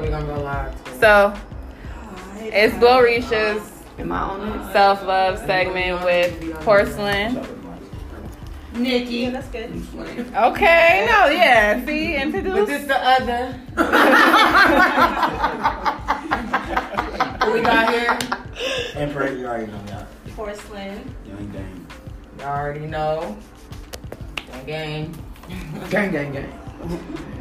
We're 0.00 0.10
gonna 0.10 0.26
go 0.26 0.40
live. 0.42 0.74
So 1.00 1.34
it's 2.38 2.74
Glorisha's 2.76 3.68
Am 3.98 4.12
I 4.12 4.20
on 4.20 4.72
self 4.72 5.02
love 5.02 5.38
segment 5.38 6.04
with 6.04 6.60
porcelain. 6.64 7.46
Nikki. 8.72 9.28
That's 9.28 9.48
good. 9.48 9.70
Okay, 10.34 11.06
no, 11.10 11.26
yeah. 11.26 11.84
See, 11.84 12.14
But 12.14 12.22
introduce. 12.22 12.68
this 12.68 12.86
the 12.86 12.96
other. 12.96 13.60
We 17.52 17.60
got 17.62 17.92
here? 17.92 18.18
Emperor, 18.94 19.32
you 19.32 19.46
already 19.46 19.66
know 19.72 19.80
y'all. 19.88 20.06
Porcelain. 20.36 21.14
Young 21.26 21.50
gang. 21.50 21.86
Y'all 22.38 22.48
already 22.48 22.86
know. 22.86 23.36
Gang, 24.66 25.12
gang. 25.48 25.88
Gang, 25.90 26.12
gang, 26.12 26.32
gang. 26.32 27.39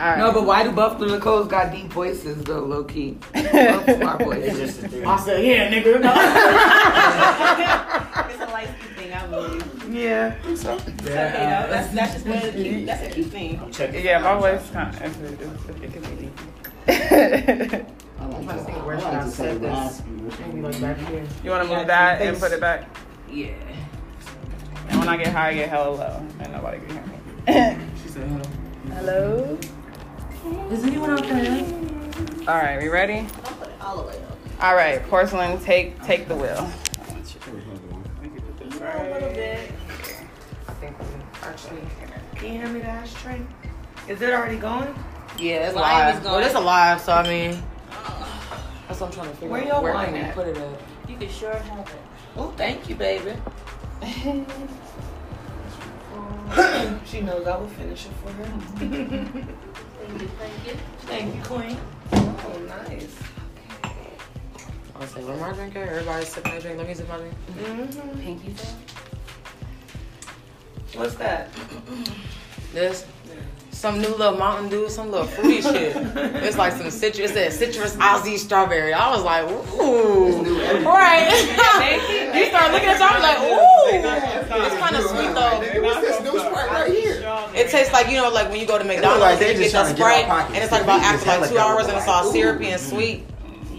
All 0.00 0.06
right. 0.06 0.18
No, 0.18 0.32
but 0.32 0.46
why 0.46 0.62
do 0.62 0.72
Buffalo 0.72 1.14
Nicole's 1.14 1.46
got 1.46 1.70
deep 1.72 1.92
voices 1.92 2.42
though, 2.44 2.60
low 2.60 2.84
key? 2.84 3.18
Both 3.34 3.44
smart 3.98 4.22
It's 4.22 4.58
just 4.58 4.82
a 4.82 4.88
thing. 4.88 5.06
I 5.06 5.16
said, 5.18 5.44
yeah, 5.44 5.70
nigga. 5.70 6.00
No. 6.00 6.10
It's 8.30 8.40
a 8.40 8.46
light 8.46 8.68
thing, 8.96 9.12
I 9.12 9.26
believe. 9.26 9.94
Yeah. 9.94 10.34
It's 10.44 10.64
okay 10.64 10.92
though. 11.02 11.10
That's 11.12 11.92
that's 11.94 12.12
just 12.14 12.26
one 12.26 12.38
of 12.38 12.44
the 12.44 12.52
cute. 12.52 12.86
That's 12.86 13.02
a 13.06 13.10
cute 13.10 13.26
thing. 13.26 13.60
I'm 13.60 13.70
checking. 13.70 14.02
yeah, 14.02 14.18
my 14.20 14.38
voice 14.38 14.70
kind 14.70 14.94
of, 14.96 15.02
it's, 15.02 15.18
it's, 15.42 15.82
it 15.82 15.92
can 15.92 16.16
be 16.16 16.22
deep. 16.22 16.38
I'm 18.18 18.30
trying 18.44 18.58
to 18.58 18.64
think 18.64 18.86
where 18.86 18.98
should 18.98 19.08
I 19.08 19.28
set 19.28 19.60
this. 19.60 20.02
Maybe 20.40 20.62
like 20.62 20.80
back 20.80 20.96
here. 20.96 21.26
You 21.44 21.50
want 21.50 21.68
to 21.68 21.76
move 21.76 21.86
that 21.88 22.22
and 22.22 22.38
put 22.38 22.52
it 22.52 22.60
back? 22.60 22.88
Yeah. 23.30 23.48
And 24.88 24.98
when 24.98 25.08
I 25.08 25.16
get 25.18 25.28
high, 25.28 25.48
I 25.48 25.54
get 25.54 25.68
hella 25.68 25.90
low, 25.94 26.26
and 26.38 26.52
nobody 26.52 26.78
can 26.78 26.90
hear 26.90 27.04
me. 27.04 27.86
She 28.02 28.08
said, 28.08 28.26
hello. 28.28 28.42
Hello. 28.94 29.58
Is 30.70 30.84
anyone 30.84 31.10
out 31.10 31.22
there? 31.22 31.64
All 32.48 32.56
right, 32.56 32.78
we 32.80 32.88
ready? 32.88 33.26
I'll 33.44 33.52
put 33.54 33.68
it 33.68 33.74
all 33.80 34.02
the. 34.02 34.18
All 34.60 34.74
right, 34.74 35.02
porcelain, 35.08 35.58
take 35.60 36.02
take 36.02 36.26
the 36.28 36.34
wheel. 36.34 36.70
A 38.82 39.12
little 39.12 39.28
bit. 39.30 39.70
I 40.68 40.72
think 40.74 40.98
we 40.98 41.04
actually. 41.42 41.82
Can 42.34 42.52
you 42.52 42.60
hand 42.60 42.74
me 42.74 42.80
the 42.80 42.86
ashtray? 42.86 43.40
Is 44.08 44.22
it 44.22 44.32
already 44.32 44.56
going? 44.56 44.94
Yeah, 45.38 45.66
it's 45.68 45.76
Live 45.76 46.14
live. 46.16 46.24
Well, 46.24 46.38
it's 46.38 46.54
alive, 46.54 47.00
so 47.00 47.12
I 47.12 47.28
mean. 47.28 47.52
That's 48.88 49.00
what 49.00 49.08
I'm 49.08 49.12
trying 49.12 49.28
to 49.30 49.34
figure 49.34 49.50
Where 49.50 49.72
out. 49.72 49.82
Where 49.82 49.92
can 49.92 50.12
we 50.12 50.18
at? 50.20 50.34
put 50.34 50.48
it 50.48 50.56
at? 50.56 50.80
You 51.08 51.16
can 51.16 51.28
sure 51.28 51.54
have 51.54 51.86
it. 51.86 51.94
Oh, 52.36 52.52
thank 52.56 52.88
you, 52.88 52.96
baby. 52.96 53.34
she 57.06 57.20
knows 57.20 57.46
I 57.46 57.56
will 57.56 57.68
finish 57.68 58.06
it 58.06 58.12
for 58.22 58.32
her. 58.32 59.46
Thank 60.18 60.66
you, 60.66 60.74
thank 61.00 61.34
you. 61.36 61.42
Queen. 61.42 61.76
Oh, 62.12 62.58
nice. 62.66 63.16
Okay. 63.84 64.10
I 64.94 64.98
was 64.98 65.14
like, 65.14 65.26
where 65.26 65.36
my 65.36 65.52
drink 65.52 65.76
at? 65.76 65.88
Everybody's 65.88 66.28
sipping 66.28 66.52
their 66.52 66.60
drink. 66.60 66.78
Let 66.78 66.88
me 66.88 66.94
sip 66.94 67.08
my 67.08 67.18
drink. 67.18 67.34
Mm-hmm. 67.52 68.20
Pinky 68.20 68.54
What's 70.94 71.14
that? 71.14 71.48
This. 72.72 73.06
Some 73.80 73.98
new 73.98 74.08
little 74.08 74.36
Mountain 74.36 74.68
Dew, 74.68 74.90
some 74.90 75.10
little 75.10 75.26
fruity 75.26 75.62
shit. 75.62 75.96
It's 75.96 76.58
like 76.58 76.74
some 76.74 76.90
citrus. 76.90 77.30
It 77.30 77.50
said 77.50 77.52
citrus 77.54 77.96
Aussie 77.96 78.36
strawberry. 78.36 78.92
I 78.92 79.10
was 79.10 79.24
like, 79.24 79.48
ooh. 79.48 80.42
Right. 80.84 81.32
you 82.36 82.44
start 82.52 82.72
looking 82.72 82.90
at 82.90 82.96
it, 82.96 83.02
I'm 83.02 83.22
like, 83.22 83.40
ooh. 83.40 84.66
It's 84.66 84.76
kind 84.76 84.96
of 84.96 85.04
sweet 85.08 85.32
though. 85.32 85.80
What's 85.82 86.00
this 86.02 86.20
new 86.20 86.38
Sprite 86.38 86.70
right 86.70 86.92
here? 86.92 87.22
It 87.54 87.70
tastes 87.70 87.94
like 87.94 88.10
you 88.10 88.18
know, 88.18 88.28
like 88.28 88.50
when 88.50 88.60
you 88.60 88.66
go 88.66 88.76
to 88.76 88.84
McDonald's, 88.84 89.22
like 89.22 89.38
they 89.38 89.52
and 89.52 89.58
you 89.58 89.64
get 89.64 89.72
just 89.72 89.96
that 89.96 89.96
trying 89.96 90.24
to 90.24 90.28
get 90.28 90.36
Sprite, 90.36 90.54
and 90.54 90.62
it's 90.62 90.72
like 90.72 90.82
about 90.82 91.00
after 91.00 91.40
like 91.40 91.48
two 91.48 91.56
hours, 91.56 91.86
and 91.86 91.96
it's 91.96 92.06
all 92.06 92.30
syrupy 92.30 92.66
and 92.66 92.80
sweet. 92.82 93.24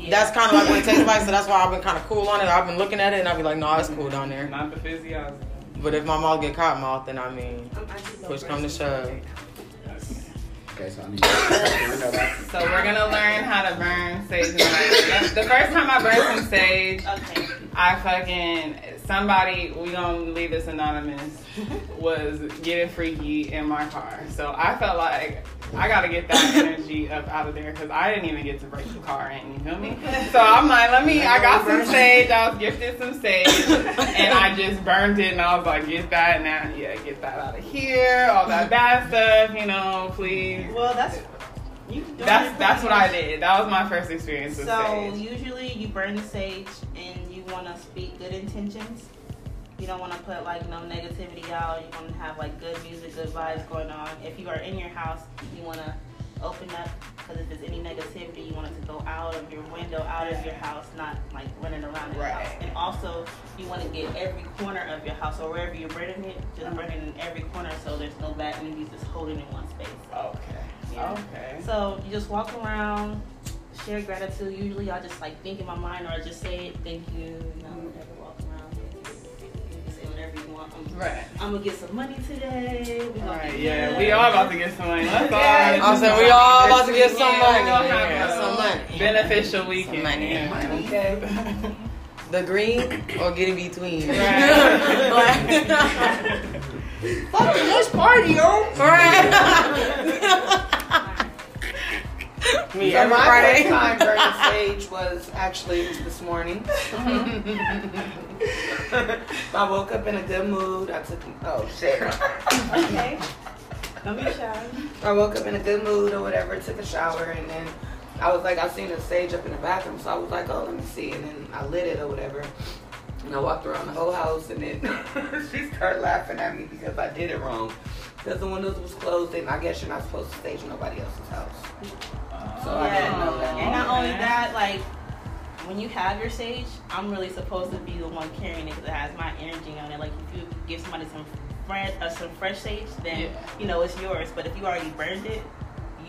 That's 0.09 0.31
kind 0.31 0.47
of 0.47 0.53
like 0.57 0.67
what 0.67 0.79
it 0.79 0.85
tastes 0.85 1.05
like, 1.05 1.21
so 1.21 1.29
that's 1.29 1.47
why 1.47 1.63
I've 1.63 1.69
been 1.69 1.81
kind 1.81 1.99
of 1.99 2.03
cool 2.07 2.27
on 2.27 2.41
it. 2.41 2.47
I've 2.47 2.65
been 2.65 2.79
looking 2.79 2.99
at 2.99 3.13
it, 3.13 3.19
and 3.19 3.29
I'll 3.29 3.37
be 3.37 3.43
like, 3.43 3.57
no, 3.57 3.71
it's 3.75 3.89
cool 3.89 4.09
down 4.09 4.29
there. 4.29 4.49
Not 4.49 4.73
the 4.73 4.79
physiology. 4.79 5.37
But 5.77 5.93
if 5.93 6.05
my 6.05 6.19
mouth 6.19 6.41
get 6.41 6.55
cotton 6.55 6.81
mouth, 6.81 7.05
then 7.05 7.19
I 7.19 7.29
mean, 7.29 7.69
push 8.23 8.41
come 8.41 8.63
to 8.63 8.69
shove. 8.69 9.11
Okay, 10.75 10.89
so 10.89 11.01
I 11.03 11.09
need 11.09 11.21
to 11.21 11.27
know. 12.11 12.33
So 12.51 12.59
we're 12.71 12.83
gonna 12.83 13.11
learn 13.11 13.43
how 13.43 13.69
to 13.69 13.75
burn 13.75 14.27
sage. 14.27 14.51
tonight. 14.51 15.31
The 15.35 15.43
first 15.43 15.73
time 15.73 15.89
I 15.89 16.01
burned 16.01 16.39
some 16.39 16.49
sage, 16.49 17.05
Okay. 17.05 17.47
I 17.75 17.95
fucking 17.99 18.75
somebody 19.11 19.71
we 19.71 19.91
gonna 19.91 20.17
leave 20.17 20.51
this 20.51 20.67
anonymous 20.67 21.37
was 21.99 22.39
getting 22.63 22.87
freaky 22.87 23.51
in 23.51 23.67
my 23.67 23.85
car. 23.87 24.19
So 24.29 24.53
I 24.57 24.77
felt 24.77 24.97
like 24.97 25.45
I 25.75 25.89
gotta 25.89 26.07
get 26.07 26.29
that 26.29 26.55
energy 26.55 27.09
up 27.09 27.27
out 27.27 27.47
of 27.47 27.53
there 27.53 27.73
because 27.73 27.89
I 27.89 28.13
didn't 28.13 28.29
even 28.29 28.43
get 28.43 28.61
to 28.61 28.67
break 28.67 28.87
the 28.93 28.99
car 28.99 29.29
in. 29.31 29.53
You 29.53 29.59
feel 29.59 29.79
me? 29.79 29.97
So 30.31 30.39
I'm 30.39 30.67
like, 30.69 30.91
let 30.91 31.05
me. 31.05 31.23
I 31.23 31.41
got 31.41 31.67
some 31.67 31.85
sage. 31.85 32.29
I 32.29 32.49
was 32.49 32.57
gifted 32.57 32.97
some 32.99 33.19
sage, 33.19 33.47
and 33.67 34.33
I 34.33 34.55
just 34.55 34.83
burned 34.85 35.19
it. 35.19 35.33
And 35.33 35.41
I 35.41 35.57
was 35.57 35.65
like, 35.65 35.87
get 35.87 36.09
that 36.09 36.41
now. 36.41 36.73
Yeah, 36.73 36.95
get 36.97 37.21
that 37.21 37.39
out 37.39 37.57
of 37.57 37.63
here. 37.63 38.29
All 38.31 38.47
that 38.47 38.69
bad 38.69 39.09
stuff. 39.09 39.59
You 39.59 39.65
know, 39.65 40.11
please. 40.15 40.71
Well, 40.73 40.93
that's 40.93 41.19
you. 41.89 42.05
That's 42.17 42.57
that's 42.57 42.81
what 42.81 42.93
I 42.93 43.11
did. 43.11 43.41
That 43.41 43.59
was 43.59 43.69
my 43.69 43.87
first 43.89 44.09
experience 44.09 44.57
with 44.57 44.67
sage. 44.67 44.77
So 44.77 45.17
sage. 45.17 45.31
usually 45.31 45.73
you 45.73 45.89
burn 45.89 46.15
the 46.15 46.23
sage 46.23 46.67
and 46.95 47.30
you 47.45 47.53
want 47.53 47.65
to 47.67 47.81
speak 47.81 48.17
good 48.19 48.33
intentions. 48.33 49.09
You 49.79 49.87
don't 49.87 49.99
want 49.99 50.13
to 50.13 50.19
put 50.19 50.43
like 50.43 50.67
no 50.69 50.77
negativity 50.77 51.49
out. 51.51 51.81
You 51.81 51.99
want 51.99 52.13
to 52.13 52.19
have 52.19 52.37
like 52.37 52.59
good 52.59 52.81
music, 52.83 53.15
good 53.15 53.29
vibes 53.29 53.67
going 53.69 53.89
on. 53.89 54.09
If 54.23 54.39
you 54.39 54.47
are 54.49 54.59
in 54.59 54.77
your 54.77 54.89
house, 54.89 55.21
you 55.55 55.63
want 55.63 55.79
to 55.79 55.95
open 56.43 56.69
up 56.71 56.89
because 57.17 57.39
if 57.39 57.49
there's 57.49 57.63
any 57.63 57.79
negativity, 57.79 58.47
you 58.47 58.53
want 58.53 58.67
it 58.67 58.79
to 58.79 58.87
go 58.87 59.03
out 59.07 59.35
of 59.35 59.51
your 59.51 59.61
window, 59.63 60.01
out 60.03 60.31
of 60.31 60.43
your 60.45 60.55
house, 60.55 60.85
not 60.97 61.17
like 61.33 61.47
running 61.61 61.83
around 61.83 62.13
your 62.13 62.23
Right. 62.23 62.31
house. 62.33 62.53
And 62.61 62.71
also, 62.75 63.25
you 63.57 63.65
want 63.67 63.81
to 63.81 63.87
get 63.89 64.15
every 64.15 64.43
corner 64.57 64.81
of 64.81 65.05
your 65.05 65.15
house 65.15 65.39
or 65.39 65.49
wherever 65.51 65.73
you're 65.73 65.89
burning 65.89 66.23
it, 66.25 66.37
just 66.55 66.67
uh-huh. 66.67 66.75
burn 66.75 66.91
it 66.91 67.03
in 67.03 67.13
every 67.19 67.41
corner 67.41 67.71
so 67.83 67.97
there's 67.97 68.17
no 68.19 68.31
bad 68.33 68.55
energies 68.55 68.89
just 68.89 69.05
holding 69.05 69.39
in 69.39 69.45
one 69.51 69.67
space. 69.69 69.87
Okay. 70.13 70.39
Yeah. 70.93 71.11
Okay. 71.33 71.59
So 71.63 72.01
you 72.05 72.11
just 72.11 72.29
walk 72.29 72.53
around, 72.63 73.21
share 73.85 74.01
gratitude. 74.01 74.57
Usually 74.57 74.89
I 74.91 74.99
just 75.01 75.19
like 75.21 75.41
think 75.43 75.59
in 75.59 75.65
my 75.65 75.75
mind 75.75 76.05
or 76.05 76.09
I 76.09 76.19
just 76.19 76.41
say 76.41 76.67
it, 76.67 76.75
thank 76.83 77.03
you, 77.17 77.25
you 77.25 77.63
know, 77.63 77.69
whatever, 77.69 78.13
walk 78.19 78.35
around. 78.49 78.75
Say 79.95 80.05
whatever 80.07 80.39
you 80.39 80.47
want. 80.53 80.73
I'm, 80.75 80.81
Right. 80.99 81.23
I'm 81.39 81.51
gonna 81.53 81.63
get 81.63 81.75
some 81.77 81.95
money 81.95 82.15
today. 82.27 82.99
We 83.13 83.19
gonna 83.19 83.31
Right, 83.31 83.51
get 83.51 83.59
yeah, 83.59 83.89
good. 83.89 83.97
we 83.99 84.11
all 84.11 84.29
about 84.31 84.51
to 84.51 84.57
get 84.57 84.73
some 84.77 84.87
money. 84.87 85.05
Let's 85.05 85.31
all. 85.33 85.39
I 85.39 85.95
said 85.99 86.17
we 86.19 86.29
all 86.29 86.65
about 86.67 86.85
to 86.87 86.93
get 86.93 87.11
some 87.11 87.39
money. 87.39 87.63
we 87.63 87.69
gonna 87.69 87.87
Yeah, 87.87 88.35
some 88.35 88.55
money. 88.57 88.81
Beneficial 88.99 89.65
weekend. 89.67 89.95
Some 89.95 90.03
money. 90.03 90.31
yeah. 90.31 90.79
Okay. 90.85 91.17
The 92.31 92.41
green 92.43 93.03
or 93.19 93.31
get 93.31 93.49
in 93.49 93.55
between. 93.55 94.07
Right. 94.07 94.17
Fuck 97.31 97.53
the 97.55 97.63
next 97.63 97.91
party, 97.91 98.33
yo. 98.33 98.67
Right. 98.77 99.31
Me 102.75 102.91
So 102.91 102.97
every 102.97 103.15
my 103.15 103.23
Friday. 103.25 103.63
first 103.63 103.69
time 103.69 103.99
burning 103.99 104.33
sage 104.51 104.91
was 104.97 105.29
actually 105.33 105.87
this 106.03 106.21
morning. 106.21 106.63
Uh-huh. 106.93 107.39
I 109.53 109.69
woke 109.69 109.91
up 109.91 110.07
in 110.07 110.15
a 110.15 110.23
good 110.23 110.49
mood. 110.49 110.89
I 110.89 111.01
took 111.03 111.19
oh 111.45 111.69
shit. 111.77 112.01
Okay. 112.73 113.19
Don't 114.03 114.17
be 114.17 114.23
shy. 114.31 114.65
I 115.03 115.11
woke 115.11 115.35
up 115.35 115.45
in 115.45 115.55
a 115.55 115.59
good 115.59 115.83
mood 115.83 116.13
or 116.13 116.21
whatever, 116.21 116.59
took 116.59 116.79
a 116.79 116.85
shower, 116.85 117.25
and 117.25 117.47
then 117.49 117.67
I 118.19 118.33
was 118.33 118.43
like, 118.43 118.57
I 118.57 118.67
seen 118.69 118.89
a 118.91 118.99
sage 118.99 119.33
up 119.33 119.45
in 119.45 119.51
the 119.51 119.57
bathroom, 119.59 119.99
so 119.99 120.09
I 120.09 120.15
was 120.17 120.31
like, 120.31 120.49
oh, 120.49 120.63
let 120.65 120.75
me 120.75 120.81
see, 120.83 121.11
and 121.11 121.23
then 121.23 121.47
I 121.53 121.65
lit 121.67 121.85
it 121.85 121.99
or 121.99 122.07
whatever. 122.07 122.43
And 123.25 123.35
I 123.35 123.39
walked 123.39 123.67
around 123.67 123.85
the 123.85 123.93
whole 123.93 124.11
house, 124.11 124.49
and 124.49 124.63
then 124.63 124.81
she 125.51 125.67
started 125.75 126.01
laughing 126.01 126.39
at 126.39 126.57
me 126.57 126.63
because 126.65 126.97
I 126.97 127.13
did 127.13 127.29
it 127.29 127.39
wrong. 127.39 127.71
Because 128.23 128.39
the 128.39 128.47
windows 128.47 128.77
was 128.79 128.93
closed, 128.95 129.33
and 129.33 129.49
I 129.49 129.57
guess 129.59 129.81
you're 129.81 129.89
not 129.89 130.03
supposed 130.03 130.31
to 130.31 130.37
stage 130.37 130.59
nobody 130.67 131.01
else's 131.01 131.27
house. 131.29 131.55
So 132.63 132.77
I 132.77 132.89
didn't 132.89 133.19
know 133.19 133.37
that. 133.39 133.57
And 133.57 133.71
not 133.71 133.87
only 133.87 134.09
that, 134.11 134.51
like 134.53 134.79
when 135.67 135.79
you 135.79 135.89
have 135.89 136.19
your 136.19 136.29
sage, 136.29 136.67
I'm 136.91 137.09
really 137.09 137.29
supposed 137.29 137.71
to 137.71 137.77
be 137.79 137.93
the 137.97 138.07
one 138.07 138.29
carrying 138.39 138.67
it 138.67 138.75
because 138.75 138.85
it 138.89 138.91
has 138.93 139.17
my 139.17 139.33
energy 139.39 139.77
on 139.79 139.91
it. 139.91 139.99
Like 139.99 140.11
if 140.29 140.37
you 140.39 140.47
give 140.67 140.81
somebody 140.81 141.05
some 141.11 141.25
fresh, 141.65 141.91
uh, 141.99 142.09
some 142.09 142.29
fresh 142.31 142.59
sage, 142.59 142.85
then 143.03 143.21
Yeah. 143.21 143.29
you 143.59 143.65
know 143.65 143.81
it's 143.81 143.99
yours. 143.99 144.29
But 144.35 144.45
if 144.45 144.55
you 144.55 144.65
already 144.65 144.89
burned 144.91 145.25
it, 145.25 145.41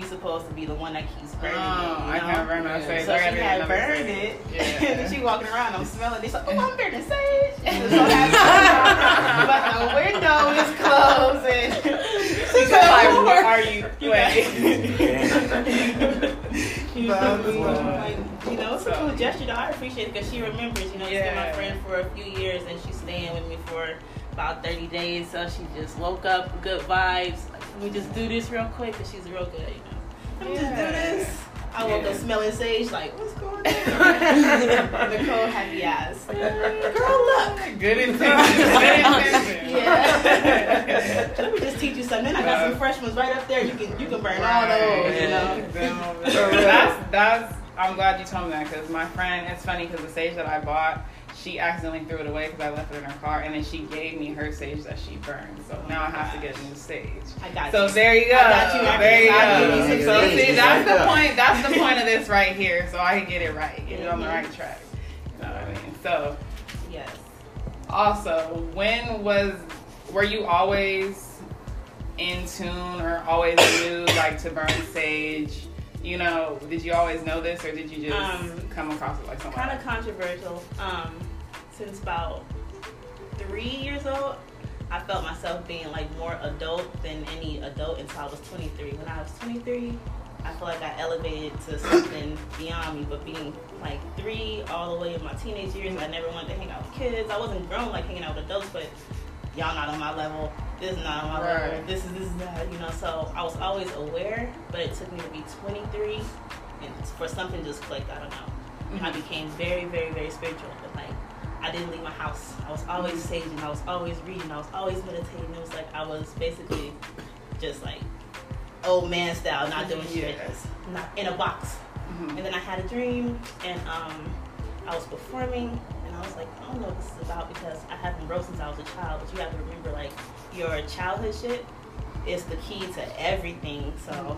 you 0.00 0.06
supposed 0.06 0.46
to 0.48 0.54
be 0.54 0.64
the 0.66 0.74
one 0.74 0.92
that 0.94 1.04
keeps 1.18 1.34
oh, 1.34 1.40
burning 1.40 1.56
Oh, 1.58 2.02
it. 2.02 2.06
You 2.06 2.12
I 2.12 2.18
can't 2.20 2.48
burn 2.48 2.64
my 2.64 2.78
Yeah. 2.78 2.86
sage. 2.86 3.06
So 3.06 3.16
she 3.18 3.22
had 3.38 3.68
burned 3.68 4.06
sage. 4.06 4.08
it, 4.08 4.40
Yeah. 4.52 4.62
and 4.90 4.98
then 5.00 5.12
she 5.12 5.20
walking 5.22 5.48
around. 5.48 5.74
I'm 5.74 5.84
smelling. 5.84 6.22
It's 6.24 6.34
like, 6.34 6.44
oh, 6.46 6.58
I'm 6.58 6.76
burning 6.76 7.02
sage. 7.02 7.54
And 7.64 7.90
so 7.90 7.98
but 9.46 9.62
the 9.72 9.84
window 9.94 10.38
is 10.60 10.70
closed, 10.80 11.46
and 11.46 11.72
She's 12.52 12.70
like, 12.70 13.08
what 13.24 13.44
are 13.44 13.60
you? 13.62 13.84
You 14.00 14.10
Wait. 14.10 14.46
you 16.94 17.08
know, 17.08 17.14
like, 18.00 18.16
you 18.50 18.56
know, 18.58 18.74
it's 18.74 18.86
a 18.86 18.92
cool 18.92 19.14
gesture. 19.16 19.46
Though. 19.46 19.52
I 19.52 19.70
appreciate 19.70 20.08
it 20.08 20.12
because 20.14 20.30
she 20.30 20.42
remembers. 20.42 20.92
You 20.92 20.98
know, 20.98 21.08
she's 21.08 21.18
been 21.20 21.34
my 21.36 21.52
friend 21.52 21.80
for 21.86 22.00
a 22.00 22.04
few 22.10 22.24
years, 22.24 22.62
and 22.68 22.78
she's 22.84 22.96
staying 22.96 23.32
with 23.34 23.46
me 23.48 23.56
for 23.66 23.94
about 24.32 24.62
30 24.64 24.86
days. 24.88 25.30
So 25.30 25.48
she 25.48 25.62
just 25.80 25.98
woke 25.98 26.24
up, 26.24 26.60
good 26.62 26.80
vibes. 26.82 27.38
Like, 27.72 27.80
Can 27.80 27.82
we 27.82 27.90
just 27.90 28.14
do 28.14 28.28
this 28.28 28.50
real 28.50 28.66
quick? 28.74 28.92
Because 28.92 29.10
she's 29.10 29.28
real 29.30 29.46
good, 29.46 29.60
you 29.60 29.74
know. 29.76 29.98
Let 30.40 30.48
me 30.48 30.56
just 30.56 30.70
do 30.70 30.76
this. 30.76 31.38
I 31.74 31.86
woke 31.86 32.04
up 32.04 32.14
smelling 32.14 32.52
sage, 32.52 32.90
like, 32.90 33.18
what's 33.18 33.32
going 33.34 33.54
on? 33.56 33.62
Nicole 35.10 35.46
happy 35.46 35.82
ass. 35.82 36.26
Girl, 36.26 36.36
look. 36.42 37.78
Good 37.78 37.96
intention. 37.96 38.56
Good 38.56 38.98
intention. 38.98 39.70
Yeah. 39.70 41.32
Let 41.38 41.52
me 41.54 41.60
just 41.60 41.78
teach 41.78 41.96
you 41.96 42.02
something. 42.02 42.36
I 42.36 42.42
got 42.42 42.68
some 42.68 42.78
fresh 42.78 43.00
ones 43.00 43.14
right 43.16 43.34
up 43.34 43.48
there. 43.48 43.64
You 43.64 43.72
can 43.72 43.98
you 43.98 44.06
can 44.06 44.22
burn 44.22 44.42
all 44.42 44.68
those, 44.68 45.20
you 45.20 45.28
know. 45.28 46.20
that's 46.24 47.10
that's. 47.10 47.54
I'm 47.78 47.94
glad 47.94 48.20
you 48.20 48.26
told 48.26 48.44
me 48.46 48.50
that 48.50 48.68
because 48.70 48.90
my 48.90 49.06
friend. 49.06 49.46
It's 49.50 49.64
funny 49.64 49.86
because 49.86 50.04
the 50.04 50.12
sage 50.12 50.34
that 50.34 50.46
I 50.46 50.60
bought, 50.60 51.06
she 51.42 51.58
accidentally 51.58 52.04
threw 52.04 52.18
it 52.18 52.26
away 52.26 52.46
because 52.48 52.60
I 52.60 52.70
left 52.70 52.92
it 52.94 52.98
in 52.98 53.04
her 53.04 53.18
car, 53.20 53.40
and 53.40 53.54
then 53.54 53.64
she 53.64 53.78
gave 53.78 54.18
me 54.18 54.28
her 54.34 54.52
sage 54.52 54.84
that 54.84 54.98
she 54.98 55.16
burned. 55.16 55.58
So 55.68 55.82
now 55.88 56.02
I 56.02 56.06
have 56.10 56.32
to 56.34 56.40
get 56.40 56.56
a 56.58 56.62
new 56.64 56.74
sage. 56.74 57.08
I 57.42 57.48
got 57.50 57.72
So 57.72 57.86
you. 57.86 57.92
there 57.92 58.14
you 58.14 58.28
go. 58.28 58.36
I 58.36 58.42
got 58.50 58.74
you. 58.74 58.80
There 58.98 59.22
you 59.22 59.28
can- 59.30 59.78
go. 59.88 59.94
you 59.96 60.04
So 60.04 60.20
see, 60.28 60.36
sage. 60.36 60.56
that's 60.56 60.84
the 60.88 60.94
Yeah. 60.94 61.06
point. 61.06 61.36
That's 61.36 61.68
the 61.68 61.74
point 61.78 61.98
of 61.98 62.04
this 62.04 62.28
right 62.28 62.54
here. 62.54 62.88
So 62.92 62.98
I 62.98 63.18
can 63.20 63.28
get 63.28 63.42
it 63.42 63.54
right, 63.56 63.86
get 63.88 64.00
it 64.00 64.08
on 64.08 64.20
the 64.20 64.26
Mhm. 64.26 64.34
right 64.34 64.52
track. 64.54 64.78
You 65.40 65.44
know 65.48 65.52
what 65.54 65.62
I 65.62 65.66
mean? 65.66 65.94
So 66.02 66.36
Yes. 66.90 67.08
also, 67.90 68.64
when 68.74 69.22
was 69.22 69.54
were 70.12 70.24
you 70.24 70.44
always 70.46 71.28
in 72.18 72.46
tune 72.46 73.00
or 73.00 73.24
always 73.26 73.56
knew 73.80 74.04
like 74.16 74.38
to 74.42 74.50
burn 74.50 74.68
sage? 74.92 75.66
You 76.04 76.18
know, 76.18 76.58
did 76.68 76.82
you 76.82 76.92
always 76.94 77.24
know 77.24 77.40
this 77.40 77.64
or 77.64 77.72
did 77.72 77.88
you 77.90 78.10
just 78.10 78.16
Um, 78.20 78.60
come 78.74 78.90
across 78.90 79.18
it 79.20 79.26
like 79.28 79.40
something? 79.40 79.60
Kind 79.60 79.76
of 79.78 79.84
controversial. 79.84 80.62
Um, 80.78 81.14
since 81.84 82.00
about 82.00 82.44
three 83.38 83.64
years 83.64 84.06
old, 84.06 84.36
I 84.90 85.00
felt 85.00 85.24
myself 85.24 85.66
being 85.66 85.90
like 85.90 86.06
more 86.18 86.38
adult 86.42 87.02
than 87.02 87.24
any 87.36 87.58
adult 87.58 87.98
until 87.98 88.20
I 88.20 88.26
was 88.26 88.40
23. 88.50 88.90
When 88.92 89.08
I 89.08 89.20
was 89.20 89.32
23, 89.40 89.98
I 90.44 90.52
feel 90.54 90.68
like 90.68 90.82
I 90.82 90.94
elevated 91.00 91.58
to 91.62 91.78
something 91.78 92.38
beyond 92.58 93.00
me. 93.00 93.06
But 93.08 93.24
being 93.24 93.52
like 93.80 94.00
three 94.16 94.62
all 94.70 94.94
the 94.94 95.00
way 95.02 95.14
in 95.14 95.24
my 95.24 95.32
teenage 95.34 95.74
years, 95.74 95.96
I 96.00 96.06
never 96.08 96.28
wanted 96.28 96.48
to 96.48 96.54
hang 96.54 96.70
out 96.70 96.84
with 96.84 96.94
kids. 96.94 97.30
I 97.30 97.38
wasn't 97.38 97.68
grown 97.68 97.90
like 97.90 98.04
hanging 98.04 98.22
out 98.22 98.36
with 98.36 98.44
adults, 98.44 98.68
but 98.72 98.86
y'all 99.56 99.74
not 99.74 99.88
on 99.88 99.98
my 99.98 100.14
level. 100.14 100.52
This 100.78 100.96
is 100.96 101.02
not 101.02 101.24
on 101.24 101.30
my 101.30 101.40
level. 101.40 101.86
This 101.86 102.04
is 102.04 102.12
this 102.12 102.22
is 102.22 102.34
that. 102.36 102.70
You 102.70 102.78
know, 102.78 102.90
so 102.90 103.32
I 103.34 103.42
was 103.42 103.56
always 103.56 103.90
aware, 103.94 104.52
but 104.70 104.80
it 104.80 104.94
took 104.94 105.10
me 105.12 105.20
to 105.20 105.28
be 105.30 105.42
23 105.64 106.20
and 106.82 107.06
for 107.16 107.26
something 107.26 107.64
just 107.64 107.82
clicked. 107.82 108.10
I 108.10 108.18
don't 108.20 108.30
know. 108.30 108.36
I 109.00 109.10
mm-hmm. 109.10 109.20
became 109.20 109.48
very, 109.50 109.86
very, 109.86 110.12
very 110.12 110.30
spiritual. 110.30 110.68
But 110.82 110.94
like, 110.96 111.14
I 111.62 111.70
didn't 111.70 111.90
leave 111.92 112.02
my 112.02 112.10
house. 112.10 112.52
I 112.66 112.70
was 112.72 112.84
always 112.88 113.24
saging. 113.24 113.58
I 113.62 113.68
was 113.70 113.80
always 113.86 114.16
reading. 114.26 114.50
I 114.50 114.58
was 114.58 114.66
always 114.74 115.02
meditating. 115.04 115.54
It 115.54 115.60
was 115.60 115.72
like 115.72 115.92
I 115.94 116.04
was 116.04 116.28
basically 116.38 116.92
just 117.60 117.82
like 117.84 118.00
old 118.84 119.08
man 119.08 119.34
style, 119.36 119.68
not 119.68 119.88
doing 119.88 120.06
shit, 120.08 120.36
not 120.92 121.08
in 121.16 121.26
a 121.26 121.32
box. 121.36 121.76
Mhm. 122.20 122.30
And 122.36 122.38
then 122.44 122.52
I 122.54 122.58
had 122.58 122.80
a 122.84 122.88
dream, 122.88 123.38
and 123.64 123.80
um, 123.88 124.34
I 124.86 124.94
was 124.94 125.06
performing, 125.06 125.80
and 126.04 126.16
I 126.16 126.20
was 126.20 126.34
like, 126.36 126.48
I 126.60 126.66
don't 126.72 126.80
know 126.80 126.88
what 126.88 127.00
this 127.00 127.12
is 127.12 127.22
about 127.22 127.48
because 127.54 127.78
I 127.88 127.94
haven't 127.96 128.26
wrote 128.26 128.44
since 128.44 128.58
I 128.60 128.68
was 128.68 128.78
a 128.80 128.84
child. 128.94 129.20
But 129.24 129.32
you 129.32 129.40
have 129.40 129.52
to 129.52 129.58
remember, 129.58 129.92
like, 129.92 130.10
your 130.52 130.82
childhood 130.88 131.34
shit 131.34 131.64
is 132.26 132.44
the 132.44 132.56
key 132.56 132.86
to 132.92 133.20
everything. 133.20 133.92
So 134.04 134.36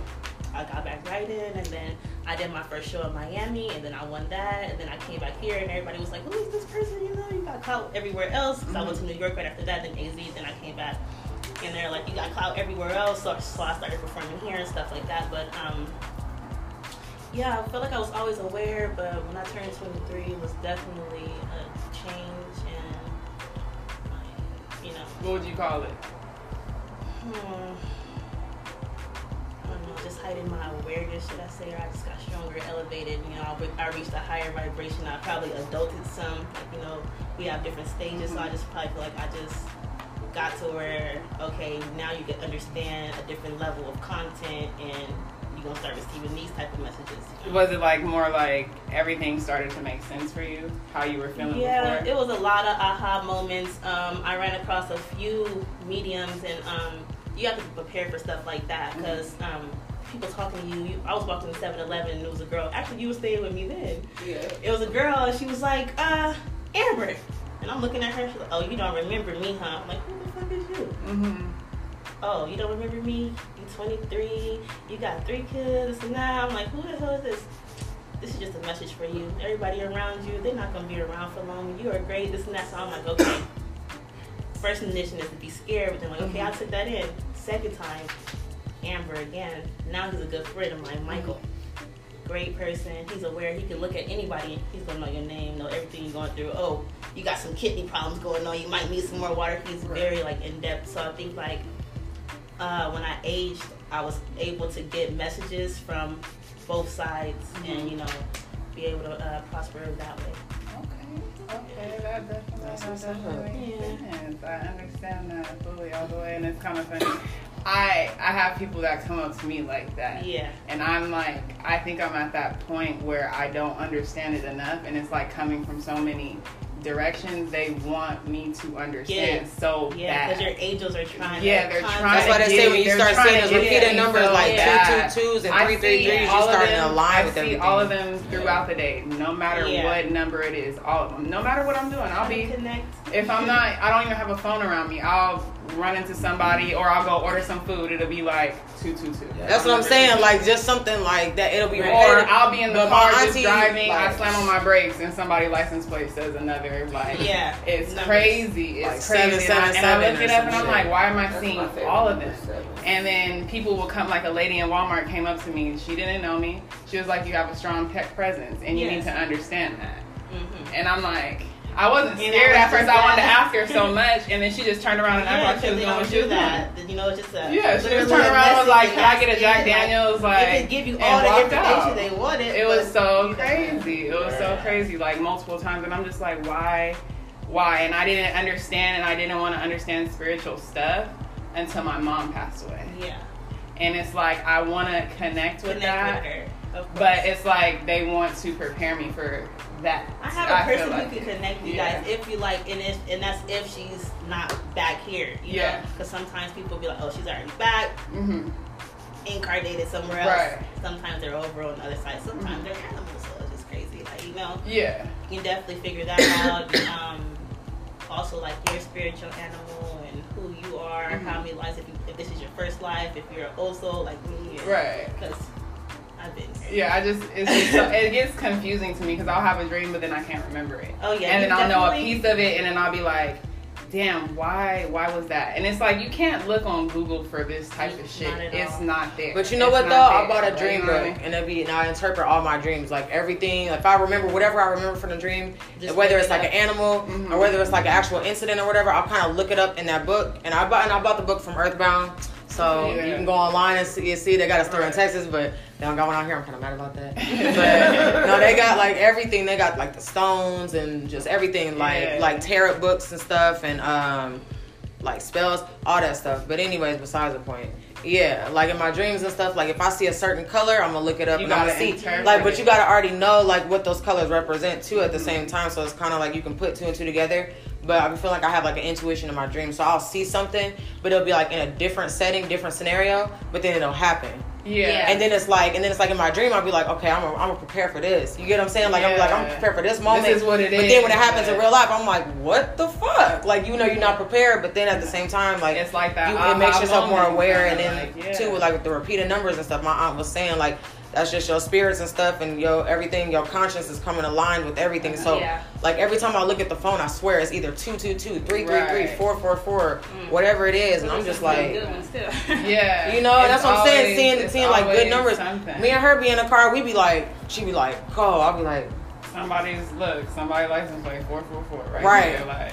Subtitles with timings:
[0.55, 1.97] I got back writing, and then
[2.27, 4.97] I did my first show in Miami, and then I won that, and then I
[4.99, 7.63] came back here, and everybody was like, "Who is this person?" You know, you got
[7.63, 8.61] clout everywhere else.
[8.61, 10.97] Because I went to New York right after that, then AZ, then I came back,
[11.65, 14.69] and they're like, "You got clout everywhere else." So, so I started performing here and
[14.69, 15.31] stuff like that.
[15.31, 15.87] But um,
[17.33, 20.53] yeah, I felt like I was always aware, but when I turned 23, it was
[20.63, 25.05] definitely a change, and you know.
[25.21, 25.91] What would you call it?
[27.25, 27.75] Hmm.
[29.65, 32.59] I don't know, just heightened my awareness, should I say, or I just got stronger,
[32.69, 33.19] elevated.
[33.31, 35.07] You know, I, I reached a higher vibration.
[35.07, 36.39] I probably adulted some.
[36.39, 37.03] Like, you know,
[37.39, 39.57] we have different stages, so I just probably feel like I just
[40.35, 44.91] got to where, okay, now you can understand a different level of content and
[45.55, 47.17] you're going to start receiving these type of messages.
[47.47, 47.55] you know?
[47.57, 50.71] Was it like more like everything started to make sense for you?
[50.93, 52.09] How you were feeling Yeah, before?
[52.13, 53.77] it was a lot of aha moments.
[53.85, 56.99] Um, I ran across a few mediums, and um,
[57.37, 59.71] you have to be prepared for stuff like that because um,
[60.13, 61.01] people talking to you, you.
[61.05, 62.71] I was walking to 7-Eleven, and it was a girl.
[62.73, 64.03] Actually, you were staying with me then.
[64.25, 64.49] Yeah.
[64.63, 66.35] It was a girl, and she was like, uh,
[66.75, 67.17] Amber.
[67.61, 68.29] And I'm looking at her.
[68.31, 70.85] She's like, "Oh, you don't remember me, huh?" I'm like, "Who the fuck is you?"
[71.07, 71.47] mm-hmm.
[72.23, 73.33] oh, you don't remember me?
[73.57, 74.61] You're 23,
[74.91, 77.45] you got three kids, and now I'm like, who the hell is this?
[78.21, 79.33] This is just a message for you.
[79.41, 81.79] Everybody around you, they're not gonna be around for long.
[81.83, 82.71] You are great, this and that.
[82.71, 83.41] So I'm like, okay.
[84.65, 87.07] First initiation is to be scared, but then like, okay, I took that in.
[87.35, 88.07] Second time,
[88.83, 89.69] Amber again.
[89.93, 90.73] Now he's a good friend.
[90.73, 91.39] I'm like, Michael.
[92.27, 93.07] Great person.
[93.13, 93.53] He's aware.
[93.53, 94.59] He can look at anybody.
[94.73, 96.53] He's gonna know your name, know everything you're going through.
[96.55, 96.83] Oh,
[97.15, 98.59] you got some kidney problems going on.
[98.59, 99.61] You might need some more water.
[99.67, 100.89] He's very like in depth.
[100.89, 101.61] So I think like
[102.59, 103.63] uh, when I aged,
[103.93, 106.19] I was able to get messages from
[106.67, 108.07] both sides and you know
[108.75, 110.54] be able to uh, prosper that way.
[111.55, 114.45] Okay, that definitely, that definitely makes sense.
[114.45, 117.07] I understand that fully all the way, and it's kind of funny.
[117.67, 120.51] I I have people that come up to me like that, Yeah.
[120.69, 124.81] and I'm like, I think I'm at that point where I don't understand it enough,
[124.85, 126.39] and it's like coming from so many
[126.85, 127.51] directions.
[127.51, 130.29] They want me to understand so Yeah, bad.
[130.29, 131.43] because your angels are trying.
[131.43, 133.63] Yeah, to they're trying That's why they say when you start seeing to those get
[133.63, 135.11] repeated me numbers so like bad.
[135.11, 136.95] two two twos and I three three see threes, you all of starting them- to
[136.95, 139.85] align I with see all of them throughout the day, no matter Yeah.
[139.85, 140.79] what number it is.
[140.85, 142.47] All of them, no matter what I'm doing, I'll be.
[142.47, 142.85] to connect.
[143.13, 145.01] If I'm not, I don't even have a phone around me.
[145.01, 145.45] I'll
[145.77, 147.91] run into somebody or I'll go order some food.
[147.91, 149.29] It'll be like two two two.
[149.39, 150.21] That's what I'm saying.
[150.21, 151.53] Like just something like that.
[151.55, 152.29] It'll be Or repetitive.
[152.31, 153.91] I'll be in the But my car just auntie, driving.
[153.91, 156.89] I slam on my brakes and somebody license plate says another.
[156.93, 158.05] Like Yeah, it's numbers.
[158.07, 158.83] crazy.
[158.83, 159.47] It's Like crazy.
[159.47, 160.71] seven, and, I, and I look it up and I'm shit.
[160.71, 162.39] like, why am I That's seeing all of this?
[162.85, 165.79] And then people will come, like a lady in Walmart came up to me.
[165.79, 166.63] She didn't know me.
[166.87, 169.99] She was like, "You have a strong pet presence, and you need to understand that."
[170.33, 170.75] Mm-hmm.
[170.75, 171.43] And I'm like,
[171.77, 172.89] I wasn't And scared at first.
[172.89, 175.43] I wanted to ask her so much, and then she just turned around and Yeah,
[175.43, 176.89] like she because was they what she do that.
[176.89, 179.21] You know, it's just a Yeah, she just turned around and was like, "Can I
[179.21, 181.97] get a Jack Daniels?" Like, could give you all the information out.
[181.97, 182.55] they wanted.
[182.55, 184.09] It was so crazy.
[184.09, 186.95] It was so crazy, like multiple times, and I'm just like, why,
[187.49, 187.79] why?
[187.79, 191.09] And I didn't understand, and I didn't want to understand spiritual stuff
[191.57, 192.87] until my mom passed away.
[193.01, 193.19] Yeah.
[193.79, 196.87] and it's like I want to connect with Connect that, with.
[196.95, 199.49] But it's like they want to prepare me for
[199.85, 200.11] that.
[200.23, 201.35] I have a feel person like who can it.
[201.37, 202.03] connect you Yeah.
[202.03, 205.39] guys if you like, and if and that's if she's not back here.
[205.45, 205.81] You Yeah.
[205.93, 208.51] because sometimes people be like, oh, she's already back, Mhm.
[209.27, 210.31] incarnated somewhere else.
[210.53, 210.59] Right.
[210.83, 212.21] Sometimes they're over on the other side.
[212.25, 214.03] Sometimes they're animals, so it's just crazy.
[214.05, 215.05] Like you know, Yeah.
[215.31, 216.75] you can definitely figure that out.
[216.89, 217.25] Um,
[218.11, 221.27] also, like your spiritual animal and who you are, Mhm.
[221.27, 221.79] how many lives.
[221.79, 225.09] If, you, if this is your first life, if you're a also like me, Right.
[225.19, 225.35] Because.
[226.75, 229.69] Yeah, I just it's just so, it gets confusing to me because I'll have a
[229.69, 230.95] dream but then I can't remember it.
[231.03, 233.37] Oh yeah, and then I'll know a piece of it, and then I'll be like,
[233.93, 234.87] "Damn, why?
[234.91, 238.11] Why was that?" And it's like you can't look on Google for this type of
[238.11, 238.29] shit.
[238.29, 238.81] Not It's all.
[238.83, 239.35] not there.
[239.35, 239.91] But you know It's what though?
[239.91, 241.25] not I bought a dream you know I book, mean?
[241.27, 243.69] and it be and I interpret all my dreams, like everything.
[243.69, 246.47] If I remember whatever I remember from the dream, Just whether it's it like up.
[246.47, 247.31] an animal Mhm.
[247.31, 249.79] or whether it's like an actual incident or whatever, I'll kind of look it up
[249.79, 250.37] in that book.
[250.45, 252.11] And I bought and I bought the book from Earthbound,
[252.55, 253.05] so Yeah.
[253.07, 254.15] you can go online and see.
[254.17, 256.37] see they got a store in Texas, but they don't got one out here.
[256.37, 257.15] I'm kind of mad about that.
[257.17, 259.45] but no, they got like everything.
[259.47, 262.19] They got like the stones and just everything, like Yeah.
[262.21, 264.41] like tarot books and stuff, and um
[265.01, 266.49] like spells, all that stuff.
[266.49, 267.71] But anyways, besides the point.
[268.03, 270.93] Yeah, like in my dreams and stuff, like if I see a certain color, I'm
[270.93, 271.93] gonna look it up You and I'm gonna see
[272.23, 275.47] like but you gotta already know like what those colors represent too at the same
[275.47, 275.71] time.
[275.71, 277.51] So it's kinda like you can put two and two together.
[277.87, 279.77] But I feel like I have like an intuition in my dreams.
[279.77, 280.73] So I'll see something,
[281.03, 284.43] but it'll be like in a different setting, different scenario, but then it'll happen.
[284.65, 284.89] Yeah.
[284.89, 285.11] Yeah.
[285.11, 287.11] And then it's like, and then it's like in my dream, I'll be like, okay,
[287.11, 288.39] I'm gonna, I'm gonna prepare for this.
[288.39, 288.91] You get what I'm saying?
[288.93, 290.25] Like I'm like, I'm prepared for this moment.
[290.25, 292.77] This is what it But then when it happens in real life, I'm like, what
[292.77, 293.45] the fuck?
[293.45, 296.15] Like you know, you're not prepared, but then at the same time, like It's like
[296.15, 298.33] that you, it makes yourself more aware, and then like, yeah.
[298.33, 299.83] too with like with the repeated numbers and stuff.
[299.83, 300.79] My aunt was saying like
[301.15, 304.79] that's just your spirits and stuff, and your everything, your conscience is coming aligned with
[304.79, 305.17] everything.
[305.17, 305.63] So Yeah.
[305.83, 308.41] like every time I look at the phone, I swear it's either two two two,
[308.41, 309.19] three three three, Right.
[309.19, 310.31] four four four, Mm.
[310.31, 311.73] whatever it is, and I'm just like.
[311.75, 312.55] good ones too.
[312.67, 313.15] Yeah.
[313.15, 314.01] You know, It's that's what I'm saying.
[314.05, 315.37] always- Seeing seeing like good numbers.
[315.39, 315.81] something.
[315.81, 316.73] Me and her be in the car.
[316.73, 318.89] We be like, she be like, "Call." I'll be like,
[319.33, 322.05] somebody's look, somebody license plate four four four, right?
[322.05, 322.37] Right.
[322.39, 322.73] There, like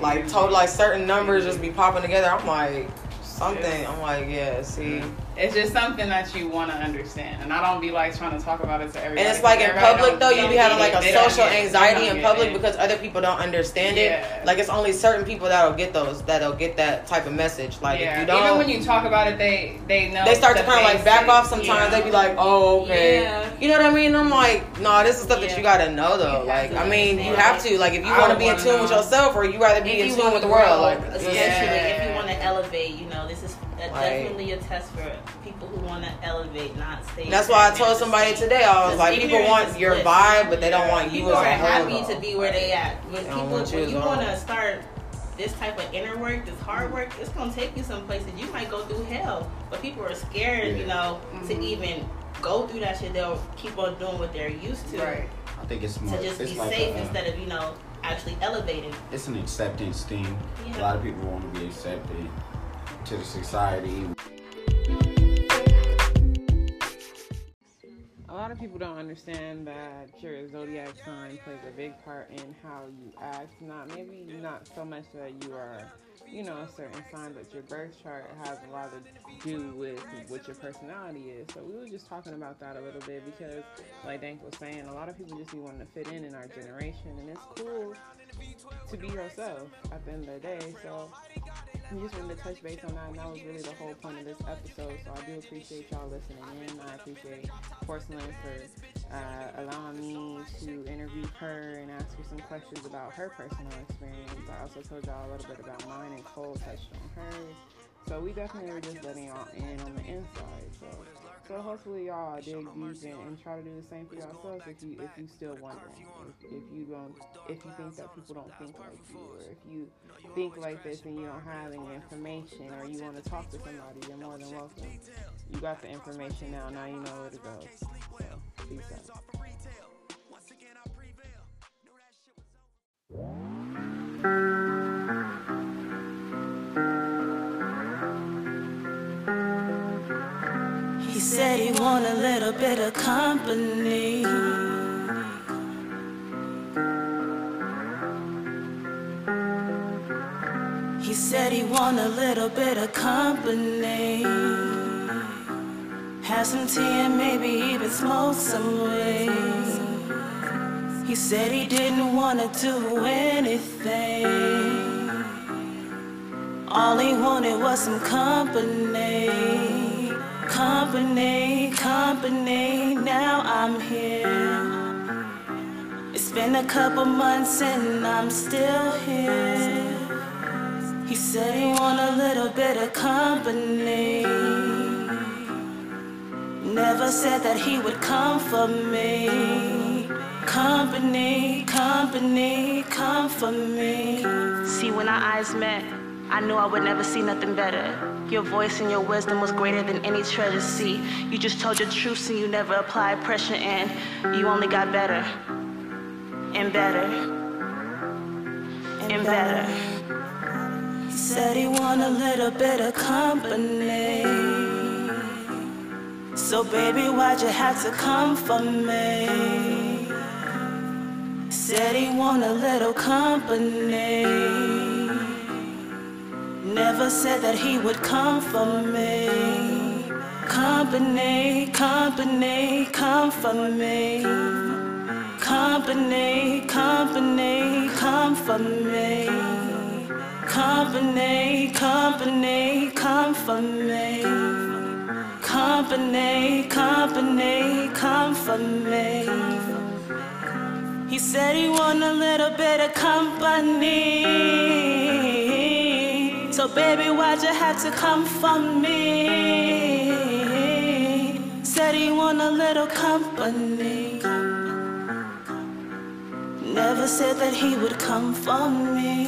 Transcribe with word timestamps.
like 0.00 0.28
told 0.28 0.50
like 0.50 0.68
certain 0.68 1.06
numbers 1.06 1.44
just 1.44 1.60
be 1.60 1.70
popping 1.70 2.02
together. 2.02 2.28
I'm 2.28 2.46
like, 2.46 2.88
something. 3.32 3.86
I'm 3.86 4.00
like, 4.00 4.28
yeah. 4.28 4.62
See, 4.62 5.02
It's 5.36 5.54
just 5.54 5.72
something 5.72 6.08
that 6.10 6.34
you 6.34 6.46
want 6.48 6.70
to 6.70 6.76
understand, 6.76 7.42
and 7.42 7.52
I 7.52 7.66
don't 7.66 7.80
be 7.80 7.90
like 7.90 8.16
trying 8.16 8.38
to 8.38 8.44
talk 8.44 8.62
about 8.62 8.82
it 8.82 8.92
to 8.92 8.98
everybody. 9.02 9.26
and 9.26 9.34
it's 9.34 9.42
like 9.42 9.60
in 9.60 9.70
public 9.76 10.18
though, 10.20 10.28
you 10.30 10.46
be 10.48 10.56
having 10.56 10.78
like 10.78 10.92
a 10.92 11.02
social 11.02 11.44
get 11.44 11.46
it. 11.46 11.50
They 11.50 11.64
anxiety 11.66 12.06
in 12.08 12.20
public 12.22 12.48
it. 12.48 12.52
because 12.52 12.76
other 12.76 12.96
people 12.98 13.20
don't 13.22 13.38
understand 13.40 13.96
Yeah. 13.96 14.40
it. 14.40 14.46
Like 14.46 14.58
it's 14.58 14.68
only 14.68 14.92
certain 14.92 15.24
people 15.24 15.48
that'll 15.48 15.72
get 15.72 15.92
those 15.94 16.22
that'll 16.22 16.52
get 16.52 16.76
that 16.76 17.06
type 17.06 17.26
of 17.26 17.32
message. 17.32 17.80
Like 17.80 18.00
yeah. 18.00 18.14
if 18.14 18.20
you 18.20 18.26
don't, 18.26 18.44
Even 18.44 18.58
when 18.58 18.68
you 18.68 18.84
talk 18.84 19.04
about 19.06 19.26
it, 19.26 19.38
they 19.38 19.78
they 19.88 20.10
know. 20.10 20.24
they 20.26 20.34
start 20.34 20.56
to 20.58 20.64
kind 20.64 20.78
of 20.80 20.84
like 20.84 21.02
back 21.04 21.26
off 21.28 21.46
sometimes. 21.48 21.90
Yeah. 21.92 21.98
They 21.98 22.02
be 22.04 22.10
like, 22.10 22.34
"Oh, 22.38 22.82
okay." 22.82 23.22
Yeah. 23.22 23.48
You 23.58 23.68
know 23.68 23.78
what 23.78 23.86
I 23.86 23.94
mean? 23.94 24.14
I'm 24.14 24.28
like, 24.28 24.80
"No, 24.80 25.02
this 25.02 25.16
is 25.16 25.22
stuff 25.22 25.40
that 25.40 25.56
you 25.56 25.62
gotta 25.62 25.90
know, 25.90 26.18
though. 26.18 26.44
Like, 26.46 26.72
I 26.74 26.86
mean, 26.88 27.18
you 27.18 27.34
have 27.34 27.62
to. 27.64 27.78
Like, 27.78 27.94
if 27.94 28.04
you 28.04 28.12
want 28.12 28.32
to 28.32 28.38
be 28.38 28.48
in 28.48 28.58
tune 28.58 28.80
with 28.82 28.90
yourself, 28.90 29.34
or 29.34 29.44
you 29.46 29.58
rather 29.60 29.82
be 29.82 30.00
in 30.00 30.14
tune 30.14 30.32
with 30.32 30.42
the 30.42 30.48
world, 30.48 30.82
like, 30.82 30.98
especially 30.98 31.38
if 31.38 32.04
you 32.08 32.11
elevate, 32.42 32.90
you 32.96 33.06
know, 33.06 33.26
this 33.28 33.42
is 33.42 33.54
a 33.80 33.88
Right. 33.90 34.20
definitely 34.22 34.52
a 34.52 34.56
test 34.58 34.90
for 34.92 35.10
people 35.44 35.68
who 35.68 35.80
want 35.86 36.04
to 36.04 36.10
elevate, 36.22 36.76
not 36.76 36.98
stay. 37.12 37.28
That's 37.30 37.48
why 37.48 37.66
I 37.66 37.68
told 37.68 37.96
stagnant. 37.96 37.98
somebody 37.98 38.34
today. 38.34 38.64
I 38.64 38.88
was 38.88 38.98
like, 38.98 39.18
people 39.20 39.42
want 39.44 39.68
is 39.70 39.78
your 39.78 39.96
vibe, 39.96 40.50
but 40.50 40.60
they 40.60 40.70
don't 40.70 40.88
want 40.88 41.06
you 41.12 41.20
People 41.22 41.32
as 41.36 41.38
are 41.38 41.44
happy 41.44 41.92
though. 42.02 42.14
to 42.14 42.20
be 42.20 42.34
where 42.34 42.52
they 42.52 42.72
at. 42.72 42.96
When 43.04 43.14
They 43.24 43.30
people, 43.30 43.46
want 43.46 43.72
you 43.72 43.80
when 43.80 43.90
you 43.90 43.96
want 43.98 44.20
to 44.22 44.36
start 44.36 44.82
this 45.36 45.52
type 45.54 45.78
of 45.78 45.92
inner 45.94 46.16
work, 46.18 46.44
this 46.44 46.58
hard 46.60 46.92
work, 46.92 47.08
it's 47.20 47.30
gonna 47.30 47.52
take 47.52 47.76
you 47.76 47.82
some 47.82 48.02
places. 48.06 48.28
You 48.36 48.46
might 48.52 48.70
go 48.70 48.82
through 48.82 49.04
hell, 49.04 49.50
but 49.70 49.80
people 49.80 50.04
are 50.04 50.14
scared, 50.14 50.76
you 50.76 50.86
know, 50.86 51.18
to 51.48 51.54
Mhm. 51.54 51.62
even 51.62 52.08
go 52.42 52.66
through 52.66 52.80
that 52.80 52.98
shit. 52.98 53.12
They'll 53.14 53.40
keep 53.56 53.78
on 53.78 53.94
doing 53.98 54.18
what 54.18 54.32
they're 54.32 54.48
used 54.50 54.88
to, 54.90 54.98
Right. 55.02 55.28
I 55.60 55.64
think 55.66 55.82
it's 55.84 56.00
more. 56.00 56.16
to 56.16 56.22
just 56.22 56.40
it's 56.40 56.52
be 56.52 56.58
like 56.58 56.72
safe 56.72 56.94
a, 56.96 56.98
instead 57.00 57.26
of 57.28 57.38
you 57.38 57.46
know 57.46 57.72
actually 58.02 58.36
elevating. 58.40 58.92
It's 59.10 59.28
an 59.28 59.36
acceptance 59.36 60.04
thing. 60.04 60.38
Yeah. 60.66 60.78
A 60.78 60.80
lot 60.80 60.96
of 60.96 61.02
people 61.02 61.22
want 61.28 61.52
to 61.52 61.60
be 61.60 61.66
accepted 61.66 62.28
to 63.06 63.16
the 63.16 63.24
society. 63.24 64.06
A 68.32 68.34
lot 68.34 68.50
of 68.50 68.58
people 68.58 68.78
don't 68.78 68.96
understand 68.96 69.66
that 69.66 70.08
your 70.22 70.48
zodiac 70.48 70.94
sign 71.04 71.38
plays 71.44 71.58
a 71.68 71.76
big 71.76 71.92
part 72.02 72.30
in 72.30 72.54
how 72.62 72.84
you 72.98 73.12
act. 73.20 73.60
Not 73.60 73.88
maybe 73.88 74.26
not 74.40 74.66
so 74.74 74.86
much 74.86 75.04
that 75.12 75.44
you 75.44 75.52
are, 75.52 75.92
you 76.26 76.42
know, 76.42 76.56
a 76.56 76.68
certain 76.74 77.04
sign, 77.14 77.34
but 77.34 77.52
your 77.52 77.62
birth 77.64 78.02
chart 78.02 78.30
has 78.42 78.56
a 78.66 78.72
lot 78.72 78.90
to 78.90 79.46
do 79.46 79.74
with 79.76 80.02
what 80.28 80.46
your 80.46 80.56
personality 80.56 81.28
is. 81.28 81.46
So 81.52 81.62
we 81.62 81.76
were 81.78 81.86
just 81.86 82.08
talking 82.08 82.32
about 82.32 82.58
that 82.60 82.76
a 82.76 82.80
little 82.80 83.02
bit 83.02 83.22
because, 83.26 83.64
like 84.06 84.22
Dank 84.22 84.42
was 84.42 84.54
saying, 84.58 84.86
a 84.88 84.94
lot 84.94 85.10
of 85.10 85.18
people 85.18 85.36
just 85.36 85.52
be 85.52 85.58
wanting 85.58 85.80
to 85.80 85.92
fit 85.92 86.08
in 86.08 86.24
in 86.24 86.34
our 86.34 86.46
generation, 86.46 87.10
and 87.18 87.28
it's 87.28 87.46
cool 87.56 87.92
to 88.90 88.96
be 88.96 89.08
yourself 89.08 89.68
at 89.92 90.06
the 90.06 90.12
end 90.12 90.26
of 90.26 90.32
the 90.32 90.40
day. 90.40 90.74
So 90.82 91.10
we 91.94 92.02
just 92.02 92.18
wanted 92.18 92.36
to 92.36 92.42
touch 92.42 92.62
base 92.62 92.78
on 92.84 92.94
that, 92.94 93.08
and 93.08 93.18
that 93.18 93.30
was 93.30 93.42
really 93.42 93.60
the 93.60 93.72
whole 93.72 93.94
point 93.94 94.18
of 94.18 94.24
this 94.24 94.38
episode. 94.48 94.98
So 95.04 95.12
I 95.12 95.26
do 95.26 95.38
appreciate 95.38 95.90
y'all 95.90 96.08
listening 96.08 96.38
in. 96.68 96.80
I 96.80 96.94
appreciate 96.94 97.50
Porcelain 97.86 98.20
for 98.42 99.14
uh, 99.14 99.62
allowing 99.62 100.00
me 100.00 100.38
to 100.60 100.86
interview 100.86 101.26
her 101.38 101.80
and 101.82 101.90
ask 101.90 102.16
her 102.16 102.24
some 102.28 102.38
questions 102.40 102.86
about 102.86 103.12
her 103.12 103.30
personal 103.36 103.72
experience. 103.88 104.48
I 104.48 104.62
also 104.62 104.80
told 104.80 105.06
y'all 105.06 105.28
a 105.28 105.32
little 105.32 105.48
bit 105.48 105.60
about 105.60 105.86
mine, 105.88 106.12
and 106.12 106.24
Cole 106.24 106.56
touched 106.64 106.88
on 106.94 107.24
hers. 107.24 107.54
So 108.08 108.20
we 108.20 108.32
definitely 108.32 108.72
were 108.72 108.80
just 108.80 109.04
letting 109.04 109.26
y'all 109.26 109.48
in 109.54 109.80
on 109.80 109.94
the 109.94 110.04
inside. 110.04 110.68
So, 110.80 110.86
so 111.48 111.60
hopefully 111.60 112.06
y'all 112.06 112.36
dig 112.40 112.44
deep 112.44 112.66
and, 113.04 113.26
and 113.26 113.42
try 113.42 113.56
to 113.56 113.62
do 113.62 113.74
the 113.80 113.86
same 113.86 114.06
for 114.06 114.14
yourselves 114.14 114.62
if 114.66 114.82
you 114.82 114.96
if 115.00 115.10
you 115.16 115.26
still 115.26 115.56
wondering 115.60 115.92
if, 116.44 116.52
if 116.52 116.62
you 116.72 116.84
don't 116.84 117.14
if 117.48 117.64
you 117.64 117.70
think 117.76 117.96
that 117.96 118.14
people 118.14 118.34
don't 118.34 118.52
think 118.58 118.78
like 118.78 118.98
you 119.10 119.18
or 119.18 119.38
if 119.40 119.58
you 119.70 119.88
think 120.34 120.56
like 120.56 120.82
this 120.82 121.02
and 121.04 121.18
you 121.18 121.26
don't 121.26 121.44
have 121.44 121.72
any 121.72 121.94
information 121.94 122.70
or 122.80 122.88
you 122.88 123.02
want 123.02 123.22
to 123.22 123.30
talk 123.30 123.50
to 123.50 123.58
somebody, 123.58 124.00
you're 124.08 124.16
more 124.16 124.38
than 124.38 124.50
welcome. 124.50 124.86
You 125.50 125.58
got 125.60 125.82
the 125.82 125.88
information 125.88 126.52
now. 126.52 126.68
Now 126.70 126.86
you 126.86 127.00
know 127.00 127.20
where 127.20 127.30
to 127.30 127.38
go. 127.38 127.60
So 128.18 128.26
peace 128.68 128.92
out. 134.64 134.81
Said 141.22 141.60
he 141.60 141.70
want 141.80 142.04
a 142.04 142.14
little 142.14 142.52
bit 142.52 142.80
of 142.80 142.92
company. 142.94 144.24
He 151.00 151.14
said 151.14 151.52
he 151.52 151.62
want 151.62 152.00
a 152.00 152.08
little 152.08 152.48
bit 152.48 152.76
of 152.76 152.92
company. 152.92 154.24
Have 156.24 156.44
some 156.44 156.66
tea 156.66 156.80
and 156.80 157.16
maybe 157.16 157.48
even 157.72 157.88
smoke 157.88 158.34
some 158.34 158.82
weed. 158.82 159.30
He 161.06 161.14
said 161.14 161.52
he 161.52 161.66
didn't 161.66 162.16
wanna 162.16 162.50
do 162.60 163.04
anything. 163.06 164.26
All 166.68 166.98
he 166.98 167.12
wanted 167.14 167.60
was 167.60 167.78
some 167.78 168.00
company. 168.00 169.71
Company. 170.52 171.70
Company, 171.70 172.94
now 172.94 173.40
I'm 173.44 173.80
here. 173.80 175.24
It's 176.12 176.30
been 176.30 176.56
a 176.56 176.64
couple 176.64 177.06
months 177.06 177.62
and 177.62 178.06
I'm 178.06 178.30
still 178.30 178.90
here. 179.06 179.96
He 181.08 181.16
said 181.16 181.54
he 181.54 181.66
want 181.80 181.98
a 182.00 182.12
little 182.16 182.50
bit 182.50 182.76
of 182.76 182.92
company. 182.92 184.24
Never 186.82 187.08
said 187.10 187.40
that 187.46 187.58
he 187.58 187.78
would 187.78 188.00
come 188.00 188.38
for 188.38 188.68
me. 188.68 190.08
Company, 190.44 191.64
company, 191.64 192.82
come 192.90 193.28
for 193.30 193.52
me. 193.52 194.22
See, 194.66 194.90
when 194.90 195.08
our 195.08 195.22
eyes 195.34 195.54
met, 195.54 195.82
I 196.30 196.40
knew 196.40 196.56
I 196.56 196.66
would 196.66 196.82
never 196.82 197.04
see 197.04 197.22
nothing 197.22 197.54
better. 197.54 198.11
Your 198.32 198.42
voice 198.42 198.80
and 198.80 198.90
your 198.90 199.00
wisdom 199.00 199.42
was 199.42 199.52
greater 199.52 199.82
than 199.82 200.02
any 200.06 200.22
treasure. 200.22 200.62
See, 200.62 200.96
you 201.30 201.36
just 201.36 201.60
told 201.60 201.78
your 201.78 201.90
truths 201.90 202.30
and 202.30 202.38
you 202.38 202.48
never 202.48 202.72
applied 202.76 203.22
pressure, 203.22 203.56
and 203.56 203.90
you 204.34 204.48
only 204.48 204.66
got 204.66 204.90
better 204.90 205.22
and 206.54 206.72
better 206.72 207.04
and 209.12 209.26
better. 209.26 209.66
He 211.10 211.12
said 211.12 211.58
he 211.58 211.66
want 211.66 212.00
a 212.00 212.08
little 212.08 212.50
bit 212.50 212.80
of 212.80 212.94
company. 212.94 214.24
So 216.34 216.64
baby, 216.64 217.10
why'd 217.10 217.42
you 217.42 217.48
have 217.48 217.82
to 217.84 217.90
come 217.90 218.34
for 218.34 218.60
me? 218.60 220.08
Said 221.50 221.94
he 221.94 222.08
want 222.16 222.44
a 222.44 222.52
little 222.54 222.94
company. 222.94 224.81
Never 226.74 227.10
said 227.10 227.42
that 227.42 227.54
he 227.54 227.78
would 227.78 227.96
come 227.96 228.40
for 228.40 228.82
me. 228.82 229.28
Company, 230.46 231.66
company, 231.66 232.86
come 232.86 233.30
for 233.30 233.52
me. 233.52 234.22
Company, 235.38 236.62
company, 236.66 237.90
come 237.90 238.34
for 238.34 238.58
me. 238.58 239.28
Company, 240.46 241.70
company, 241.74 242.90
come 242.92 243.34
for 243.34 243.60
me. 243.60 244.22
Company, 245.42 246.64
company, 246.68 247.90
come 247.92 248.34
for 248.34 248.56
me. 248.56 249.28
He 251.10 251.18
said 251.18 251.54
he 251.54 251.68
want 251.68 252.02
a 252.02 252.12
little 252.14 252.56
bit 252.56 252.80
of 252.80 252.94
company. 252.94 254.22
So 256.62 256.68
baby, 256.68 257.10
why'd 257.10 257.42
you 257.42 257.48
have 257.48 257.82
to 257.82 257.90
come 257.90 258.24
for 258.24 258.56
me? 258.56 259.26
Said 261.64 261.96
he 261.96 262.12
want 262.12 262.40
a 262.40 262.50
little 262.52 262.86
company. 262.86 264.20
Never 266.62 267.08
said 267.08 267.34
that 267.38 267.52
he 267.52 267.76
would 267.76 267.98
come 267.98 268.32
for 268.32 268.70
me. 268.70 269.26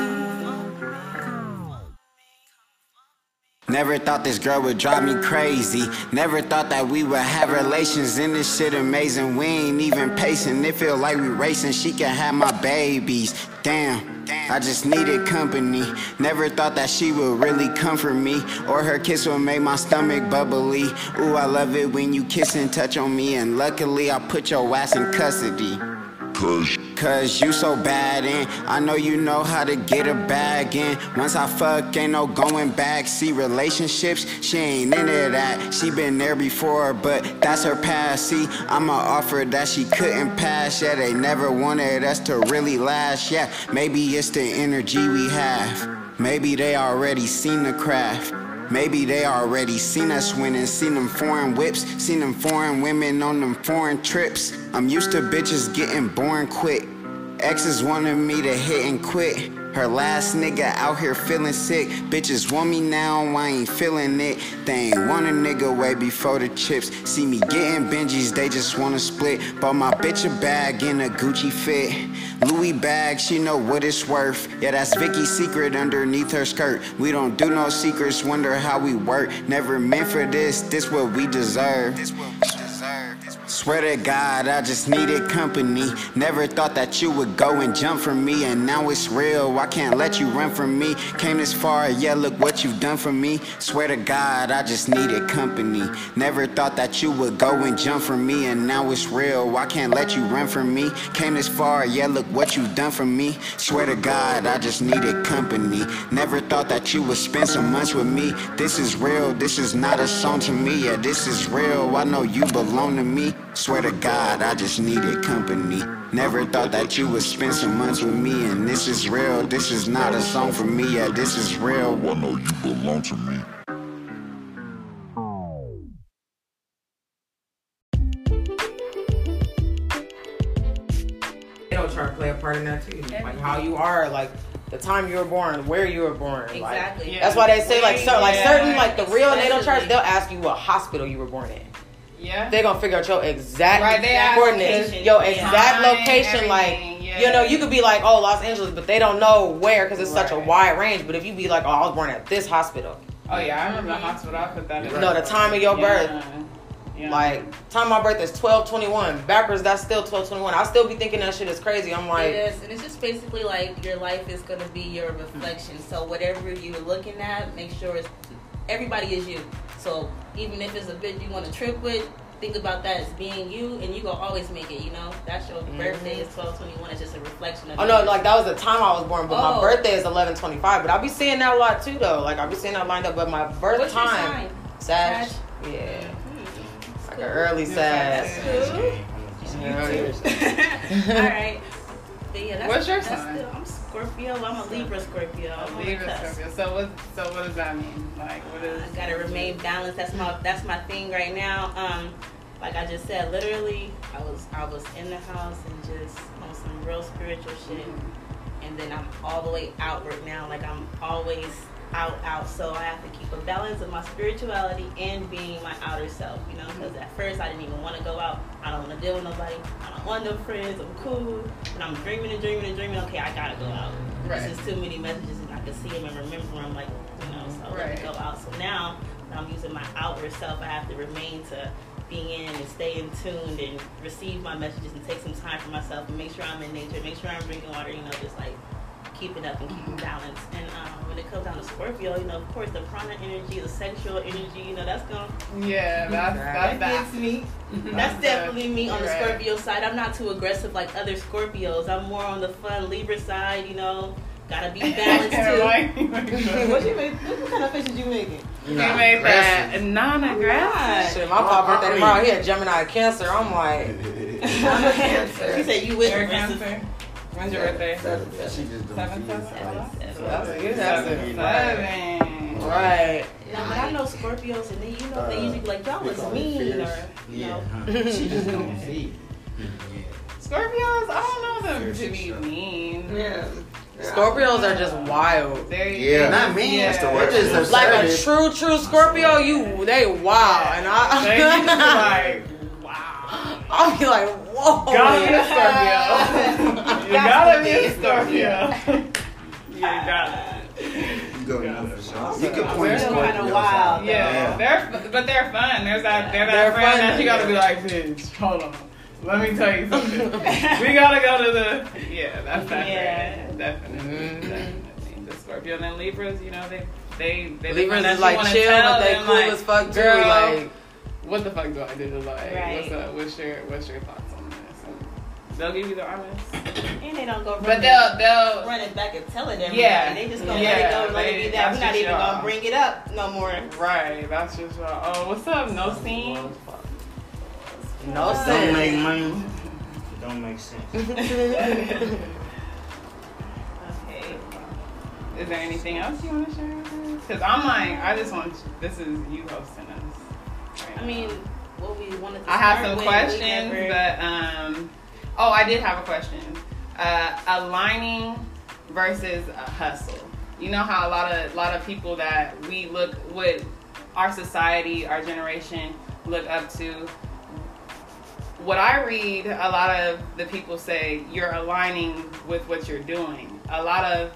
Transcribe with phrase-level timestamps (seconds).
[3.69, 5.89] Never thought this girl would drive me crazy.
[6.13, 8.19] Never thought that we would have relations.
[8.19, 9.37] And this shit amazing.
[9.37, 10.63] We ain't even pacing.
[10.65, 11.73] It feel like we racing.
[11.73, 13.49] She can have my babies.
[13.63, 14.15] Damn.
[14.51, 15.85] I just needed company.
[16.19, 18.43] Never thought that she would really comfort me.
[18.69, 20.85] Or her kiss would make my stomach bubbly.
[21.19, 23.37] Ooh, I love it when you kiss and touch on me.
[23.37, 25.79] And luckily, I put your ass in custody.
[26.35, 30.77] Cause, Cause you so bad and I know you know how to get a bag
[30.77, 30.99] in.
[31.17, 33.07] Once I fuck, ain't no going back.
[33.07, 35.75] See relationships, she ain't into that.
[35.75, 38.27] She been there before, but that's her past.
[38.27, 40.83] See, I'm a offer that she couldn't pass.
[40.83, 43.31] Yeah, they never wanted us to really last.
[43.31, 46.19] Yeah, maybe it's the energy we have.
[46.19, 48.44] Maybe they already seen the craft.
[48.71, 53.41] Maybe they already seen us winning, seen them foreign whips, seen them foreign women on
[53.41, 54.57] them foreign trips.
[54.73, 56.87] I'm used to bitches getting born quick.
[57.41, 59.51] Exes wanted me to hit and quit.
[59.75, 61.89] Her last nigga out here feeling sick.
[62.09, 64.39] Bitches want me now, I ain't feeling it.
[64.65, 66.93] They ain't want a nigga way before the chips.
[67.11, 69.41] See me getting Benjis, they just wanna split.
[69.61, 71.93] Bought my bitch a bag in a Gucci fit.
[72.49, 74.49] Louis bag, she know what it's worth.
[74.61, 76.81] Yeah, that's Vicky's secret underneath her skirt.
[77.01, 79.31] We don't do no secrets, wonder how we work.
[79.49, 81.99] Never meant for this, this what we deserve.
[83.55, 85.89] Swear to God, I just needed company.
[86.17, 89.57] Never thought that you would go and jump for me, and now it's real.
[89.61, 90.97] I can't let you run from me.
[91.19, 93.39] Came this far, yeah, look what you've done for me.
[93.61, 95.89] Swear to God, I just needed company.
[96.17, 99.57] Never thought that you would go and jump for me, and now it's real.
[99.57, 100.91] I can't let you run from me.
[101.15, 103.39] Came this far, yeah, look what you've done for me.
[103.57, 105.85] Swear to God, I just needed company.
[106.11, 108.33] Never thought that you would spend some months with me.
[108.57, 110.87] This is real, this is not a song to me.
[110.87, 111.95] Yeah, this is real.
[111.97, 113.33] I know you belong to me.
[113.55, 115.83] Swear to God, I just needed company.
[116.13, 119.47] Never thought that you would spend some months with me, and this is real.
[119.47, 120.97] This is not a song for me.
[120.97, 121.99] Yeah, this is real.
[122.05, 123.39] Oh, I know you belong to me.
[131.71, 133.01] natal chart play a part in that too.
[133.23, 134.31] Like how you are, like
[134.71, 136.47] the time you were born, where you were born.
[136.61, 137.13] like- Exactly.
[137.15, 137.21] Yeah.
[137.21, 138.51] that's why they say like so, like Yeah.
[138.53, 141.51] certain like the real natal Especially- charts, they'll ask you what hospital you were born
[141.51, 141.63] in.
[142.25, 142.49] Yeah.
[142.51, 145.05] They're gonna figure out your exact Right, coordinates, location.
[145.05, 145.29] your Yeah.
[145.31, 146.49] exact Time, location.
[146.49, 147.21] Like yeah.
[147.21, 150.01] you know, you could be like, oh, Los Angeles, but they don't know where because
[150.01, 151.07] it's such a wide range.
[151.07, 152.99] But if you be like, oh, I was born at this hospital,
[153.31, 154.37] Oh yeah, I remember the hospital.
[154.37, 155.01] I put that in.
[155.01, 156.11] no, the time of your birth.
[156.11, 156.23] Yeah.
[156.97, 157.11] Yeah.
[157.11, 159.21] Like time of my birth is twelve twenty one.
[159.27, 160.55] Backwards, that's still twelve twenty one.
[160.55, 161.93] I still be thinking that shit is crazy.
[161.93, 165.11] I'm like, it is, and it's just basically like your life is gonna be your
[165.13, 165.77] reflection.
[165.81, 168.09] So whatever you're looking at, make sure it's
[168.69, 169.41] everybody is you.
[169.79, 172.09] So even if it's a bitch you want to trip with,
[172.41, 174.81] think about that as being you, and you gonna always make it.
[174.85, 176.91] You know, that's your birthday is twelve twenty one.
[176.91, 177.79] It's just a reflection of.
[177.81, 179.61] Oh no, like that was the time I was born, but my Oh.
[179.61, 180.83] birthday is eleven twenty five.
[180.83, 182.23] But I'll be seeing that a lot too, though.
[182.23, 183.15] Like I'll be seeing that lined up.
[183.17, 185.73] But my birth What's time, Sash, Sag, Sag?
[185.73, 187.09] yeah, Hmm.
[187.11, 188.71] like an early Sash.
[188.71, 188.93] Cool.
[189.61, 191.15] Yeah, yeah.
[191.15, 191.61] All right.
[192.33, 193.47] But yeah, that's, What's your that's sign?
[193.95, 194.35] Scorpio.
[194.35, 195.55] I'm a Libra Scorpio.
[195.55, 196.19] I'm the Libra.
[196.19, 196.51] Scorpio.
[196.51, 196.91] So what?
[197.15, 198.11] So what does that mean?
[198.19, 198.83] Like what is?
[198.83, 199.97] I gotta remain balanced.
[199.97, 201.73] That's my that's my thing right now.
[201.77, 202.13] Um,
[202.61, 206.53] like I just said, literally, I was I was in the house and just on
[206.57, 207.87] some real spiritual shit,
[208.63, 210.49] and then I'm all the way outward now.
[210.49, 211.47] Like I'm always
[211.95, 212.49] out, out.
[212.49, 216.39] So I have to keep a balance of my spirituality and being my outer self.
[216.51, 218.41] You know, because at first I didn't even want to go out.
[218.63, 219.55] I don't want to deal with nobody.
[219.83, 220.81] I don't want no friends.
[220.81, 221.43] I'm cool,
[221.75, 222.99] and I'm dreaming and dreaming and dreaming.
[223.05, 223.93] Okay, I gotta go out.
[224.27, 224.43] Right.
[224.43, 226.75] This is too many messages, and I can see them and remember them.
[226.75, 227.97] Like you know, so let Right.
[227.97, 228.39] me go out.
[228.43, 228.99] So now
[229.33, 231.71] I'm using my outward self, I have to remain to
[232.09, 235.71] being in and stay in tuned and receive my messages and take some time for
[235.71, 238.39] myself and make sure I'm in nature, make sure I'm drinking water, you know, just
[238.39, 238.53] like
[239.15, 240.43] keep it up and keep it balanced.
[240.53, 243.61] And um, when it comes down to Scorpio, you know, of course, the prana energy,
[243.61, 245.29] the sexual energy, you know, that's gonna
[245.67, 247.05] Yeah, that's that that's that.
[247.05, 247.45] gets me.
[247.73, 249.25] That's That's definitely me on the right.
[249.25, 249.83] Scorpio side.
[249.85, 251.89] I'm not too aggressive like other Scorpios.
[251.89, 254.15] I'm more on the fun Libra side, you know.
[254.49, 255.65] Gotta be balanced too.
[255.65, 255.97] Like,
[256.71, 257.15] what you make?
[257.15, 258.41] What kind of faces you making?
[258.69, 261.17] You made that non-aggressive.
[261.21, 262.23] Shit, my pop birthday tomorrow.
[262.25, 263.27] He had Gemini Cancer.
[263.29, 263.89] I'm like,
[264.43, 265.57] I'm a cancer.
[265.57, 266.29] He said you with You're a.
[266.29, 266.81] Cancer.
[267.35, 267.99] When's your birthday?
[268.01, 268.71] Seven, She seven.
[268.71, 270.15] just don't Seven, see seven, seven.
[270.15, 271.35] so that's a good Seven.
[271.37, 272.59] Seven.
[272.61, 273.25] Right.
[273.51, 276.03] Yeah, but I know Scorpios, and they, you know, they Uh, usually be like, y'all
[276.03, 276.85] we was mean, or you
[277.29, 277.63] Yeah, know.
[277.73, 277.87] huh.
[278.11, 279.13] she just don't see.
[279.59, 279.67] Yeah.
[280.41, 282.41] Scorpios, I don't know them Fierce to be stuff.
[282.45, 283.17] mean.
[283.17, 283.45] Yeah.
[284.01, 285.69] Scorpios are just wild.
[285.71, 286.29] They're, Yeah.
[286.31, 286.93] Not mean, Yeah.
[286.93, 287.33] that's the word.
[287.33, 290.87] They're just Like a true, true Scorpio, you they wild, and
[291.27, 292.43] They just I, like,
[292.83, 293.59] wow.
[293.71, 294.85] I'll be like, whoa.
[294.93, 296.94] Gotta be a Scorpio.
[297.15, 298.75] You gotta be a Scorpio.
[299.75, 301.71] you got You go Yeah.
[301.83, 302.51] enough for sure.
[302.51, 304.05] You You can They're kinda wild.
[304.05, 304.57] Yeah, Yeah.
[304.57, 305.85] they're but they're fun.
[305.85, 307.49] There's that they're that They're friend fun, that you gotta yeah.
[307.49, 308.75] be like, bitch, hold on.
[309.23, 310.21] Let me tell you something.
[310.81, 313.35] we gotta go to the yeah, that's that Yeah.
[313.47, 313.59] friend.
[313.59, 314.41] Definitely, Mhm.
[314.43, 315.25] definitely.
[315.27, 316.87] The Scorpio and then Libras, you know, they
[317.19, 319.87] they they Libras friend that is you like chill, but they cool like, as fuck
[319.89, 319.93] too.
[320.03, 320.69] girl, Like,
[321.25, 322.19] what the fuck do I do?
[322.21, 322.81] Like, Right.
[322.83, 323.15] what's up?
[323.15, 324.33] What's your what's your thoughts on this?
[324.33, 324.34] And
[325.59, 326.55] they'll give you the honest,
[327.03, 329.55] And they don't go run but it, they'll they'll run it back and tell it
[329.55, 329.79] everybody.
[329.81, 330.15] Yeah.
[330.15, 331.53] They just gonna Yeah, let it go and let it be that.
[331.53, 332.31] that's We're not even y'all.
[332.33, 333.53] gonna bring it up no more.
[333.79, 334.27] right.
[334.29, 335.71] That's just uh, oh, what's up?
[335.73, 336.35] No scene.
[338.09, 339.31] no scene Don't make money.
[339.33, 340.83] It don't make sense.
[344.09, 344.37] Okay.
[345.39, 346.77] Is there anything else you want to share?
[347.27, 348.55] Because I'm like, I just want.
[348.81, 350.03] This is you hosting us.
[350.89, 351.29] right I mean,
[351.79, 354.91] what we wanted to I have some with, questions, but um,
[355.39, 356.41] oh, I did have a question.
[356.99, 358.35] Uh, aligning
[358.91, 360.19] versus a hustle.
[360.61, 363.67] You know how a lot of lot of people that we look with
[364.17, 365.95] our society, our generation
[366.27, 367.07] look up to.
[368.65, 373.61] What I read, a lot of the people say you're aligning with what you're doing.
[373.69, 374.33] A lot of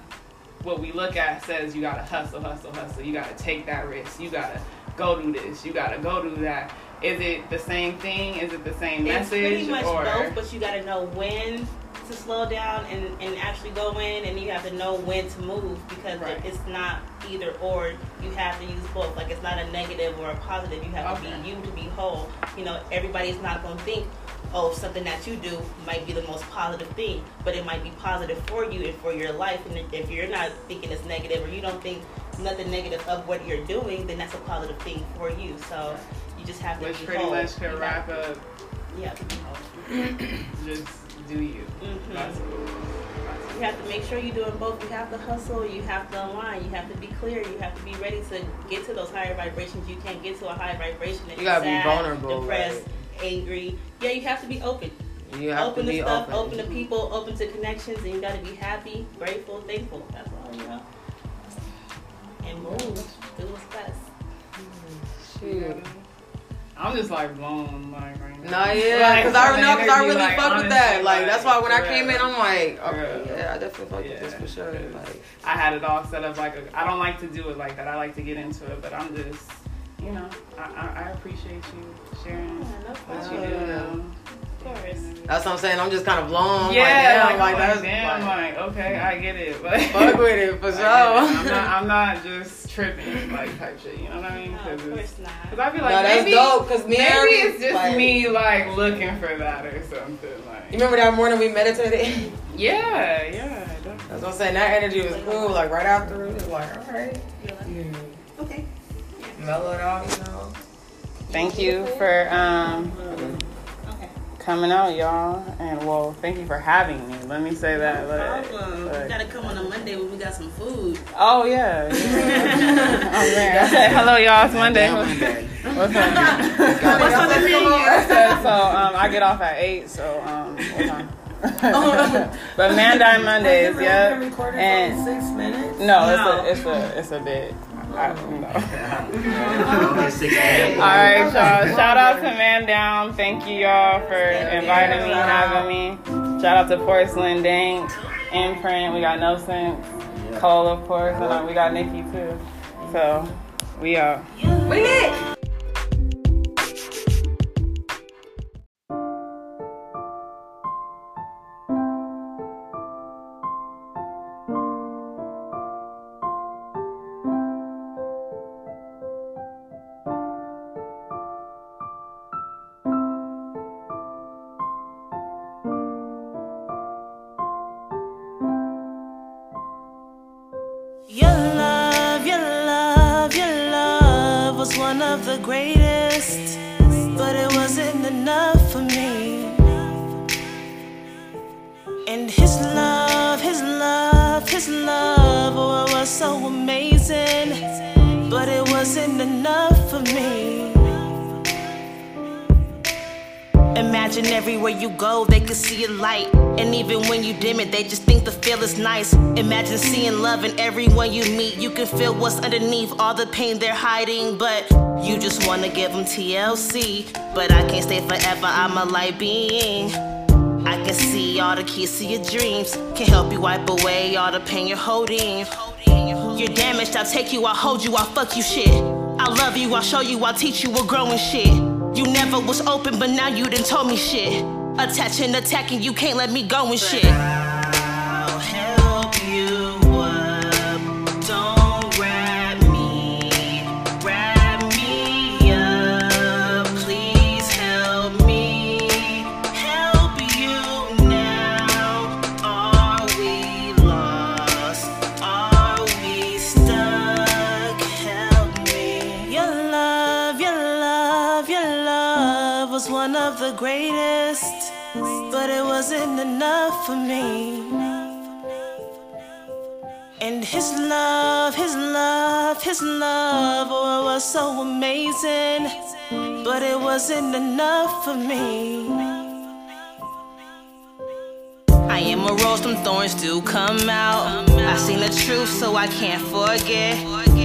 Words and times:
what 0.64 0.80
we 0.80 0.92
look 0.92 1.16
at 1.16 1.44
says 1.44 1.74
you 1.74 1.80
gotta 1.80 2.02
hustle, 2.02 2.40
hustle, 2.40 2.72
hustle. 2.72 3.02
You 3.02 3.12
gotta 3.12 3.34
take 3.36 3.64
that 3.66 3.88
risk. 3.88 4.20
You 4.20 4.28
gotta 4.28 4.60
go 4.96 5.22
do 5.22 5.32
this. 5.32 5.64
You 5.64 5.72
gotta 5.72 5.98
go 5.98 6.22
do 6.22 6.34
that. 6.42 6.74
Is 7.02 7.20
it 7.20 7.48
the 7.50 7.58
same 7.58 7.96
thing? 7.98 8.36
Is 8.36 8.52
it 8.52 8.64
the 8.64 8.74
same 8.74 9.06
It's 9.06 9.30
message? 9.30 9.40
pretty 9.40 9.68
much 9.70 9.84
or 9.84 10.02
both, 10.04 10.34
but 10.34 10.52
you 10.52 10.58
gotta 10.58 10.84
know 10.84 11.04
when 11.14 11.66
to 12.08 12.12
slow 12.14 12.48
down 12.48 12.86
and, 12.86 13.06
and 13.20 13.36
actually 13.38 13.70
go 13.70 13.96
in, 13.98 14.24
and 14.24 14.40
you 14.40 14.50
have 14.50 14.66
to 14.66 14.74
know 14.74 14.94
when 14.94 15.28
to 15.28 15.42
move 15.42 15.78
because 15.88 16.18
Right. 16.20 16.42
it's 16.44 16.58
not 16.66 17.00
either 17.30 17.52
or. 17.60 17.92
You 18.22 18.30
have 18.32 18.58
to 18.58 18.64
use 18.64 18.82
both. 18.94 19.14
Like 19.16 19.30
it's 19.30 19.42
not 19.42 19.58
a 19.58 19.70
negative 19.70 20.18
or 20.18 20.30
a 20.30 20.36
positive. 20.36 20.82
You 20.82 20.90
have 20.92 21.22
to 21.22 21.22
be 21.42 21.48
you 21.48 21.54
to 21.62 21.70
be 21.72 21.82
whole. 21.96 22.28
You 22.56 22.64
know, 22.64 22.80
everybody's 22.90 23.40
not 23.40 23.62
gonna 23.62 23.78
think. 23.82 24.06
Oh, 24.54 24.72
something 24.72 25.04
that 25.04 25.26
you 25.26 25.36
do 25.36 25.60
might 25.86 26.06
be 26.06 26.14
the 26.14 26.22
most 26.22 26.42
positive 26.50 26.88
thing, 26.92 27.22
but 27.44 27.54
it 27.54 27.66
might 27.66 27.82
be 27.84 27.90
positive 27.90 28.38
for 28.46 28.64
you 28.64 28.86
and 28.86 28.94
for 29.00 29.12
your 29.12 29.30
life. 29.32 29.60
And 29.66 29.76
if 29.92 30.10
you're 30.10 30.26
not 30.28 30.50
thinking 30.68 30.90
it's 30.90 31.04
negative 31.04 31.46
or 31.46 31.50
you 31.50 31.60
don't 31.60 31.82
think 31.82 32.02
nothing 32.40 32.70
negative 32.70 33.06
of 33.08 33.28
what 33.28 33.46
you're 33.46 33.62
doing, 33.66 34.06
then 34.06 34.16
that's 34.16 34.32
a 34.32 34.38
positive 34.38 34.78
thing 34.78 35.04
for 35.18 35.28
you. 35.28 35.54
So 35.68 35.94
just 36.48 36.60
have 36.62 36.78
to 36.80 36.86
which 36.86 36.98
be 37.00 37.06
pretty 37.06 37.22
whole. 37.22 37.34
much 37.34 37.54
can 37.56 37.70
You 37.72 37.76
wrap 37.78 38.08
have- 38.08 38.18
up 38.30 38.38
You 38.96 39.04
have 39.04 39.18
to 39.18 40.44
just 40.64 40.88
do 41.28 41.40
you. 41.40 41.64
Mhm. 41.82 42.12
That's 42.14 42.38
cool. 42.38 42.66
You 43.58 43.64
have 43.64 43.82
to 43.82 43.88
make 43.88 44.02
sure 44.04 44.18
you're 44.18 44.34
doing 44.34 44.56
both. 44.58 44.82
You 44.82 44.88
have 44.90 45.10
to 45.10 45.18
hustle, 45.18 45.66
you 45.66 45.82
have 45.82 46.10
to 46.12 46.26
align, 46.26 46.64
you 46.64 46.70
have 46.70 46.90
to 46.90 46.96
be 46.98 47.08
clear, 47.20 47.42
you 47.42 47.58
have 47.58 47.74
to 47.76 47.82
be 47.82 47.94
ready 47.96 48.22
to 48.30 48.40
get 48.70 48.86
to 48.86 48.94
those 48.94 49.10
higher 49.10 49.34
vibrations. 49.34 49.88
You 49.88 49.96
can't 49.96 50.22
get 50.22 50.38
to 50.40 50.48
a 50.48 50.54
high 50.54 50.76
vibration 50.76 51.22
if 51.30 51.38
You 51.38 51.44
gotta 51.44 51.64
be 51.64 51.82
vulnerable, 51.82 52.40
depressed, 52.40 52.82
angry. 53.22 53.78
Yeah, 54.00 54.10
you 54.10 54.22
have 54.22 54.40
to 54.42 54.46
be 54.46 54.62
open. 54.62 54.90
You 55.38 55.50
have 55.50 55.68
open 55.68 55.84
to 55.86 55.92
to 55.92 55.96
be 55.98 56.02
stuff, 56.02 56.28
open. 56.28 56.34
open 56.34 56.58
to 56.58 56.64
people, 56.64 57.10
open 57.12 57.36
to 57.36 57.46
connections, 57.48 57.98
and 58.04 58.14
you 58.14 58.20
gotta 58.20 58.38
be 58.38 58.54
happy, 58.54 59.06
grateful, 59.18 59.60
thankful. 59.62 60.02
That's 60.12 60.30
all, 60.44 60.54
you 60.56 60.66
know. 60.66 60.80
And 62.46 62.62
move. 62.62 62.78
Do 63.38 63.46
what's 63.46 63.64
best. 63.74 64.00
Shoot. 65.40 65.84
I'm 66.78 66.96
just 66.96 67.10
like 67.10 67.34
blown 67.36 67.90
like 67.90 68.20
right 68.22 68.44
now. 68.44 68.66
No, 68.66 68.72
yeah, 68.72 68.98
Like, 69.08 69.24
because 69.24 69.34
I 69.34 69.52
from 69.52 69.60
know, 69.62 69.74
because 69.76 69.88
I 69.90 69.96
interview, 69.96 70.08
really 70.14 70.20
like, 70.22 70.36
fuck 70.36 70.56
with 70.58 70.68
that. 70.70 71.02
Like, 71.04 71.26
that's 71.26 71.44
why 71.44 71.58
when 71.58 71.72
I 71.72 71.80
for 71.80 71.86
came 71.86 72.08
in. 72.08 72.20
I'm 72.20 72.38
like, 72.38 72.80
okay, 72.86 73.24
real. 73.26 73.36
yeah, 73.36 73.54
I 73.54 73.58
definitely 73.58 73.86
fuck 73.86 74.04
with 74.04 74.20
this 74.20 74.34
for 74.34 74.46
sure. 74.46 74.72
Like, 74.72 75.22
I 75.44 75.50
had 75.50 75.72
it 75.74 75.82
all 75.82 76.04
set 76.04 76.22
up 76.24 76.38
like 76.38 76.56
a, 76.56 76.78
I 76.78 76.86
don't 76.86 77.00
like 77.00 77.18
to 77.20 77.26
do 77.26 77.48
it 77.50 77.58
like 77.58 77.76
that. 77.76 77.88
I 77.88 77.96
like 77.96 78.14
to 78.14 78.22
get 78.22 78.36
into 78.36 78.64
it, 78.66 78.80
but 78.80 78.92
I'm 78.94 79.14
just, 79.16 79.50
you 80.00 80.12
know, 80.12 80.28
I, 80.56 80.62
I, 80.62 81.02
I 81.02 81.10
appreciate 81.10 81.62
you 81.74 81.94
sharing 82.24 82.60
Yeah, 82.60 82.64
no 82.86 82.94
what 82.94 83.32
you 83.32 83.46
do. 83.48 83.66
Now. 83.66 84.04
Of 84.58 84.64
course. 84.64 84.98
that's 85.26 85.44
what 85.44 85.52
I'm 85.52 85.58
saying. 85.58 85.78
I'm 85.80 85.90
just 85.90 86.04
kind 86.04 86.20
of 86.20 86.28
blown. 86.28 86.72
Yeah, 86.74 86.82
like, 86.82 86.92
damn, 86.92 87.26
like, 87.26 87.38
like, 87.38 87.56
that's 87.56 87.82
damn, 87.82 88.26
like, 88.26 88.56
like, 88.56 88.68
okay, 88.70 88.98
I 88.98 89.18
get 89.20 89.36
it, 89.36 89.62
but 89.62 89.80
fuck 89.92 90.18
with 90.18 90.36
it 90.36 90.60
for 90.60 90.72
sure. 90.72 90.80
it. 90.80 90.84
I'm 90.84 91.44
not, 91.46 91.68
I'm 91.68 91.86
not 91.88 92.22
just 92.24 92.68
tripping 92.70 93.32
like 93.32 93.56
type 93.58 93.78
shit. 93.80 93.98
You 93.98 94.08
know 94.08 94.16
what 94.20 94.32
I 94.32 94.40
mean? 94.40 94.52
No, 94.52 94.58
Cause 94.58 94.72
of 94.80 94.86
it's, 94.98 95.12
course 95.14 95.18
not. 95.26 95.50
cause 95.50 95.58
I 95.58 95.70
be 95.70 95.78
like, 95.78 95.90
no, 95.94 96.02
that's 96.02 96.24
maybe, 96.24 96.30
dope. 96.32 96.68
Because 96.68 96.84
me 96.86 96.96
maybe 96.98 97.06
it's 97.06 97.60
just 97.60 97.74
like, 97.74 97.96
me 97.96 98.28
like 98.28 98.76
looking 98.76 99.16
for 99.20 99.36
that 99.36 99.64
or 99.66 99.82
something. 99.84 100.30
Like, 100.46 100.64
You 100.70 100.72
remember 100.78 100.96
that 100.96 101.14
morning 101.14 101.38
we 101.38 101.48
meditated? 101.48 102.32
yeah, 102.56 103.22
yeah. 103.24 103.64
definitely. 103.64 104.04
That's 104.08 104.22
what 104.22 104.24
I'm 104.24 104.32
saying. 104.32 104.54
That 104.54 104.82
energy 104.82 105.02
was 105.02 105.14
cool. 105.24 105.50
Like 105.50 105.70
right 105.70 105.86
after, 105.86 106.26
it 106.26 106.34
was 106.34 106.46
like, 106.48 106.76
all 106.88 106.92
right, 106.94 107.18
yeah. 107.44 107.84
Okay. 108.40 108.64
mellow 109.40 109.72
it 109.72 109.80
out, 109.80 110.10
you 110.18 110.24
know. 110.24 110.52
Thank 111.30 111.58
you 111.58 111.86
for 111.98 112.28
um, 112.32 112.90
Okay. 113.00 113.34
Coming 114.48 114.72
out, 114.72 114.96
y'all. 114.96 115.44
And 115.58 115.86
well, 115.86 116.14
thank 116.22 116.38
you 116.38 116.46
for 116.46 116.56
having 116.56 117.06
me. 117.06 117.18
Let 117.26 117.42
me 117.42 117.54
say 117.54 117.76
that. 117.76 118.08
But, 118.08 118.48
Problem. 118.50 118.88
but- 118.88 119.02
You 119.02 119.08
gotta 119.10 119.26
come 119.26 119.44
on 119.44 119.58
a 119.58 119.62
Monday 119.62 119.94
when 119.94 120.10
we 120.10 120.16
got 120.16 120.32
some 120.32 120.50
food. 120.52 120.98
oh 121.18 121.44
yeah. 121.44 121.92
yeah. 121.92 121.92
oh 123.12 123.34
man. 123.36 123.64
I 123.66 123.68
said, 123.70 123.88
hello, 123.92 124.16
y'all. 124.16 124.46
It's 124.46 124.54
Monday. 124.54 124.86
Down 124.86 125.06
Monday. 125.06 125.46
What's 125.64 125.94
up? 125.94 126.58
What's 127.00 127.14
on 127.14 127.28
the 127.28 127.40
menu? 127.44 128.42
So 128.42 128.48
um, 128.48 128.96
I 128.96 129.08
get 129.12 129.22
off 129.22 129.42
at 129.42 129.58
eight. 129.58 129.90
So 129.90 130.18
um, 130.22 130.56
what 130.56 130.86
time? 130.86 131.08
but 132.56 132.74
Mandine 132.74 133.24
Mondays, 133.24 133.76
yeah. 133.78 134.18
And 134.54 135.04
six 135.04 135.24
minutes. 135.36 135.78
no, 135.78 135.84
No. 136.16 136.44
it's 136.46 136.60
a 136.60 136.62
it's 136.62 136.64
a 136.64 136.98
it's 137.00 137.10
a 137.12 137.20
bit. 137.20 137.54
I, 137.98 138.14
no. 138.38 139.90
Only 139.90 140.10
six. 140.10 140.34
All 140.34 140.78
right, 140.78 141.24
y'all. 141.24 141.76
Shout 141.76 141.96
out 141.96 142.16
to 142.16 142.22
Man 142.22 142.66
Down. 142.66 143.12
Thank 143.14 143.48
you, 143.48 143.62
y'all, 143.62 144.00
for 144.06 144.14
inviting 144.14 145.02
me, 145.02 145.14
having 145.14 145.68
me. 145.68 145.98
Shout 146.40 146.56
out 146.56 146.68
to 146.68 146.78
Porcelain 146.78 147.42
Dank, 147.42 147.90
Imprint. 148.32 148.94
We 148.94 149.00
got 149.00 149.18
No 149.18 149.36
Sense, 149.36 149.84
Cole, 150.38 150.68
of 150.68 150.86
course, 150.86 151.16
and 151.16 151.24
uh, 151.24 151.44
we 151.46 151.54
got 151.54 151.72
Nikki 151.72 152.02
too. 152.12 152.38
So 152.92 153.28
we 153.80 153.96
out. 153.96 154.24
We 154.42 154.80
lit. 154.80 155.27
All 212.98 213.14
the 213.14 213.26
pain 213.26 213.58
they're 213.58 213.74
hiding. 213.74 214.38
But 214.38 214.70
you 215.02 215.18
just 215.18 215.46
wanna 215.46 215.68
give 215.68 215.92
them 215.92 216.04
TLC. 216.04 217.06
But 217.34 217.52
I 217.52 217.68
can't 217.68 217.84
stay 217.84 218.00
forever, 218.00 218.46
I'm 218.46 218.76
a 218.76 218.84
light 218.84 219.18
being. 219.18 219.92
I 220.66 220.76
can 220.84 220.94
see 220.94 221.40
all 221.40 221.56
the 221.56 221.64
keys 221.64 221.98
to 221.98 222.04
your 222.04 222.22
dreams. 222.24 222.72
Can 222.94 223.06
help 223.06 223.32
you 223.32 223.40
wipe 223.40 223.68
away 223.68 224.16
all 224.16 224.32
the 224.32 224.40
pain 224.40 224.66
you're 224.66 224.76
holding. 224.76 225.46
You're 225.86 226.54
damaged, 226.54 226.94
I'll 226.96 227.04
take 227.04 227.32
you, 227.32 227.44
I'll 227.46 227.54
hold 227.54 227.84
you, 227.84 227.94
I'll 227.96 228.04
fuck 228.06 228.36
you 228.36 228.42
shit. 228.42 228.68
I 228.68 229.26
love 229.28 229.56
you, 229.56 229.74
I'll 229.74 229.82
show 229.82 230.00
you, 230.00 230.22
I'll 230.24 230.34
teach 230.34 230.62
you, 230.62 230.70
we're 230.70 230.86
growing 230.86 231.18
shit. 231.18 231.46
You 231.96 232.04
never 232.04 232.38
was 232.38 232.60
open, 232.60 232.98
but 232.98 233.10
now 233.10 233.28
you 233.28 233.44
done 233.46 233.64
told 233.64 233.88
me 233.88 233.96
shit. 233.96 234.44
Attaching, 234.78 235.34
attacking, 235.34 235.82
you 235.82 235.92
can't 235.92 236.16
let 236.16 236.30
me 236.30 236.46
go 236.46 236.70
and 236.70 236.78
shit. 236.78 237.04
Wasn't 265.90 266.20
enough 266.20 266.84
for 266.84 266.96
me. 266.96 267.62
And 270.20 270.44
his 270.44 270.70
love, 270.78 271.54
his 271.54 271.74
love, 271.74 272.62
his 272.62 272.82
love, 272.82 273.68
oh, 273.70 274.02
it 274.02 274.04
was 274.04 274.22
so 274.22 274.60
amazing, 274.60 275.62
but 276.44 276.62
it 276.62 276.78
wasn't 276.78 277.34
enough 277.34 278.04
for 278.04 278.14
me. 278.14 278.86
I 281.88 282.00
am 282.00 282.20
a 282.26 282.34
rose, 282.44 282.60
some 282.60 282.76
thorns 282.84 283.14
do 283.14 283.40
come 283.40 283.88
out. 283.88 284.46
I 284.50 284.76
seen 284.76 285.00
the 285.00 285.08
truth, 285.24 285.48
so 285.48 285.74
I 285.74 285.86
can't 285.86 286.22
forget. 286.22 286.98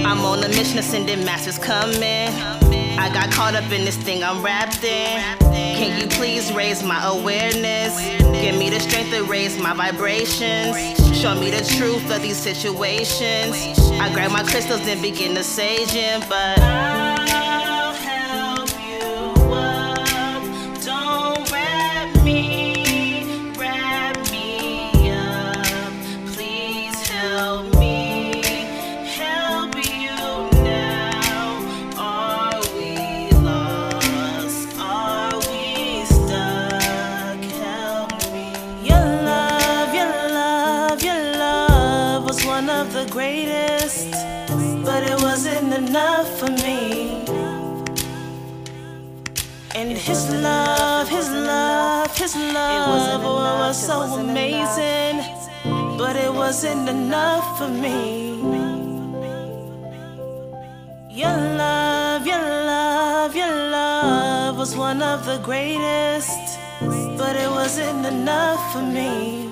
I'm 0.04 0.20
on 0.20 0.44
a 0.44 0.48
mission 0.48 0.76
to 0.76 0.82
send 0.82 1.08
in 1.08 1.24
masters 1.24 1.58
coming. 1.58 2.28
I 2.98 3.10
got 3.12 3.32
caught 3.32 3.54
up 3.54 3.72
in 3.72 3.86
this 3.86 3.96
thing 3.96 4.22
I'm 4.22 4.44
wrapped 4.44 4.84
in. 4.84 5.18
Can 5.40 5.98
you 5.98 6.06
please 6.08 6.52
raise 6.52 6.82
my 6.82 7.02
awareness? 7.06 7.98
Give 8.44 8.58
me 8.58 8.68
the 8.68 8.78
strength 8.78 9.10
to 9.12 9.24
raise 9.24 9.56
my 9.56 9.72
vibrations. 9.72 10.76
Show 11.18 11.34
me 11.34 11.50
the 11.50 11.64
truth 11.78 12.14
of 12.14 12.20
these 12.20 12.36
situations. 12.36 13.78
I 13.78 14.12
grab 14.12 14.32
my 14.32 14.42
crystals 14.42 14.86
and 14.86 15.00
begin 15.00 15.34
to 15.36 15.42
sage 15.42 15.94
in, 15.94 16.20
but 16.28 17.13
his 50.04 50.28
love, 50.28 51.08
his 51.08 51.30
love, 51.30 52.14
his 52.14 52.36
love, 52.36 53.22
it 53.22 53.26
was 53.26 53.86
so 53.86 54.02
amazing, 54.20 55.16
but 55.96 56.14
it 56.14 56.30
wasn't 56.30 56.86
enough 56.90 57.56
for 57.56 57.68
me. 57.68 58.36
Your 61.08 61.38
love, 61.56 62.26
your 62.26 62.36
love, 62.36 63.34
your 63.34 63.54
love 63.70 64.58
was 64.58 64.76
one 64.76 65.00
of 65.00 65.24
the 65.24 65.38
greatest, 65.38 66.58
but 67.16 67.34
it 67.34 67.48
wasn't 67.48 68.04
enough 68.04 68.60
for 68.74 68.82
me. 68.82 69.43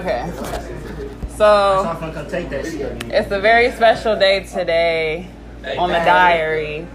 Okay. 0.00 0.32
So 0.36 1.36
So 1.36 1.84
I'm 1.88 2.00
gonna 2.00 2.12
come 2.12 2.28
take 2.30 2.48
that 2.50 2.64
shit. 2.64 3.02
it's 3.12 3.30
a 3.30 3.40
very 3.40 3.70
special 3.72 4.16
day 4.18 4.44
today 4.44 5.28
on 5.78 5.88
the 5.90 5.96
diary. 5.96 6.86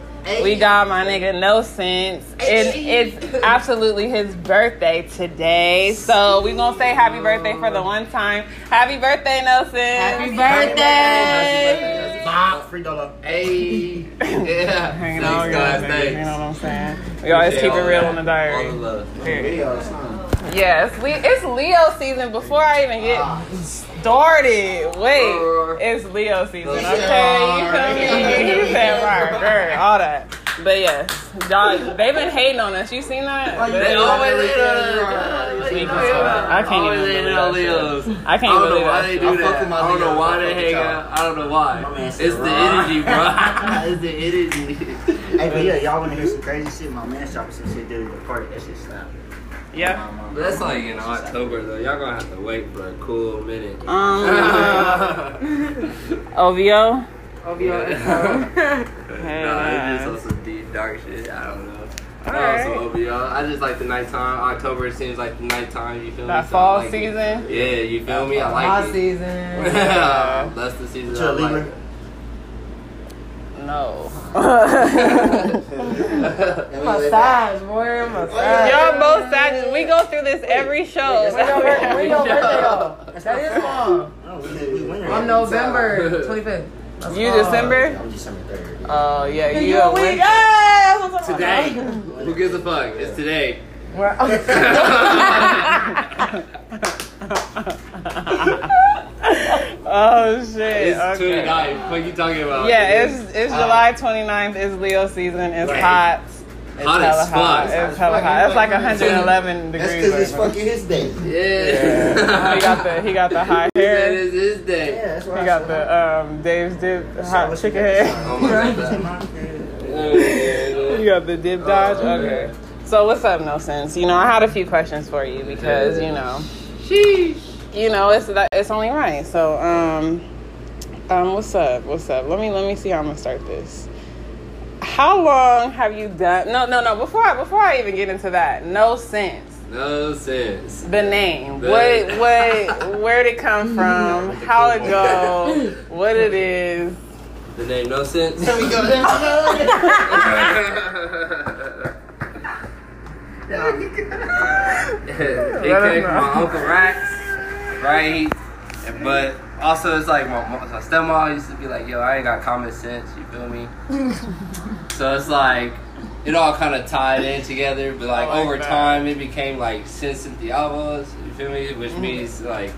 We 0.41 0.55
got 0.55 0.87
my 0.87 1.05
nigga 1.05 1.39
No 1.39 1.61
Sense. 1.61 2.25
And 2.33 2.75
it's 2.75 3.23
absolutely 3.43 4.09
his 4.09 4.35
birthday 4.35 5.03
today. 5.07 5.93
So 5.93 6.41
we 6.41 6.53
gonna 6.53 6.75
say 6.79 6.95
happy 6.95 7.19
birthday 7.21 7.53
for 7.53 7.69
the 7.69 7.81
one 7.83 8.07
time. 8.09 8.45
Happy 8.69 8.97
birthday, 8.97 9.43
No 9.45 9.63
Sense. 9.69 9.75
Happy 9.75 10.35
birthday! 10.35 12.21
Bob, 12.25 12.63
free 12.71 12.81
dollar. 12.81 13.11
Hey, 13.21 14.07
yeah. 14.19 14.91
Hanging 14.93 15.21
Thanks, 15.21 15.25
out, 15.25 15.51
guys. 15.51 16.11
You 16.11 16.17
know 16.21 16.31
what 16.31 16.41
I'm 16.41 16.53
saying? 16.55 16.97
We 17.21 17.31
always 17.31 17.53
keep 17.53 17.71
it 17.71 17.81
real 17.81 18.05
on 18.05 18.15
the 18.15 18.21
All 18.21 18.25
diary. 18.25 18.71
the 18.71 20.14
love. 20.55 20.91
Period. 20.91 20.93
Videos, 20.93 21.03
huh? 21.03 21.03
Yeah, 21.03 21.23
it's, 21.25 21.43
Le- 21.43 21.53
Leo 21.55 21.95
season 21.99 22.31
before 22.31 22.63
I 22.63 22.83
even 22.85 23.01
get 23.01 23.39
started. 23.65 24.95
Wait, 24.97 25.77
it's 25.81 26.05
Leo 26.05 26.45
season, 26.47 26.85
okay? 26.85 27.59
You 27.59 27.65
feel 27.71 27.95
me? 27.95 28.49
You 28.61 28.67
said 28.71 29.03
right, 29.03 29.39
girl, 29.39 29.79
all 29.81 29.97
that. 29.99 30.37
But 30.63 30.79
yes, 30.79 31.09
y'all, 31.49 31.77
they've 31.97 32.15
been 32.15 32.29
hating 32.31 32.61
on 32.61 32.75
us. 32.75 32.91
You 32.91 33.01
seen 33.01 33.25
that? 33.25 33.71
They 33.71 33.95
always 33.95 34.33
hate 34.51 34.61
on 34.61 34.77
us. 34.77 35.71
Weak 35.73 35.89
as 35.89 36.11
fuck. 36.11 36.49
I 36.49 36.63
can't 36.63 36.83
Always 36.85 36.99
even 37.01 37.11
hating 37.11 37.25
believe 37.25 37.37
on 37.37 37.53
that 37.53 37.59
shit. 37.59 38.07
Leos. 38.07 38.17
I 38.25 38.37
can't 38.37 38.53
I 38.53 38.59
don't 38.59 38.69
know 38.69 38.87
why 38.87 39.01
they 39.01 39.19
do 39.19 39.29
I 39.29 39.35
that. 39.37 39.71
I 39.73 39.87
don't 39.89 39.99
know 39.99 40.17
why 40.19 40.35
I 40.35 40.39
they 40.39 40.53
hang 40.53 40.75
out. 40.75 41.19
I 41.19 41.23
don't 41.23 41.37
know 41.39 41.49
why. 41.49 41.95
It's 41.99 42.17
the 42.17 42.49
energy, 42.49 43.01
bro. 43.01 43.13
It's 43.91 44.01
the 44.01 44.11
energy. 44.11 44.73
Hey, 45.37 45.49
but 45.49 45.63
yeah, 45.65 45.75
y'all 45.77 45.99
wanna 45.99 46.15
hear 46.15 46.27
some 46.27 46.41
crazy 46.41 46.69
shit? 46.85 46.93
My 46.93 47.05
man 47.05 47.29
shot 47.29 47.47
me 47.47 47.53
some 47.53 47.73
shit 47.73 47.89
during 47.89 48.09
the 48.09 48.17
party. 48.25 48.47
That 48.47 48.61
shit 48.61 48.77
slap. 48.77 49.07
Yeah. 49.75 50.11
But 50.33 50.41
that's 50.43 50.59
like 50.61 50.83
in 50.83 50.99
October 50.99 51.61
though. 51.63 51.77
Y'all 51.77 51.97
gonna 51.99 52.15
have 52.15 52.29
to 52.33 52.41
wait 52.41 52.69
for 52.73 52.89
a 52.89 52.93
cool 52.95 53.41
minute. 53.41 53.79
Um, 53.87 54.25
OVO. 56.35 57.05
OVO. 57.45 57.95
Hell 57.95 58.35
Nah, 58.45 58.81
it's 58.81 58.91
yeah. 59.23 60.05
just 60.05 60.25
on 60.25 60.29
some 60.31 60.43
deep 60.43 60.73
dark 60.73 60.99
shit. 61.01 61.29
I 61.29 61.47
don't 61.47 61.67
know. 61.73 61.87
Alright. 62.27 62.67
Also 62.67 62.89
OVO. 62.89 63.27
I 63.27 63.45
just 63.47 63.61
like 63.61 63.79
the 63.79 63.85
nighttime. 63.85 64.39
October 64.55 64.91
seems 64.91 65.17
like 65.17 65.37
the 65.37 65.43
nighttime. 65.45 66.03
You 66.03 66.11
feel 66.11 66.25
me? 66.25 66.27
That 66.27 66.49
So 66.49 66.57
I 66.57 66.59
fall 66.59 66.79
it. 66.81 66.91
season. 66.91 67.45
Yeah, 67.49 67.63
you 67.81 68.03
feel 68.05 68.27
me? 68.27 68.41
I 68.41 68.51
My 68.51 68.79
like 68.79 68.89
it. 68.89 68.93
season. 68.93 69.63
That's 70.55 70.75
the 70.75 70.87
season. 70.87 71.13
What 71.13 71.21
I 71.21 71.31
like. 71.31 71.51
Libra? 71.65 71.71
No. 73.65 74.11
Massage, 76.83 77.61
boy, 77.63 78.07
massage. 78.09 78.71
Y'all 78.71 78.99
both 78.99 79.29
sad. 79.31 79.71
We 79.73 79.85
go 79.85 80.03
through 80.05 80.21
this 80.21 80.43
every 80.47 80.85
show. 80.85 81.31
When 81.33 81.47
your 81.47 81.61
birthday, 81.61 81.95
when 81.95 82.09
your 82.09 82.25
birthday 82.25 82.61
though? 82.61 82.97
That 83.19 83.39
is 83.39 83.63
fall. 83.63 84.11
Oh, 84.27 84.39
we, 84.41 84.73
we 84.73 84.81
winter. 84.89 85.11
I'm 85.11 85.27
November 85.27 86.09
25th. 86.27 86.67
That's 86.99 87.17
You 87.17 87.29
fall. 87.29 87.43
December? 87.43 87.85
I'm 87.85 88.07
oh, 88.07 88.11
December 88.11 88.41
3rd. 88.57 88.85
Oh 88.89 89.25
yeah, 89.25 89.59
you, 89.59 89.67
You 89.67 89.77
a 89.79 89.89
a 89.89 89.93
week? 89.93 90.01
winter. 90.03 90.17
Yeah, 90.17 90.97
that's 90.99 91.13
what 91.13 91.25
Today. 91.25 91.69
Who 92.25 92.35
gives 92.35 92.53
a 92.53 92.59
fuck? 92.59 92.95
It's 92.97 93.15
today. 93.15 93.59
Oh 99.97 100.43
shit. 100.43 100.87
It's 100.89 100.99
okay. 100.99 101.45
29. 101.45 101.89
What 101.91 102.03
you 102.03 102.11
talking 102.11 102.41
about? 102.43 102.67
Yeah, 102.67 103.03
it's 103.05 103.33
it's 103.33 103.53
July 103.53 103.93
29th. 103.97 104.55
It's 104.55 104.75
Leo 104.81 105.07
season. 105.07 105.53
It's 105.53 105.71
Right. 105.71 105.81
hot. 105.81 106.19
It's 106.77 106.85
Hot 106.85 106.99
hella 107.01 107.21
as 107.21 107.29
hot. 107.29 107.69
fuck. 107.69 107.89
It's 107.89 107.97
hella 107.97 108.21
hot. 108.21 108.45
It's 108.47 108.55
like 108.55 108.71
111 108.71 109.71
That's 109.71 109.83
degrees. 109.85 110.05
because 110.05 110.21
it's 110.21 110.31
now. 110.33 110.37
fucking 110.39 110.65
his 110.65 110.83
day. 110.83 111.07
Yeah. 111.23 112.55
he 112.55 112.59
got 112.61 112.83
the 112.83 113.01
he 113.01 113.13
got 113.13 113.29
the 113.31 113.43
high 113.45 113.69
That 113.75 113.81
hair. 113.81 114.11
is 114.13 114.33
his 114.33 114.57
day. 114.65 114.85
Yeah, 114.95 115.01
day. 115.01 115.01
that's 115.05 115.25
why 115.25 115.35
He 115.35 115.41
I 115.41 115.45
got 115.45 115.67
said, 115.67 115.87
the 115.87 116.25
um 116.27 116.41
Dave's 116.41 116.75
dip 116.75 117.05
hot 117.25 117.47
what 117.49 117.57
chicken 117.59 117.77
you 117.79 117.85
hair. 117.85 118.25
Oh 118.27 118.39
my 118.39 118.49
god. 118.75 119.27
You 120.99 121.05
got 121.11 121.25
the 121.27 121.37
dip 121.37 121.65
dodge. 121.65 121.97
Okay. 121.97 122.51
So 122.85 123.05
what's 123.05 123.23
up, 123.23 123.41
no 123.41 123.57
sense? 123.57 123.95
You 123.95 124.07
know, 124.07 124.15
I 124.15 124.25
had 124.25 124.43
a 124.43 124.47
few 124.47 124.65
questions 124.65 125.07
for 125.09 125.23
you 125.23 125.43
because 125.43 125.97
you 126.01 126.11
know, 126.11 126.39
you 127.75 127.89
know, 127.89 128.09
it's 128.09 128.27
that 128.27 128.49
it's 128.51 128.71
only 128.71 128.89
right. 128.89 129.25
So 129.25 129.57
um, 129.59 130.21
um, 131.09 131.33
what's 131.33 131.53
up? 131.55 131.83
What's 131.83 132.09
up? 132.09 132.27
Let 132.27 132.39
me 132.39 132.49
let 132.51 132.65
me 132.67 132.75
see 132.75 132.89
how 132.89 132.99
I'm 132.99 133.05
gonna 133.05 133.17
start 133.17 133.45
this. 133.45 133.87
How 134.81 135.21
long 135.21 135.71
have 135.71 135.97
you 135.97 136.07
done? 136.09 136.47
No, 136.51 136.65
no, 136.65 136.81
no. 136.81 136.95
Before 136.95 137.23
I 137.25 137.35
before 137.35 137.59
I 137.59 137.79
even 137.79 137.95
get 137.95 138.09
into 138.09 138.29
that, 138.31 138.65
no 138.65 138.95
sense. 138.95 139.51
No 139.71 140.13
sense. 140.13 140.83
The 140.83 141.01
name. 141.01 141.59
The- 141.59 141.69
What 141.69 142.19
what 142.89 143.01
where'd 143.01 143.25
it 143.25 143.37
come 143.37 143.75
from? 143.75 144.29
How 144.47 144.69
it 144.71 144.79
go? 144.89 145.73
What 145.89 146.15
it 146.15 146.33
is? 146.33 146.95
The 147.57 147.65
name 147.65 147.87
No 147.89 148.03
Sense. 148.03 148.41
There 148.45 148.55
we 148.57 148.69
go. 148.69 148.83
it 155.07 155.93
came 155.93 156.03
from 156.03 156.13
my 156.13 156.33
Uncle 156.33 156.59
Rax, 156.61 156.97
right? 157.85 158.31
But 159.03 159.35
also, 159.61 159.97
it's 159.97 160.07
like 160.07 160.27
my, 160.27 160.47
my 160.47 160.81
stepmom 160.81 161.33
used 161.35 161.49
to 161.49 161.55
be 161.57 161.67
like, 161.67 161.87
yo, 161.87 161.99
I 161.99 162.15
ain't 162.17 162.23
got 162.23 162.41
common 162.43 162.71
sense, 162.71 163.09
you 163.17 163.23
feel 163.25 163.47
me? 163.49 163.67
so 164.95 165.15
it's 165.15 165.27
like, 165.27 165.73
it 166.23 166.35
all 166.35 166.53
kind 166.55 166.75
of 166.75 166.85
tied 166.87 167.23
in 167.23 167.41
together, 167.43 167.93
but 167.93 168.07
like, 168.07 168.27
like 168.29 168.37
over 168.45 168.57
that. 168.57 168.67
time, 168.67 169.07
it 169.07 169.17
became 169.17 169.57
like 169.59 169.87
Sense 169.87 170.25
and 170.25 170.39
Diablos, 170.39 171.07
you 171.25 171.31
feel 171.33 171.51
me? 171.51 171.73
Which 171.73 171.91
Mm-hmm. 171.91 172.01
means 172.01 172.41
like 172.41 172.71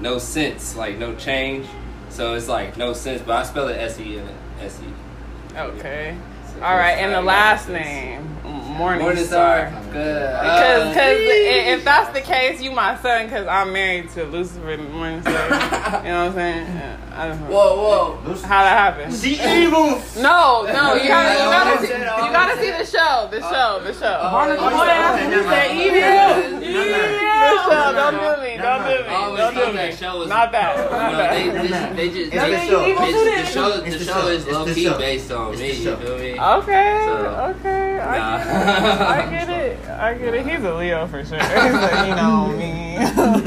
no 0.00 0.18
sense, 0.18 0.74
like 0.76 0.98
no 0.98 1.14
change. 1.14 1.66
So 2.10 2.34
it's 2.34 2.48
like 2.48 2.76
no 2.76 2.92
sense, 2.92 3.22
but 3.22 3.36
I 3.36 3.42
spell 3.44 3.68
it 3.68 3.74
S 3.78 3.98
E 4.00 4.18
N 4.18 4.28
S 4.60 4.80
E. 4.82 5.56
Okay. 5.56 6.16
So 6.46 6.62
All 6.62 6.76
right, 6.76 6.98
and 6.98 7.12
the 7.12 7.22
last 7.22 7.68
name, 7.68 8.26
Morning, 8.72 9.02
Morning 9.02 9.24
Star. 9.24 9.68
Star. 9.68 9.82
Good. 9.92 10.32
Because 10.40 10.82
Uh, 10.82 10.94
cause 10.94 10.96
i- 10.96 11.64
if 11.74 11.84
that's 11.84 12.12
the 12.14 12.20
case, 12.20 12.60
you 12.62 12.70
my 12.72 12.96
son. 13.00 13.26
Because 13.26 13.46
I'm 13.46 13.72
married 13.72 14.10
to 14.10 14.24
Lucifer 14.24 14.76
Morning 14.78 15.20
Star. 15.22 15.32
you 15.44 15.48
know 15.50 15.50
what 15.50 16.04
I'm 16.06 16.34
saying? 16.34 16.66
Yeah, 16.66 16.72
I 16.72 16.96
don't 16.96 17.10
know. 17.10 17.11
Whoa, 17.12 18.16
whoa. 18.24 18.34
How 18.42 18.62
that 18.64 18.96
happen? 18.96 19.12
She 19.14 19.34
evil. 19.40 20.00
No, 20.22 20.62
no, 20.64 20.94
you 20.94 21.08
gotta, 21.08 21.32
you 21.34 21.50
gotta, 21.50 21.86
see, 21.86 21.92
you 21.92 22.32
gotta 22.32 22.60
see 22.60 22.70
the 22.70 22.84
show, 22.86 23.28
the 23.30 23.42
uh, 23.44 23.50
show, 23.50 23.84
the 23.84 23.92
show. 23.94 24.18
Barnacle 24.30 24.66
Oh, 24.66 24.70
boy, 24.70 24.84
yeah. 24.84 25.16
that's 25.16 25.24
what 25.24 25.32
you 25.32 25.42
said. 25.42 25.76
Yeah. 25.76 26.38
Evil. 26.38 26.60
The 26.62 27.62
show, 27.64 27.92
don't 27.92 28.14
do 28.14 28.42
me, 28.42 28.56
don't 28.56 28.82
do 28.82 29.02
me, 29.02 29.08
I 29.08 29.14
always 29.24 29.38
don't 29.40 29.54
thought 29.54 29.66
do 29.66 29.72
that 29.72 29.90
me. 29.90 29.96
show 29.96 30.18
was- 30.18 30.28
Not 30.28 30.52
that, 30.52 30.76
You 30.76 30.90
not 30.90 31.12
know, 31.12 31.18
they, 31.18 31.68
that. 31.68 31.96
they, 31.96 32.08
they 32.08 32.14
just 32.14 32.32
It's 32.32 32.42
they, 32.42 32.50
the 32.50 32.66
show. 32.66 32.86
Evil 32.86 33.02
it's, 33.02 33.12
too 33.12 33.24
the 33.24 33.30
then. 33.30 33.46
show 33.46 33.66
It's 33.68 33.82
the 33.82 33.98
the 33.98 34.04
show 34.04 34.20
show. 34.20 34.28
is 34.28 34.42
It's 34.46 34.52
low 34.52 34.64
the 34.64 34.74
key 34.74 34.84
show. 34.84 34.98
based 34.98 35.30
on 35.32 35.52
It's 35.52 35.60
me. 35.60 35.68
the 35.70 35.74
You 35.76 35.82
show. 35.84 35.96
feel 35.96 36.18
me? 36.18 36.40
Okay, 36.40 37.06
So- 37.06 37.54
okay, 37.58 38.00
I 38.00 38.18
Nah. 38.18 38.38
get 38.38 38.46
it. 38.46 39.00
I 39.02 39.30
get 39.30 39.48
it. 39.48 39.88
I 39.88 40.14
get 40.14 40.34
it. 40.34 40.46
He's 40.46 40.64
a 40.64 40.74
Leo 40.74 41.06
for 41.06 41.24
sure. 41.24 41.38
He's 41.42 41.72
like, 41.74 42.08
you 42.08 42.14
know 42.14 42.46
me. 42.48 42.96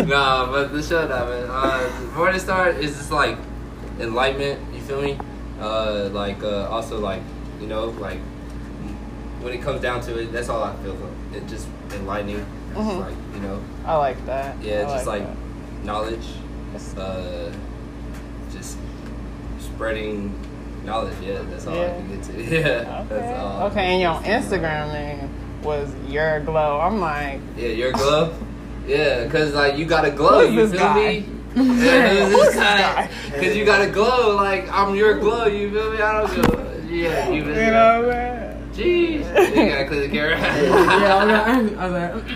nah, 0.06 0.45
but 0.51 0.73
the 0.73 0.82
show 0.84 1.08
that 1.08 1.28
man. 1.28 1.47
Uh, 1.49 2.15
Morning 2.17 2.39
Star 2.39 2.69
is 2.69 2.95
just 2.97 3.12
like 3.12 3.38
enlightenment. 3.99 4.60
You 4.73 4.81
feel 4.81 5.01
me? 5.01 5.17
Uh, 5.60 6.10
like 6.12 6.43
uh, 6.43 6.67
also 6.69 6.99
like 6.99 7.21
you 7.62 7.67
know 7.67 7.86
like 7.99 8.19
when 9.41 9.53
it 9.53 9.62
comes 9.62 9.81
down 9.81 10.01
to 10.01 10.19
it, 10.19 10.31
that's 10.31 10.49
all 10.49 10.63
I 10.63 10.75
feel. 10.77 10.97
It 11.34 11.47
just 11.47 11.67
enlightening. 11.93 12.45
Mhm. 12.73 12.99
like 12.99 13.15
you 13.34 13.41
know, 13.41 13.62
I 13.86 13.95
like 13.95 14.25
that. 14.25 14.62
yeah, 14.62 14.81
I 14.88 14.93
just 14.95 15.08
like 15.08 15.23
that. 15.25 15.36
knowledge. 15.86 16.25
Uh, 16.97 17.49
just 18.51 18.77
spreading 19.60 20.34
knowledge. 20.84 21.15
Yeah, 21.23 21.41
that's 21.49 21.67
all 21.67 21.73
I 21.81 21.88
can 21.88 22.15
get 22.15 22.23
to. 22.25 22.43
Yeah, 22.43 23.03
Okay. 23.05 23.05
that's 23.10 23.39
all. 23.39 23.67
Okay, 23.67 23.86
and 23.86 24.01
your 24.01 24.15
Instagram 24.15 24.91
name 24.91 25.30
was 25.63 25.89
Your 26.09 26.41
Glow. 26.41 26.80
I'm 26.82 26.99
like, 26.99 27.39
Yeah, 27.57 27.70
your 27.70 27.91
glow. 27.93 28.34
Yeah, 28.88 29.28
cause 29.30 29.53
like 29.53 29.78
you 29.78 29.86
got 29.86 30.05
a 30.05 30.11
glow. 30.11 30.41
You 30.41 30.67
feel 30.67 30.78
guy? 30.80 30.95
me? 31.22 31.26
Yeah, 31.56 32.10
who's 32.10 32.20
Who's 32.20 32.32
this 32.32 32.45
this 32.47 32.56
guy? 32.56 33.08
guy? 33.08 33.39
Cause 33.39 33.56
you 33.56 33.66
got 33.66 33.82
a 33.88 33.89
glow. 33.91 34.36
Like 34.36 34.70
I'm 34.72 34.95
your 34.95 35.20
glow. 35.20 35.45
You 35.45 35.72
feel 35.72 35.91
me? 35.93 36.01
I 36.01 36.22
don't 36.28 36.51
go. 36.51 36.72
Yeah, 36.88 37.30
you, 37.30 37.43
you 37.43 37.53
know 37.53 38.03
what 38.08 38.74
Jeez, 38.76 39.20
you 39.56 39.70
gotta 39.70 39.86
clear 39.88 40.01
the 40.01 40.10
camera. 40.10 40.38
Yeah, 40.38 41.16
I'm 41.22 41.28
not. 41.30 41.80
I'm 41.82 41.93
like, 41.93 42.28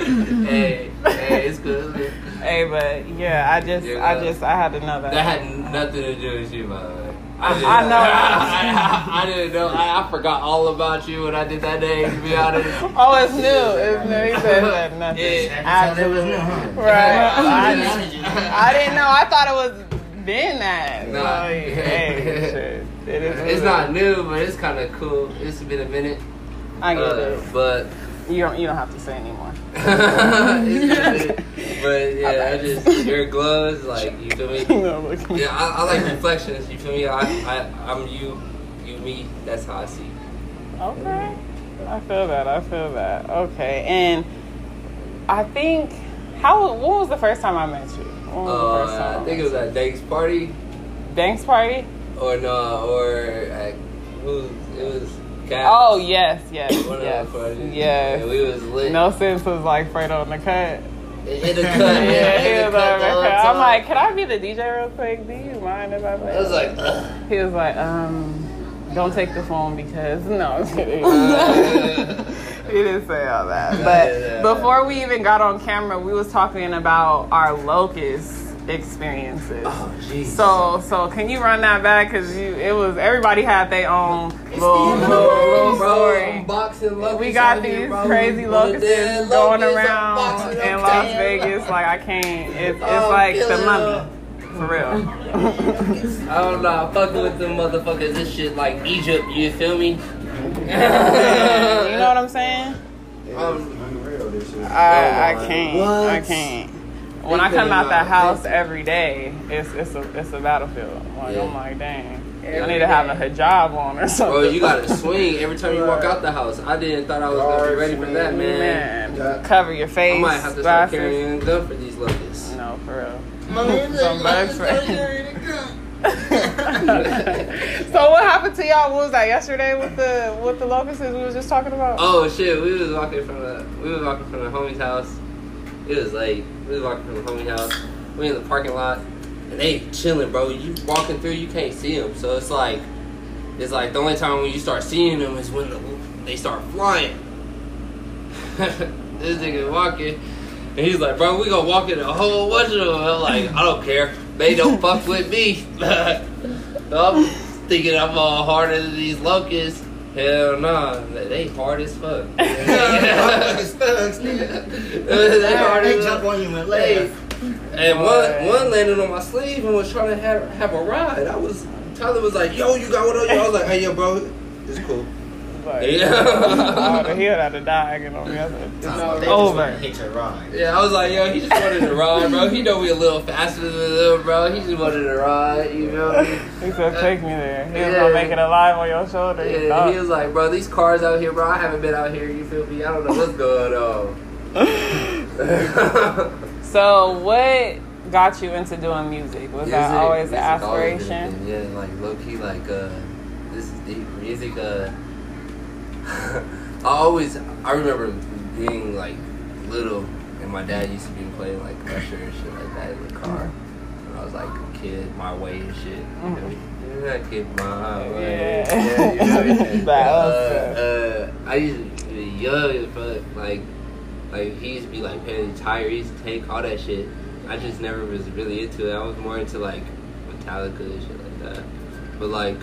hey, 0.48 0.90
hey, 1.04 1.48
it's 1.48 1.60
good. 1.60 2.12
Hey, 2.42 2.64
but 2.70 3.08
yeah, 3.20 3.52
I 3.52 3.60
just, 3.60 3.86
Your 3.86 4.02
I 4.02 4.20
just, 4.24 4.42
I 4.42 4.56
had 4.56 4.74
another. 4.74 5.10
that. 5.10 5.14
That 5.14 5.42
had 5.42 5.72
nothing 5.74 6.02
to 6.02 6.16
do 6.16 6.40
with 6.40 6.54
you, 6.54 6.68
by 6.68 6.82
the 6.82 6.90
way. 6.96 7.09
I- 7.42 7.54
didn't- 7.54 7.70
I 7.70 7.82
know. 7.90 7.98
I, 7.98 9.04
I 9.24 9.26
didn't 9.26 9.54
know. 9.54 9.68
I, 9.70 10.02
I 10.06 10.12
forgot 10.12 10.42
all 10.42 10.68
about 10.70 11.08
you 11.08 11.24
when 11.24 11.36
I 11.36 11.46
did 11.46 11.62
that 11.62 11.80
day. 11.80 12.10
To 12.10 12.16
be 12.22 12.36
honest. 12.36 12.68
oh, 12.98 13.24
it's 13.24 13.34
new. 13.34 13.40
It's 13.42 14.06
new. 14.10 14.36
He 14.36 14.42
said 14.42 14.64
that 14.64 14.98
nothing. 14.98 15.24
Yeah. 15.50 15.94
That 15.96 16.10
was 16.10 16.24
new, 16.26 16.36
huh? 16.38 16.70
Right. 16.76 17.34
I, 17.38 17.76
Manager. 17.76 18.22
I 18.26 18.74
didn't 18.74 18.96
know. 18.96 19.08
I 19.08 19.26
thought 19.26 19.48
it 19.48 19.54
was 19.72 20.00
been 20.26 20.60
that. 20.60 21.08
Nah. 21.10 21.20
So, 21.44 21.48
hey, 21.50 22.22
shit. 22.26 22.86
It 23.08 23.24
is 23.24 23.40
It's 23.40 23.62
it 23.62 23.66
not 23.66 23.92
new, 23.92 24.24
but 24.24 24.40
it's 24.42 24.56
kind 24.58 24.78
of 24.78 24.92
cool. 24.94 25.32
It's 25.42 25.62
been 25.64 25.82
a 25.82 25.90
minute. 25.90 26.20
I 26.82 26.94
get 26.96 27.04
Uh, 27.04 27.16
it. 27.16 27.44
but 27.54 27.88
You 28.30 28.44
don't. 28.44 28.60
You 28.60 28.68
don't 28.68 28.78
have 28.78 28.94
to 28.94 29.00
say 29.00 29.18
anymore. 29.18 29.52
but 29.74 29.86
yeah, 32.16 32.52
I 32.54 32.58
just 32.62 33.06
your 33.06 33.26
gloves, 33.26 33.84
like 33.84 34.12
you 34.22 34.30
feel 34.32 34.50
me. 34.50 34.66
No. 34.70 35.12
Yeah, 35.36 35.56
I, 35.56 35.70
I 35.70 35.84
like 35.84 36.04
reflections. 36.12 36.70
You 36.70 36.78
feel 36.78 36.92
me? 36.92 37.08
I, 37.08 37.20
I 37.22 37.92
I'm 37.92 38.08
you, 38.08 38.40
you 38.86 38.98
me. 39.00 39.26
That's 39.46 39.66
how 39.66 39.80
I 39.80 39.86
see. 39.86 40.10
Okay. 40.80 41.36
I 41.88 42.00
feel 42.02 42.28
that. 42.28 42.48
I 42.48 42.62
feel 42.62 42.92
that. 42.94 43.30
Okay. 43.30 43.84
And 43.88 44.26
I 45.28 45.44
think 45.44 45.92
how 46.42 46.74
when 46.74 46.82
was 47.00 47.10
the 47.10 47.18
first 47.18 47.42
time 47.42 47.58
I 47.58 47.66
met 47.66 47.88
you? 47.98 48.04
When 48.04 48.46
was 48.46 48.62
the 48.62 48.86
first 48.86 48.94
Uh, 48.94 49.14
time 49.14 49.22
I 49.22 49.26
think 49.26 49.40
it 49.40 49.44
was 49.44 49.54
at 49.54 49.74
Dank's 49.74 50.02
party, 50.02 50.54
Thanks 51.16 51.44
party. 51.46 51.86
or 52.20 52.38
no, 52.38 52.88
or 52.90 53.22
at, 53.22 53.74
who? 54.24 54.50
It 54.78 54.84
was. 54.94 55.10
Cat. 55.50 55.66
Oh 55.68 55.98
yes, 55.98 56.42
yes, 56.52 56.72
yes, 56.72 57.28
yes. 57.74 58.22
And 58.22 58.30
we 58.30 58.42
was 58.42 58.64
lit. 58.64 58.92
No 58.92 59.12
sense 59.12 59.44
was 59.44 59.64
like 59.64 59.92
Fredo 59.92 60.24
in 60.24 60.30
the 60.30 60.38
cut. 60.38 60.80
In 61.28 61.56
the 61.56 61.62
cut, 61.64 62.04
Yeah, 62.04 62.40
he 62.40 62.64
was 62.64 62.74
the 62.74 62.80
cut. 62.80 63.46
I'm 63.46 63.58
like, 63.58 63.86
can 63.86 63.98
I 63.98 64.14
be 64.14 64.26
the 64.26 64.40
DJ 64.40 64.78
real 64.78 64.90
quick? 64.92 65.26
Do 65.26 65.34
you 65.34 65.60
mind 65.60 65.94
if 65.94 66.04
I 66.04 66.18
play? 66.18 66.38
I 66.38 66.40
was 66.40 66.52
like, 66.52 66.70
ugh. 66.78 67.30
he 67.30 67.38
was 67.38 67.54
like, 67.54 67.76
um, 67.78 68.50
don't 68.94 69.14
take 69.14 69.34
the 69.34 69.44
phone 69.44 69.76
because 69.76 70.24
no, 70.26 70.52
I'm 70.52 70.68
kidding. 70.68 71.04
he 72.68 72.84
didn't 72.84 73.08
say 73.08 73.28
all 73.28 73.48
that. 73.48 73.84
But 73.84 74.56
before 74.56 74.86
we 74.86 75.02
even 75.02 75.24
got 75.24 75.42
on 75.42 75.60
camera, 75.60 76.00
we 76.00 76.14
was 76.14 76.32
talking 76.32 76.74
about 76.74 77.28
our 77.32 77.54
locust 77.54 78.50
experiences. 78.68 79.64
Oh, 79.66 79.96
jeez. 80.02 80.26
So, 80.26 80.82
so 80.88 81.08
can 81.10 81.30
you 81.30 81.40
run 81.40 81.62
that 81.62 81.84
back? 81.84 82.12
Cause 82.12 82.36
you, 82.36 82.56
it 82.56 82.74
was 82.74 82.98
everybody 82.98 83.42
had 83.42 83.70
their 83.70 83.90
own 83.90 84.30
little, 84.30 84.50
little, 84.50 84.50
little 84.50 84.58
story. 84.58 84.58
Boxing 84.60 84.89
locusts 87.12 87.20
We 87.28 87.32
got 87.34 87.62
these 87.64 87.90
crazy 88.08 88.44
One 88.46 88.52
locusts 88.74 89.30
going 89.30 89.64
around 89.64 90.52
in 90.58 90.82
Las. 90.82 91.16
Vegas. 91.16 91.70
Like 91.70 91.86
I 91.86 91.98
can't. 91.98 92.56
It's, 92.56 92.76
it's 92.76 92.84
Oh, 92.84 93.10
like 93.10 93.36
the 93.36 93.42
killing 93.42 93.66
mummy. 93.66 94.10
For 94.40 94.68
real. 94.68 95.10
I 96.30 96.42
don't 96.42 96.62
know. 96.62 96.70
I'm 96.70 96.94
fucking 96.94 97.22
with 97.22 97.38
them 97.40 97.52
motherfuckers. 97.52 98.14
This 98.14 98.34
shit 98.34 98.56
like 98.56 98.86
Egypt. 98.86 99.26
You 99.30 99.52
feel 99.52 99.78
me? 99.78 99.92
you 99.92 99.98
know 100.66 102.06
what 102.08 102.18
I'm 102.18 102.30
saying? 102.30 102.76
Um, 103.36 103.72
Unreal, 103.84 104.30
this 104.32 104.50
shit. 104.52 104.64
I, 104.64 105.32
I 105.32 105.36
Oh, 105.36 105.48
can't. 105.48 105.78
what? 105.78 106.10
I 106.10 106.22
can't. 106.22 106.72
When 107.24 107.38
They 107.38 107.46
I 107.46 107.50
come 107.52 107.72
out 107.72 107.90
the 107.90 107.96
house 107.98 108.44
every 108.46 108.82
day, 108.82 109.34
it's 109.50 109.70
it's 109.74 109.94
a 109.94 110.02
it's 110.18 110.32
a 110.34 110.40
battlefield. 110.40 111.06
Like 111.18 111.36
Yeah. 111.36 111.44
I'm 111.44 111.54
like, 111.54 111.78
dang, 111.78 112.29
I 112.58 112.66
need 112.68 112.80
to 112.80 112.88
have 112.88 113.08
a 113.10 113.16
hijab 113.16 113.74
on 113.76 114.00
or 114.00 114.08
something. 114.08 114.42
bro, 114.42 114.50
you 114.50 114.60
gotta 114.60 114.88
swing 114.98 115.36
every 115.38 115.58
time 115.58 115.76
you 115.76 115.86
walk 115.86 116.04
out 116.04 116.22
the 116.22 116.32
house. 116.32 116.60
I 116.60 116.78
didn't 116.78 117.06
thought 117.08 117.22
I 117.22 117.30
was 117.30 117.40
gonna 117.40 117.70
be 117.72 117.76
ready 117.76 117.96
for 117.96 118.06
that, 118.06 118.36
man. 118.36 119.18
Man, 119.18 119.44
cover 119.44 119.74
your 119.74 119.88
face. 119.88 120.18
I 120.18 120.20
might 120.20 120.38
have 120.38 120.56
to 120.56 120.62
start 120.62 120.90
glasses. 120.92 120.98
carrying 120.98 121.42
a 121.42 121.46
gun 121.46 121.68
for 121.68 121.74
these 121.76 121.96
locusts. 121.96 122.52
No, 122.56 122.80
for 122.86 122.98
real. 123.00 123.20
Some 123.98 124.22
bugs 124.24 124.58
for- 124.58 125.80
so 127.92 128.12
what 128.12 128.24
happened 128.24 128.56
to 128.56 128.66
y'all? 128.66 128.92
What 128.94 129.04
was 129.04 129.12
that 129.12 129.28
yesterday 129.28 129.78
with 129.78 129.96
the 129.98 130.38
with 130.44 130.60
the 130.60 130.66
locusts 130.66 131.02
we 131.02 131.12
was 131.12 131.34
just 131.34 131.50
talking 131.50 131.74
about? 131.74 131.98
Oh 132.00 132.30
shit, 132.30 132.62
we 132.62 132.72
was 132.74 132.92
walking 132.92 133.26
from 133.26 133.40
the 133.40 133.66
we 133.84 133.90
was 133.90 134.02
walking 134.02 134.26
from 134.30 134.44
the 134.46 134.50
homie's 134.50 134.78
house. 134.78 135.14
It 135.88 135.98
was 135.98 136.14
late. 136.14 136.46
We 136.68 136.76
was 136.76 136.84
walking 136.84 137.04
from 137.06 137.16
the 137.16 137.22
homie's 137.32 137.50
house. 137.50 137.74
We 138.18 138.28
in 138.30 138.36
the 138.36 138.42
parking 138.42 138.74
lot, 138.74 139.00
and 139.00 139.19
they 139.58 139.80
chilling, 139.92 140.32
bro. 140.32 140.50
You 140.50 140.76
walking 140.86 141.20
through, 141.20 141.32
you 141.32 141.48
can't 141.48 141.74
see 141.74 142.00
them. 142.00 142.16
So 142.16 142.38
it's 142.38 142.50
like, 142.52 142.80
it's 143.58 143.72
like 143.72 143.94
the 143.94 144.00
only 144.00 144.16
time 144.16 144.42
when 144.42 144.52
you 144.52 144.60
start 144.60 144.84
seeing 144.84 145.20
them 145.20 145.38
is 145.38 145.50
when 145.52 145.70
the, 145.70 145.80
they 146.26 146.36
start 146.36 146.62
flying. 146.72 147.18
this 148.58 149.38
nigga 149.42 149.72
walking, 149.72 150.16
and 150.78 150.80
he's 150.80 151.00
like, 151.00 151.18
bro, 151.18 151.40
we 151.40 151.50
gonna 151.50 151.68
walk 151.68 151.90
in 151.90 152.00
a 152.00 152.12
whole 152.14 152.50
bunch 152.50 152.74
of 152.74 152.80
them. 152.86 152.96
I'm 152.96 153.22
like, 153.22 153.52
I 153.54 153.64
don't 153.64 153.84
care. 153.84 154.14
They 154.38 154.56
don't 154.56 154.80
fuck 154.82 155.06
with 155.08 155.30
me. 155.30 155.66
I'm 156.92 157.26
thinking 157.68 157.96
I'm 157.98 158.18
all 158.18 158.44
harder 158.44 158.82
than 158.82 158.94
these 158.96 159.20
locusts. 159.20 159.84
Hell 160.16 160.60
no, 160.60 161.06
they 161.14 161.48
hard 161.50 161.82
as 161.82 161.96
fuck. 161.96 162.26
Motherfuckers 162.38 163.72
thugs, 163.78 164.20
nigga. 164.20 164.66
they 165.06 165.56
hard 165.56 165.86
They 165.86 165.98
as 166.00 166.04
jump 166.06 166.24
fuck. 166.24 166.34
on 166.34 166.42
you 166.42 166.56
and 166.56 166.68
laugh. 166.68 167.29
And 167.74 168.00
one 168.00 168.46
one 168.48 168.72
landed 168.72 169.00
on 169.00 169.10
my 169.12 169.20
sleeve 169.22 169.64
and 169.66 169.74
was 169.76 169.92
trying 169.92 170.10
to 170.10 170.18
have 170.18 170.50
have 170.54 170.74
a 170.74 170.82
ride. 170.84 171.28
I 171.28 171.36
was 171.38 171.66
Tyler 171.96 172.22
was 172.22 172.34
like, 172.34 172.56
"Yo, 172.58 172.76
you 172.76 172.90
got 172.90 173.06
one 173.08 173.16
on 173.18 173.28
you?" 173.30 173.42
I 173.42 173.44
was 173.46 173.54
like, 173.54 173.66
"Hey, 173.68 173.84
yo, 173.84 173.94
bro, 173.94 174.30
it's 174.68 174.80
cool." 174.80 175.06
Like, 175.66 175.84
Yeah. 175.92 176.10
oh, 176.16 177.04
the 177.04 177.16
heel 177.16 177.34
had 177.36 177.52
to 177.52 177.60
die 177.62 177.96
again 177.98 178.16
on 178.16 178.28
the 178.28 178.40
other. 178.40 178.56
It's 178.78 178.86
They 178.86 178.92
just 178.92 179.28
over. 179.30 179.68
Hit 179.72 179.98
your 180.00 180.10
ride. 180.12 180.52
Yeah, 180.54 180.78
I 180.78 180.82
was 180.82 180.92
like, 180.94 181.12
"Yo, 181.12 181.32
he 181.32 181.42
just 181.42 181.52
wanted 181.52 181.82
to 181.82 181.94
ride, 181.94 182.32
bro. 182.32 182.48
He 182.48 182.62
know 182.64 182.80
we 182.80 182.90
a 182.90 182.96
little 182.96 183.20
faster 183.22 183.70
than 183.70 184.16
him, 184.20 184.24
bro. 184.24 184.52
He 184.52 184.62
just 184.62 184.78
wanted 184.82 185.04
to 185.04 185.16
ride, 185.18 185.72
you 185.76 185.92
know?" 185.92 186.24
me? 186.24 186.40
He 186.66 186.72
said, 186.72 186.98
take 187.00 187.22
me 187.22 187.30
there. 187.30 187.66
He 187.66 187.72
was 187.74 187.80
Yeah. 187.94 188.00
gonna 188.00 188.14
make 188.14 188.32
it 188.32 188.40
alive 188.40 188.78
on 188.78 188.88
your 188.88 189.08
shoulder. 189.10 189.44
He 189.44 189.68
Yeah, 189.68 189.76
thought. 189.76 189.94
he 189.94 190.00
was 190.00 190.10
like, 190.10 190.32
"Bro, 190.34 190.50
these 190.50 190.68
cars 190.68 191.04
out 191.04 191.20
here, 191.20 191.34
bro. 191.34 191.48
I 191.50 191.58
haven't 191.58 191.82
been 191.82 191.94
out 191.94 192.12
here. 192.14 192.26
You 192.30 192.46
feel 192.46 192.66
me? 192.66 192.84
I 192.84 192.92
don't 192.94 193.06
know 193.06 193.14
what's 193.14 193.34
going 193.34 193.74
on." 193.74 194.16
So 196.72 197.18
what 197.18 198.12
got 198.12 198.44
you 198.44 198.52
into 198.52 198.78
doing 198.78 199.10
music? 199.10 199.52
Was 199.52 199.72
that 199.72 199.90
always 199.96 200.30
the 200.30 200.38
music 200.38 200.62
always 200.64 201.04
been 201.04 201.12
aspiration? 201.12 201.48
Yeah, 201.48 201.80
like 201.80 201.90
low 202.00 202.16
key, 202.18 202.38
like 202.38 202.62
uh, 202.70 202.90
this 203.52 203.66
is 203.66 203.80
deep 203.82 204.08
music. 204.22 204.56
Uh, 204.56 204.92
I 206.06 206.44
always, 206.84 207.38
I 207.38 207.72
remember 207.72 208.12
being 208.56 208.96
like 208.96 209.16
little, 209.68 210.06
and 210.42 210.50
my 210.50 210.62
dad 210.62 210.92
used 210.92 211.08
to 211.08 211.12
be 211.14 211.24
playing 211.38 211.60
like 211.64 211.76
Usher 211.86 212.18
and 212.18 212.34
shit 212.36 212.54
like 212.54 212.74
that 212.76 212.92
in 212.92 213.08
the 213.08 213.14
car. 213.16 213.48
When 213.48 214.20
I 214.20 214.26
was 214.26 214.34
like 214.36 214.48
a 214.48 214.78
kid, 214.78 215.16
my 215.16 215.34
way 215.34 215.62
and 215.62 215.76
shit. 215.76 215.98
You 215.98 216.30
know? 216.30 217.06
Yeah, 217.06 217.30
kid, 217.30 217.48
my 217.58 218.10
way. 218.10 218.64
Yeah. 218.68 218.76
Yeah, 218.76 219.44
you 219.44 219.54
know? 219.54 219.86
That 219.86 220.08
uh, 220.08 220.80
uh, 220.80 221.32
I 221.48 221.56
used 221.56 221.98
to 221.98 222.06
be 222.06 222.26
young 222.26 222.70
as 222.70 222.86
fuck, 222.94 223.36
like. 223.36 223.62
Like 224.32 224.58
he 224.58 224.74
used 224.74 224.86
to 224.86 224.92
be 224.92 225.02
like 225.02 225.26
Penny 225.26 225.54
Tire, 225.56 225.90
he 225.90 225.98
used 225.98 226.16
to 226.18 226.24
take 226.24 226.50
all 226.50 226.62
that 226.62 226.80
shit. 226.80 227.08
I 227.48 227.58
just 227.58 227.82
never 227.82 228.06
was 228.06 228.30
really 228.32 228.64
into 228.64 228.90
it. 228.90 228.94
I 228.94 229.04
was 229.04 229.18
more 229.18 229.38
into 229.40 229.58
like 229.58 229.84
Metallica 230.30 230.82
and 230.82 231.02
shit 231.02 231.24
like 231.24 231.56
that. 231.56 231.64
But 232.20 232.30
like 232.30 232.58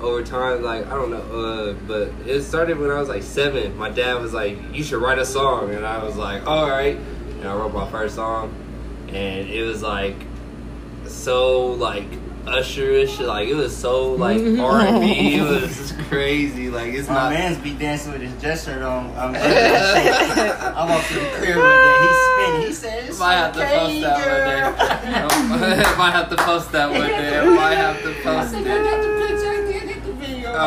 over 0.00 0.22
time, 0.22 0.62
like 0.62 0.86
I 0.86 0.90
don't 0.90 1.10
know, 1.10 1.18
uh, 1.18 1.72
but 1.86 2.08
it 2.26 2.42
started 2.42 2.78
when 2.78 2.90
I 2.90 2.98
was 2.98 3.08
like 3.08 3.22
seven. 3.22 3.76
My 3.76 3.90
dad 3.90 4.20
was 4.20 4.32
like, 4.32 4.58
"You 4.74 4.82
should 4.82 5.00
write 5.00 5.18
a 5.18 5.26
song," 5.26 5.74
and 5.74 5.86
I 5.86 6.02
was 6.02 6.16
like, 6.16 6.46
"All 6.46 6.68
right." 6.68 6.96
And 6.96 7.48
I 7.48 7.54
wrote 7.54 7.72
my 7.72 7.88
first 7.90 8.16
song, 8.16 8.54
and 9.08 9.48
it 9.48 9.62
was 9.62 9.82
like 9.82 10.16
so 11.06 11.66
like 11.66 12.08
Usher-ish, 12.46 13.20
like 13.20 13.48
it 13.48 13.54
was 13.54 13.76
so 13.76 14.12
like 14.14 14.40
R 14.58 14.80
and 14.80 15.00
B. 15.00 15.34
It 15.36 15.42
was 15.42 15.92
crazy. 16.08 16.68
Like 16.70 16.92
it's 16.94 17.06
My 17.08 17.14
not. 17.14 17.30
man's 17.32 17.58
be 17.58 17.74
dancing 17.74 18.12
with 18.12 18.22
his 18.22 18.32
dress 18.40 18.64
shirt 18.64 18.82
on. 18.82 19.06
I'm 19.16 19.34
I 19.36 20.86
walked 20.88 21.08
to 21.08 21.14
the 21.14 21.26
crib 21.36 21.56
one 21.56 21.68
day. 21.68 21.98
He's 22.00 22.18
spinning. 22.26 22.66
He 22.66 22.72
says, 22.72 23.18
Might 23.20 23.34
have 23.34 23.52
to 23.54 23.60
post 23.60 24.00
that 24.00 24.16
one 25.50 25.60
day. 25.60 25.82
Might 25.98 26.10
have 26.12 26.28
to 26.30 26.36
post 26.36 26.72
that 26.72 26.90
one 26.90 27.00
day. 27.00 27.44
Might 27.54 27.74
have 27.74 28.02
to 28.02 28.12
post 28.22 28.54
it. 28.54 28.66
Oh, 30.52 30.60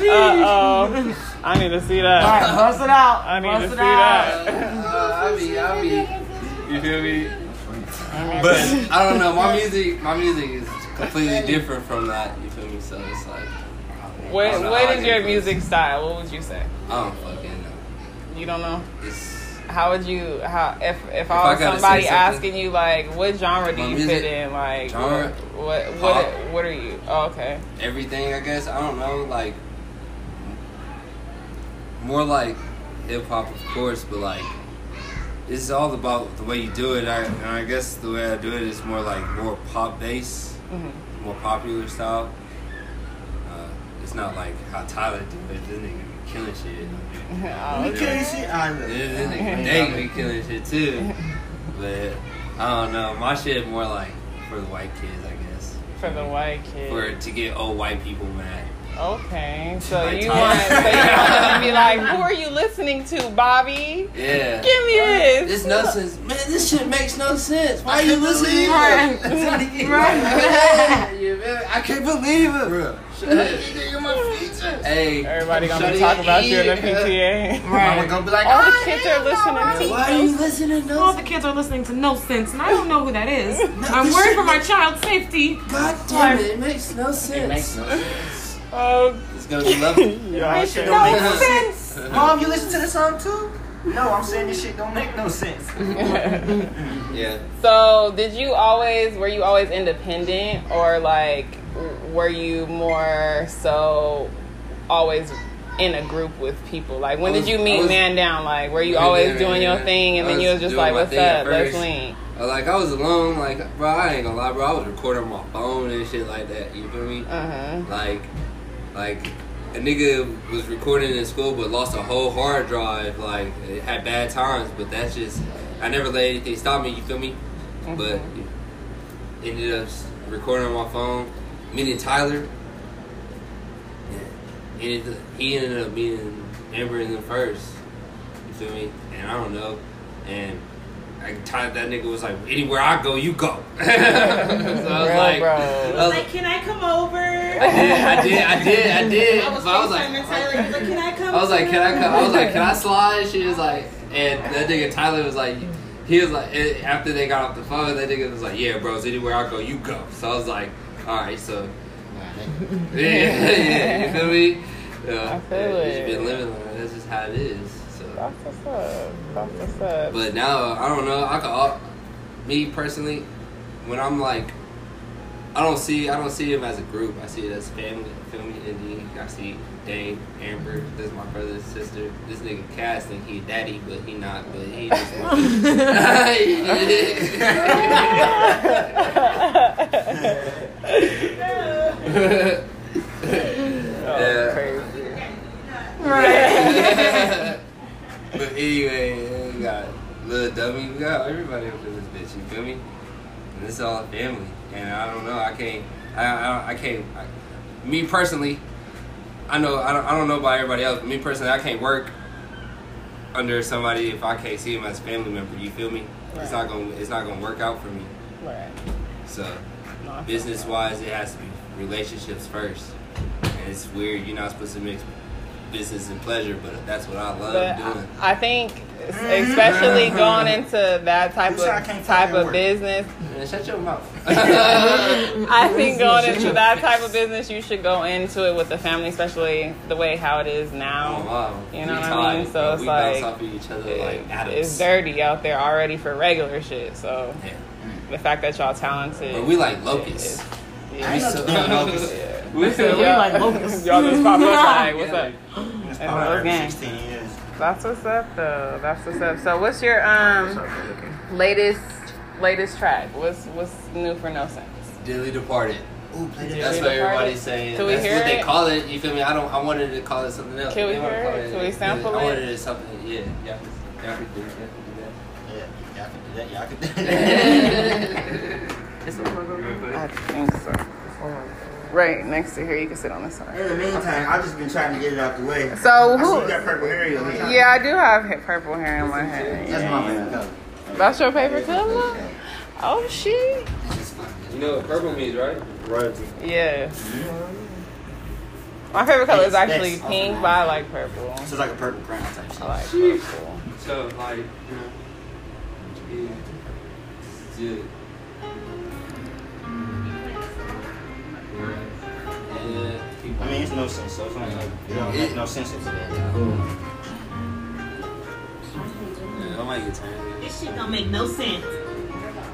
Uh 0.00 0.34
oh. 0.44 1.40
I 1.42 1.58
need 1.58 1.70
to 1.70 1.80
see 1.80 2.00
that. 2.00 2.22
Alright, 2.22 2.56
bust 2.56 2.80
it 2.82 2.90
out. 2.90 3.24
I 3.24 3.40
need 3.40 3.48
bust 3.48 3.66
to 3.66 3.72
it 3.72 3.76
see 3.76 3.82
out. 3.82 4.44
that. 4.44 4.84
Uh, 4.84 4.88
I 5.24 5.36
be, 5.38 5.58
I 5.58 5.80
be, 5.80 6.74
you 6.74 6.80
feel 6.80 7.02
me? 7.02 7.39
But 8.10 8.56
I 8.90 9.08
don't 9.08 9.18
know. 9.18 9.32
My 9.34 9.54
music, 9.56 10.02
my 10.02 10.16
music 10.16 10.50
is 10.50 10.68
completely 10.96 11.46
different 11.46 11.84
from 11.84 12.06
that. 12.08 12.36
You 12.42 12.50
feel 12.50 12.66
me? 12.68 12.80
So 12.80 13.00
it's 13.10 13.26
like, 13.28 13.44
What 14.30 14.50
don't 14.50 14.62
know 14.62 14.70
What 14.70 14.86
how 14.86 14.92
is 14.92 15.00
it 15.02 15.06
your 15.06 15.16
influences. 15.16 15.46
music 15.46 15.62
style? 15.66 16.06
What 16.08 16.22
would 16.24 16.32
you 16.32 16.42
say? 16.42 16.62
I 16.88 17.04
don't 17.04 17.16
fucking 17.18 17.62
know. 17.62 18.38
You 18.40 18.46
don't 18.46 18.60
know. 18.60 18.82
It's 19.02 19.58
How 19.68 19.90
would 19.90 20.04
you? 20.04 20.40
How 20.40 20.76
if 20.80 20.96
if, 21.12 21.30
I 21.30 21.34
I 21.36 21.50
was 21.52 21.58
gotta 21.60 21.78
somebody 21.80 22.08
asking 22.08 22.56
you 22.56 22.70
like 22.70 23.14
what 23.16 23.36
genre 23.36 23.74
do 23.74 23.80
you 23.82 23.88
music- 23.96 24.22
fit 24.22 24.24
in? 24.24 24.52
Like 24.52 24.90
Genre? 24.90 25.28
what 25.56 25.84
Pop. 25.84 26.00
what 26.00 26.26
what 26.52 26.64
are 26.64 26.72
you? 26.72 27.00
Oh, 27.06 27.26
okay. 27.26 27.60
everything. 27.80 28.34
I 28.34 28.40
guess 28.40 28.66
I 28.66 28.80
don't 28.80 28.98
know. 28.98 29.24
Like 29.24 29.54
more 32.02 32.24
like 32.24 32.56
hip 33.06 33.26
hop, 33.28 33.48
of 33.54 33.64
course, 33.66 34.04
but 34.04 34.18
like 34.18 34.42
it's 35.50 35.70
all 35.70 35.92
about 35.92 36.34
the 36.36 36.44
way 36.44 36.58
you 36.58 36.70
do 36.70 36.94
it. 36.94 37.06
I, 37.08 37.24
and 37.24 37.44
I 37.46 37.64
guess 37.64 37.94
the 37.96 38.10
way 38.12 38.32
I 38.32 38.36
do 38.36 38.52
it 38.52 38.62
is 38.62 38.82
more 38.84 39.00
like 39.02 39.28
more 39.32 39.58
pop 39.72 39.98
bass, 40.00 40.56
Mhm. 40.72 40.92
more 41.24 41.34
popular 41.42 41.88
style. 41.88 42.30
Uh, 43.50 43.68
it's 44.02 44.14
not 44.14 44.36
like 44.36 44.54
how 44.70 44.84
Tyler 44.86 45.20
do 45.30 45.54
it. 45.54 45.60
This 45.68 45.78
nigga 45.78 45.98
be 45.98 46.32
killing 46.32 46.54
shit. 46.54 46.88
Oh, 47.44 47.84
You 47.84 47.92
can't 47.98 48.26
see. 48.32 48.44
I 48.46 48.72
know. 48.72 48.86
This 48.86 49.18
this 49.18 49.30
nigga 49.30 49.64
Dake 49.64 49.96
be 49.96 50.08
killing 50.14 50.46
shit 50.46 50.64
too. 50.64 51.12
But 51.78 52.12
I 52.58 52.82
don't 52.84 52.92
know. 52.92 53.14
My 53.18 53.34
shit 53.34 53.66
more 53.68 53.84
like 53.86 54.12
for 54.48 54.56
the 54.60 54.66
white 54.66 54.94
kids, 55.00 55.24
I 55.26 55.34
guess. 55.52 55.76
For 56.00 56.10
the 56.10 56.24
white 56.24 56.60
kids. 56.72 56.90
For 56.90 57.12
to 57.14 57.30
get 57.32 57.56
old 57.56 57.76
white 57.76 58.02
people 58.04 58.26
mad. 58.26 58.64
Okay, 59.00 59.78
so 59.80 60.04
Like 60.04 60.22
you 60.22 60.28
want 60.28 60.60
so 60.60 60.74
you 60.78 60.84
want 60.84 61.54
to 61.54 61.60
be 61.66 61.72
like, 61.72 62.00
who 62.00 62.20
are 62.20 62.34
you 62.34 62.50
listening 62.50 63.02
to, 63.06 63.30
Bobby? 63.30 64.10
Yeah. 64.14 64.60
Give 64.60 64.84
me 64.84 64.96
this. 64.98 65.48
This 65.50 65.64
no 65.66 65.84
sense. 65.86 66.18
Man, 66.18 66.36
this 66.48 66.68
shit 66.68 66.86
makes 66.86 67.16
no 67.16 67.34
sense. 67.36 67.80
Why 67.82 68.00
are 68.00 68.02
you 68.02 68.16
listening? 68.16 68.68
Right. 68.68 69.18
right. 69.88 71.18
Yeah, 71.18 71.70
I 71.72 71.80
can't 71.80 72.04
believe 72.04 72.54
it. 72.54 72.98
Hey, 74.84 75.24
Everybody 75.24 75.68
gonna 75.68 75.80
shut 75.86 75.94
be 75.94 75.98
talking 75.98 76.22
about 76.24 76.44
you 76.44 76.60
in 76.60 76.66
the 76.66 76.86
ear. 77.08 77.58
PTA. 77.58 77.64
Mama 77.64 78.06
gonna 78.06 78.24
be 78.26 78.30
like, 78.32 78.46
All 78.46 78.52
"Ah, 78.54 78.82
the 78.84 78.90
kids 78.90 79.06
are 79.06 79.24
listening 79.24 79.88
to 79.88 79.94
Why 79.94 80.12
are 80.12 80.22
you 80.22 80.36
listening 80.36 80.88
to 80.88 80.98
All 80.98 81.12
no 81.12 81.18
the 81.18 81.22
kids 81.26 81.44
are 81.46 81.54
listening 81.54 81.84
to 81.84 81.92
No 81.94 82.16
Sense, 82.16 82.52
and 82.52 82.60
I 82.62 82.70
don't 82.70 82.88
know 82.88 83.04
who 83.04 83.12
that 83.12 83.28
is. 83.28 83.58
I'm 83.90 84.12
worried 84.12 84.34
for 84.34 84.44
my 84.44 84.58
child's 84.58 85.02
safety. 85.02 85.56
God 85.70 85.96
damn 86.08 86.38
it, 86.38 86.46
it 86.52 86.58
makes 86.58 86.94
no 86.94 87.12
sense. 87.12 87.30
It 87.44 87.48
makes 87.48 87.76
no 87.76 87.88
sense. 87.88 88.39
Oh, 88.72 89.20
It's 89.34 89.46
gonna 89.46 89.64
be 89.64 89.76
lovely. 89.80 90.14
yeah. 90.30 90.60
This 90.60 90.74
shit 90.74 90.86
don't 90.86 91.12
make 91.12 91.20
no 91.20 91.32
sense. 91.34 91.98
Mom, 92.12 92.40
you 92.40 92.48
listen 92.48 92.70
to 92.72 92.78
the 92.78 92.86
song 92.86 93.18
too? 93.18 93.50
No, 93.92 94.12
I'm 94.12 94.22
saying 94.24 94.46
this 94.46 94.62
shit 94.62 94.76
don't 94.76 94.94
make 94.94 95.16
no 95.16 95.28
sense. 95.28 95.66
yeah. 97.14 97.38
So, 97.62 98.12
did 98.14 98.34
you 98.34 98.52
always 98.52 99.16
were 99.16 99.28
you 99.28 99.42
always 99.42 99.70
independent, 99.70 100.70
or 100.70 100.98
like 100.98 101.46
were 102.12 102.28
you 102.28 102.66
more 102.66 103.46
so 103.48 104.28
always 104.88 105.32
in 105.78 105.94
a 105.94 106.02
group 106.06 106.36
with 106.38 106.62
people? 106.66 106.98
Like, 106.98 107.18
when 107.20 107.32
was- 107.32 107.46
did 107.46 107.50
you 107.50 107.58
meet 107.64 107.78
was- 107.80 107.88
man 107.88 108.14
down? 108.14 108.44
Like, 108.44 108.70
were 108.70 108.82
you 108.82 108.94
Man 108.96 109.02
always 109.02 109.28
down, 109.30 109.38
doing 109.38 109.62
yeah. 109.62 109.76
your 109.76 109.84
thing, 109.84 110.18
and 110.18 110.28
I 110.28 110.32
then 110.32 110.40
you 110.40 110.48
was 110.50 110.60
was 110.60 110.70
just 110.72 110.74
like, 110.76 110.92
"What's 110.92 111.12
up? 111.12 111.46
Let's 111.46 111.70
first. 111.70 111.78
link." 111.80 112.16
Uh, 112.38 112.46
Like 112.46 112.68
I 112.68 112.76
was 112.76 112.92
alone, 112.92 113.38
like 113.38 113.58
bro, 113.78 113.88
I 113.88 114.14
ain't 114.14 114.24
gonna 114.24 114.36
lie, 114.36 114.52
bro. 114.52 114.64
I 114.64 114.72
was 114.72 114.86
recording 114.86 115.22
on 115.24 115.30
my 115.30 115.44
phone 115.52 115.90
and 115.90 116.06
shit 116.06 116.26
like 116.26 116.48
that. 116.48 116.74
You 116.76 116.88
feel 116.90 117.04
me? 117.04 117.24
Uh 117.28 117.50
huh. 117.50 117.80
Like, 117.88 118.22
like 118.94 119.26
a 119.74 119.78
nigga 119.78 120.50
was 120.50 120.66
recording 120.66 121.16
in 121.16 121.24
school 121.24 121.54
but 121.54 121.70
lost 121.70 121.96
a 121.96 122.02
whole 122.02 122.30
hard 122.30 122.66
drive. 122.68 123.18
Like 123.18 123.52
it 123.68 123.82
had 123.82 124.04
bad 124.04 124.30
times, 124.30 124.70
but 124.76 124.90
that's 124.90 125.14
just 125.14 125.40
I 125.80 125.88
never 125.88 126.08
let 126.08 126.24
anything 126.24 126.56
stop 126.56 126.82
me. 126.82 126.90
You 126.90 127.02
feel 127.02 127.18
me? 127.18 127.34
But 127.86 128.20
ended 129.42 129.74
up 129.74 129.88
recording 130.28 130.66
on 130.66 130.74
my 130.74 130.88
phone. 130.92 131.30
Meeting 131.72 131.98
Tyler. 131.98 132.46
Yeah, 134.10 134.18
ended 134.80 135.16
he 135.38 135.56
ended 135.56 135.86
up 135.86 135.92
meeting 135.92 136.44
Amber 136.72 137.00
in 137.00 137.12
the 137.12 137.22
first. 137.22 137.72
You 138.48 138.54
feel 138.54 138.74
me? 138.74 138.90
And 139.14 139.30
I 139.30 139.34
don't 139.34 139.54
know. 139.54 139.78
And 140.26 140.60
I 141.22 141.34
Tyler, 141.44 141.74
that 141.74 141.88
nigga 141.88 142.04
was 142.04 142.22
like, 142.22 142.36
anywhere 142.48 142.80
I 142.80 143.02
go, 143.02 143.16
you 143.16 143.32
go. 143.32 143.62
so 143.78 143.84
I 143.84 145.02
was 145.02 145.10
like, 145.10 145.40
bro. 145.40 145.50
I 145.50 146.06
was 146.06 146.14
Like, 146.14 146.28
can 146.28 146.44
I 146.44 146.62
come 146.62 146.82
over? 146.82 147.18
I 147.18 147.70
did, 147.70 147.92
I 147.92 148.22
did, 148.22 148.42
I 148.42 148.64
did, 148.64 148.86
I 148.90 149.08
did. 149.08 149.44
I 149.44 149.54
was 149.54 149.64
but 149.64 149.74
I 149.74 149.84
was 149.84 149.90
FaceTiming 149.94 150.12
like, 150.14 150.26
Tyler. 150.26 150.50
He 150.50 150.66
was 150.66 150.72
like, 150.72 150.88
can 150.88 150.98
I 150.98 151.16
come? 151.16 151.34
I 151.34 151.40
was 151.40 151.50
like, 151.50 151.70
can 151.70 151.82
I 151.82 152.00
come? 152.00 152.14
I 152.14 152.22
was 152.22 152.32
like, 152.32 152.52
can 152.52 152.62
I 152.62 152.72
slide? 152.72 153.28
She 153.28 153.44
was 153.44 153.58
like, 153.58 153.84
and 154.12 154.54
that 154.54 154.68
nigga 154.68 154.90
Tyler 154.90 155.22
was 155.22 155.36
like, 155.36 155.58
he 156.06 156.20
was 156.20 156.30
like, 156.30 156.54
eh, 156.54 156.80
after 156.82 157.12
they 157.12 157.28
got 157.28 157.50
off 157.50 157.56
the 157.56 157.64
phone, 157.64 157.96
that 157.96 158.08
nigga 158.08 158.30
was 158.30 158.42
like, 158.42 158.58
yeah, 158.58 158.78
bros, 158.78 159.04
anywhere 159.04 159.34
I 159.34 159.48
go, 159.48 159.58
you 159.58 159.78
go. 159.78 160.04
So 160.12 160.32
I 160.32 160.36
was 160.36 160.48
like, 160.48 160.70
all 161.06 161.16
right, 161.16 161.38
so 161.38 161.68
yeah, 162.94 162.96
yeah, 162.96 164.06
you 164.06 164.12
feel 164.12 164.26
me? 164.26 164.64
Yeah, 165.06 165.34
I 165.34 165.40
feel 165.48 165.58
yeah, 165.58 165.76
it. 165.76 166.06
Just 166.06 166.16
been 166.16 166.24
living 166.24 166.50
like 166.50 166.64
that. 166.64 166.78
That's 166.78 166.94
just 166.94 167.08
how 167.08 167.22
it 167.24 167.34
is. 167.34 167.79
So, 168.20 168.26
That's 168.26 168.44
what's 168.44 168.66
up. 168.66 169.12
That's 169.34 169.52
what's 169.52 169.80
up. 169.80 170.12
but 170.12 170.34
now 170.34 170.74
I 170.74 170.88
don't 170.88 171.06
know. 171.06 171.24
I 171.24 171.38
could, 171.38 171.48
all, 171.48 171.80
me 172.46 172.66
personally, 172.66 173.20
when 173.86 173.98
I'm 173.98 174.20
like, 174.20 174.52
I 175.54 175.62
don't 175.62 175.78
see, 175.78 176.10
I 176.10 176.18
don't 176.18 176.30
see 176.30 176.52
him 176.52 176.62
as 176.62 176.78
a 176.78 176.82
group. 176.82 177.14
I 177.22 177.26
see 177.26 177.46
it 177.46 177.52
as 177.52 177.70
family. 177.70 178.10
Feel 178.30 178.42
me? 178.42 178.56
And 178.68 178.78
then 178.78 179.08
I 179.18 179.26
see 179.26 179.56
Dane, 179.86 180.20
Amber. 180.42 180.80
This 180.98 181.06
is 181.06 181.12
my 181.12 181.24
brother's 181.26 181.64
sister. 181.64 182.12
This 182.28 182.40
nigga 182.40 182.62
Cass 182.76 183.06
think 183.06 183.24
he 183.26 183.40
daddy, 183.40 183.80
but 183.88 184.00
he 184.00 184.12
not. 184.12 184.44
But 184.52 184.66
he 184.66 184.90
just. 184.90 185.14
Oh, 194.02 194.18
yeah. 194.18 194.52
Crazy. 194.52 194.80
But 198.32 198.52
anyway, 198.52 199.50
we 199.52 199.60
got 199.60 199.86
little 200.26 200.54
dummy. 200.54 200.90
We 200.90 200.98
got 200.98 201.28
everybody 201.28 201.66
up 201.66 201.74
in 201.86 201.96
this 201.96 202.32
bitch. 202.32 202.36
You 202.36 202.44
feel 202.44 202.62
me? 202.62 202.72
And 202.72 203.62
this 203.62 203.74
is 203.74 203.80
all 203.80 204.04
family. 204.06 204.46
And 204.74 204.90
I 204.90 205.12
don't 205.12 205.24
know. 205.24 205.38
I 205.38 205.52
can't. 205.52 205.84
I 206.16 206.24
I, 206.24 206.66
I 206.68 206.74
can't. 206.74 207.04
I, 207.16 207.26
me 207.86 208.06
personally, 208.06 208.58
I 209.48 209.58
know. 209.58 209.78
I 209.78 209.92
don't. 209.92 210.04
I 210.04 210.16
don't 210.16 210.28
know 210.28 210.38
about 210.38 210.58
everybody 210.58 210.84
else. 210.84 211.00
But 211.00 211.08
me 211.08 211.18
personally, 211.18 211.50
I 211.50 211.58
can't 211.58 211.80
work 211.80 212.10
under 213.34 213.62
somebody 213.62 214.10
if 214.10 214.22
I 214.22 214.36
can't 214.36 214.58
see 214.58 214.74
him 214.76 214.84
as 214.84 214.98
a 214.98 215.02
family 215.02 215.30
member. 215.30 215.56
You 215.56 215.70
feel 215.70 215.90
me? 215.90 216.04
It's 216.36 216.52
not 216.52 216.68
gonna. 216.68 216.90
It's 216.90 217.10
not 217.10 217.26
gonna 217.26 217.40
work 217.40 217.60
out 217.60 217.80
for 217.82 217.88
me. 217.88 218.02
Right. 218.44 218.70
So, 219.26 219.46
No, 220.04 220.22
business 220.26 220.64
wise, 220.64 221.00
it 221.00 221.08
has 221.08 221.32
to 221.34 221.38
be 221.38 221.46
relationships 221.78 222.46
first. 222.46 222.90
And 223.42 223.68
it's 223.68 223.86
weird. 223.92 224.26
You're 224.26 224.36
not 224.36 224.50
supposed 224.52 224.74
to 224.74 224.80
mix 224.80 225.02
business 225.72 226.08
and 226.10 226.20
pleasure, 226.22 226.58
but 226.62 226.84
that's 226.86 227.06
what 227.06 227.16
I 227.16 227.30
love 227.38 227.52
But 227.52 227.76
doing. 227.94 228.08
I 228.20 228.32
I 228.32 228.34
think, 228.34 228.82
especially 229.08 230.10
going 230.10 230.46
into 230.46 231.00
that 231.04 231.34
type 231.34 231.52
Who 231.52 231.58
said 231.60 231.68
I 231.88 231.98
of 231.98 232.06
type 232.06 232.32
of 232.34 232.52
business, 232.52 233.06
Man, 233.34 233.46
shut 233.46 233.66
your 233.66 233.78
mouth. 233.78 234.02
I 234.26 235.70
think 235.74 235.98
going 235.98 236.24
into 236.34 236.52
that 236.52 236.78
type 236.80 237.02
of 237.02 237.12
business, 237.12 237.48
you 237.50 237.62
should 237.62 237.82
go 237.82 238.02
into 238.02 238.48
it 238.48 238.54
with 238.56 238.68
the 238.68 238.78
family, 238.78 239.08
especially 239.08 239.74
the 239.88 239.96
way 239.96 240.16
how 240.16 240.40
it 240.40 240.46
is 240.46 240.72
Oh, 240.72 240.76
now. 240.76 241.24
wow. 241.26 241.62
You 241.72 241.86
know 241.86 241.94
We 241.94 242.00
what 242.00 242.12
I 242.12 242.36
mean? 242.38 242.46
So 242.52 242.74
it's 242.74 242.82
like- 242.82 243.22
off 243.22 243.40
of 243.40 243.54
each 243.54 243.70
other 243.70 243.88
It- 243.90 244.30
atoms. 244.30 244.56
it's 244.56 244.78
dirty 244.78 245.22
out 245.22 245.42
there 245.42 245.58
already 245.58 245.96
for 245.96 246.14
regular 246.14 246.60
shit. 246.60 246.96
So 246.96 247.34
Yeah. 247.44 247.52
the 248.10 248.18
fact 248.18 248.42
that 248.42 248.58
y'all 248.58 248.74
talented, 248.74 249.32
Bro, 249.34 249.44
we 249.44 249.56
like 249.56 249.82
locusts. 249.84 250.42
yeah. 250.96 251.10
I 251.10 251.14
ain't 251.14 251.22
so- 251.22 251.44
no 252.54 252.60
damn 252.60 252.62
locust. 252.62 252.78
We 252.78 252.84
Yeah. 252.84 252.92
so- 252.92 252.96
We 252.98 253.04
like 253.04 253.40
locusts. 253.40 253.86
Y'all 253.86 254.02
just 254.02 254.22
pop 254.22 254.40
up 254.40 254.46
like, 254.46 254.94
what's 254.96 255.12
Yeah, 255.12 255.18
up? 255.18 255.32
It's 255.90 256.00
And 256.00 256.10
probably 256.10 256.50
those 256.50 256.72
16 256.74 256.94
years. 257.10 257.30
That's 257.58 257.84
what's 257.84 258.04
up 258.06 258.26
though. 258.36 258.78
That's 258.80 259.04
what's 259.06 259.20
up. 259.20 259.38
So 259.40 259.58
what's 259.60 259.82
your 259.82 260.06
um 260.06 260.58
latest 261.32 261.80
latest 262.40 262.78
track? 262.78 263.08
What's 263.14 263.44
what's 263.46 263.74
new 263.94 264.14
for 264.16 264.30
No 264.30 264.46
Sense? 264.46 264.66
Dearly 265.04 265.30
departed. 265.30 265.76
Ooh, 266.18 266.26
play. 266.28 266.48
That's 266.60 266.78
what 266.80 266.88
everybody's 266.90 267.40
saying. 267.40 267.76
Can 267.76 267.86
we 267.86 267.92
That's 267.92 268.04
hear 268.04 268.14
what 268.16 268.24
they 268.24 268.38
it? 268.40 268.44
call 268.44 268.66
it. 268.66 268.86
You 268.86 268.98
feel 268.98 269.14
me? 269.14 269.22
I 269.22 269.32
don't. 269.32 269.48
I 269.52 269.62
wanted 269.62 269.92
to 269.92 270.00
call 270.00 270.24
it 270.24 270.32
something 270.32 270.58
else. 270.58 270.74
Can 270.74 270.86
we 270.88 270.94
They 270.94 271.00
hear 271.00 271.22
call 271.22 271.34
it? 271.34 271.50
Can 271.52 271.60
we 271.60 271.70
sample 271.72 272.14
it? 272.14 272.18
I 272.18 272.24
wanted 272.24 272.48
it 272.48 272.58
something. 272.58 273.06
Yeah. 273.06 273.20
Y'all 273.46 273.58
could, 273.58 274.04
y'all 274.04 274.16
could 274.16 274.34
do. 274.34 274.40
Y'all 274.40 274.48
could 274.50 274.84
do 274.86 274.92
that. 275.00 275.12
Yeah, 275.54 276.02
y'all 276.02 276.10
can 276.10 276.20
do 276.26 276.32
that. 276.34 276.48
Y'all 276.50 276.66
can 276.66 276.76
do 276.80 276.86
I 279.96 280.08
think 280.08 280.50
so. 280.56 280.72
Right 281.92 282.24
next 282.24 282.54
to 282.54 282.64
here, 282.64 282.76
you 282.76 282.86
can 282.86 282.96
sit 282.96 283.10
on 283.10 283.24
this 283.24 283.38
that. 283.38 283.48
side. 283.48 283.60
In 283.60 283.68
the 283.68 283.74
meantime, 283.76 284.26
I've 284.30 284.42
just 284.44 284.56
been 284.56 284.68
trying 284.70 284.94
to 284.94 285.00
get 285.00 285.12
it 285.14 285.18
out 285.18 285.36
the 285.38 285.44
way. 285.44 285.74
So 285.76 286.14
I 286.14 286.16
who? 286.18 286.40
you 286.42 286.48
got 286.48 286.64
purple 286.64 286.86
hair 286.86 287.04
in 287.06 287.12
your. 287.12 287.50
Yeah, 287.50 287.68
I 287.70 287.78
do 287.78 287.88
have 287.96 288.42
purple 288.44 288.74
hair 288.74 289.04
in 289.04 289.10
my 289.10 289.22
head. 289.24 289.68
That's 289.68 289.82
Yeah, 289.82 289.90
my 289.90 290.06
favorite 290.06 290.30
color. 290.32 290.48
That's 290.96 291.20
your 291.20 291.32
favorite 291.32 291.66
color? 291.66 292.30
Oh 292.82 293.06
shit. 293.08 293.68
You 294.52 294.58
know 294.60 294.76
what 294.76 294.86
purple 294.86 295.12
means, 295.14 295.36
right? 295.36 295.58
Royalty. 295.88 296.24
Yeah. 296.44 296.90
My 298.92 299.06
favorite 299.06 299.26
color 299.26 299.44
is 299.44 299.54
actually 299.54 299.96
that's- 299.96 300.08
pink, 300.10 300.40
but 300.42 300.48
I 300.48 300.64
like 300.64 300.90
purple. 300.90 301.36
So 301.38 301.42
it's 301.42 301.52
like 301.58 301.70
a 301.70 301.74
purple 301.74 302.00
crown 302.02 302.22
type 302.34 302.50
shit. 302.52 302.62
I 302.62 302.66
like 302.66 302.86
purple. 302.86 303.60
So 303.78 304.08
like, 304.18 304.38
you 304.38 304.44
know, 304.76 306.28
yeah, 307.58 307.76
yeah. 307.76 307.82
Yeah. 312.70 313.40
I 313.40 313.50
mean, 313.50 313.62
it's 313.62 313.72
no 313.72 313.86
sense. 313.88 314.12
So 314.12 314.24
it's 314.26 314.36
only 314.36 314.54
like, 314.54 314.68
it 314.88 314.94
don't 314.94 315.14
make 315.16 315.34
no 315.34 315.46
sense 315.46 315.72
into 315.72 315.84
that. 315.86 316.12
Yeah, 319.40 319.60
I 319.60 319.64
might 319.64 319.84
get 319.84 319.94
tired. 319.94 320.42
This 320.42 320.60
shit 320.60 320.74
don't 320.76 320.90
make 320.90 321.08
no 321.10 321.26
sense. 321.26 321.64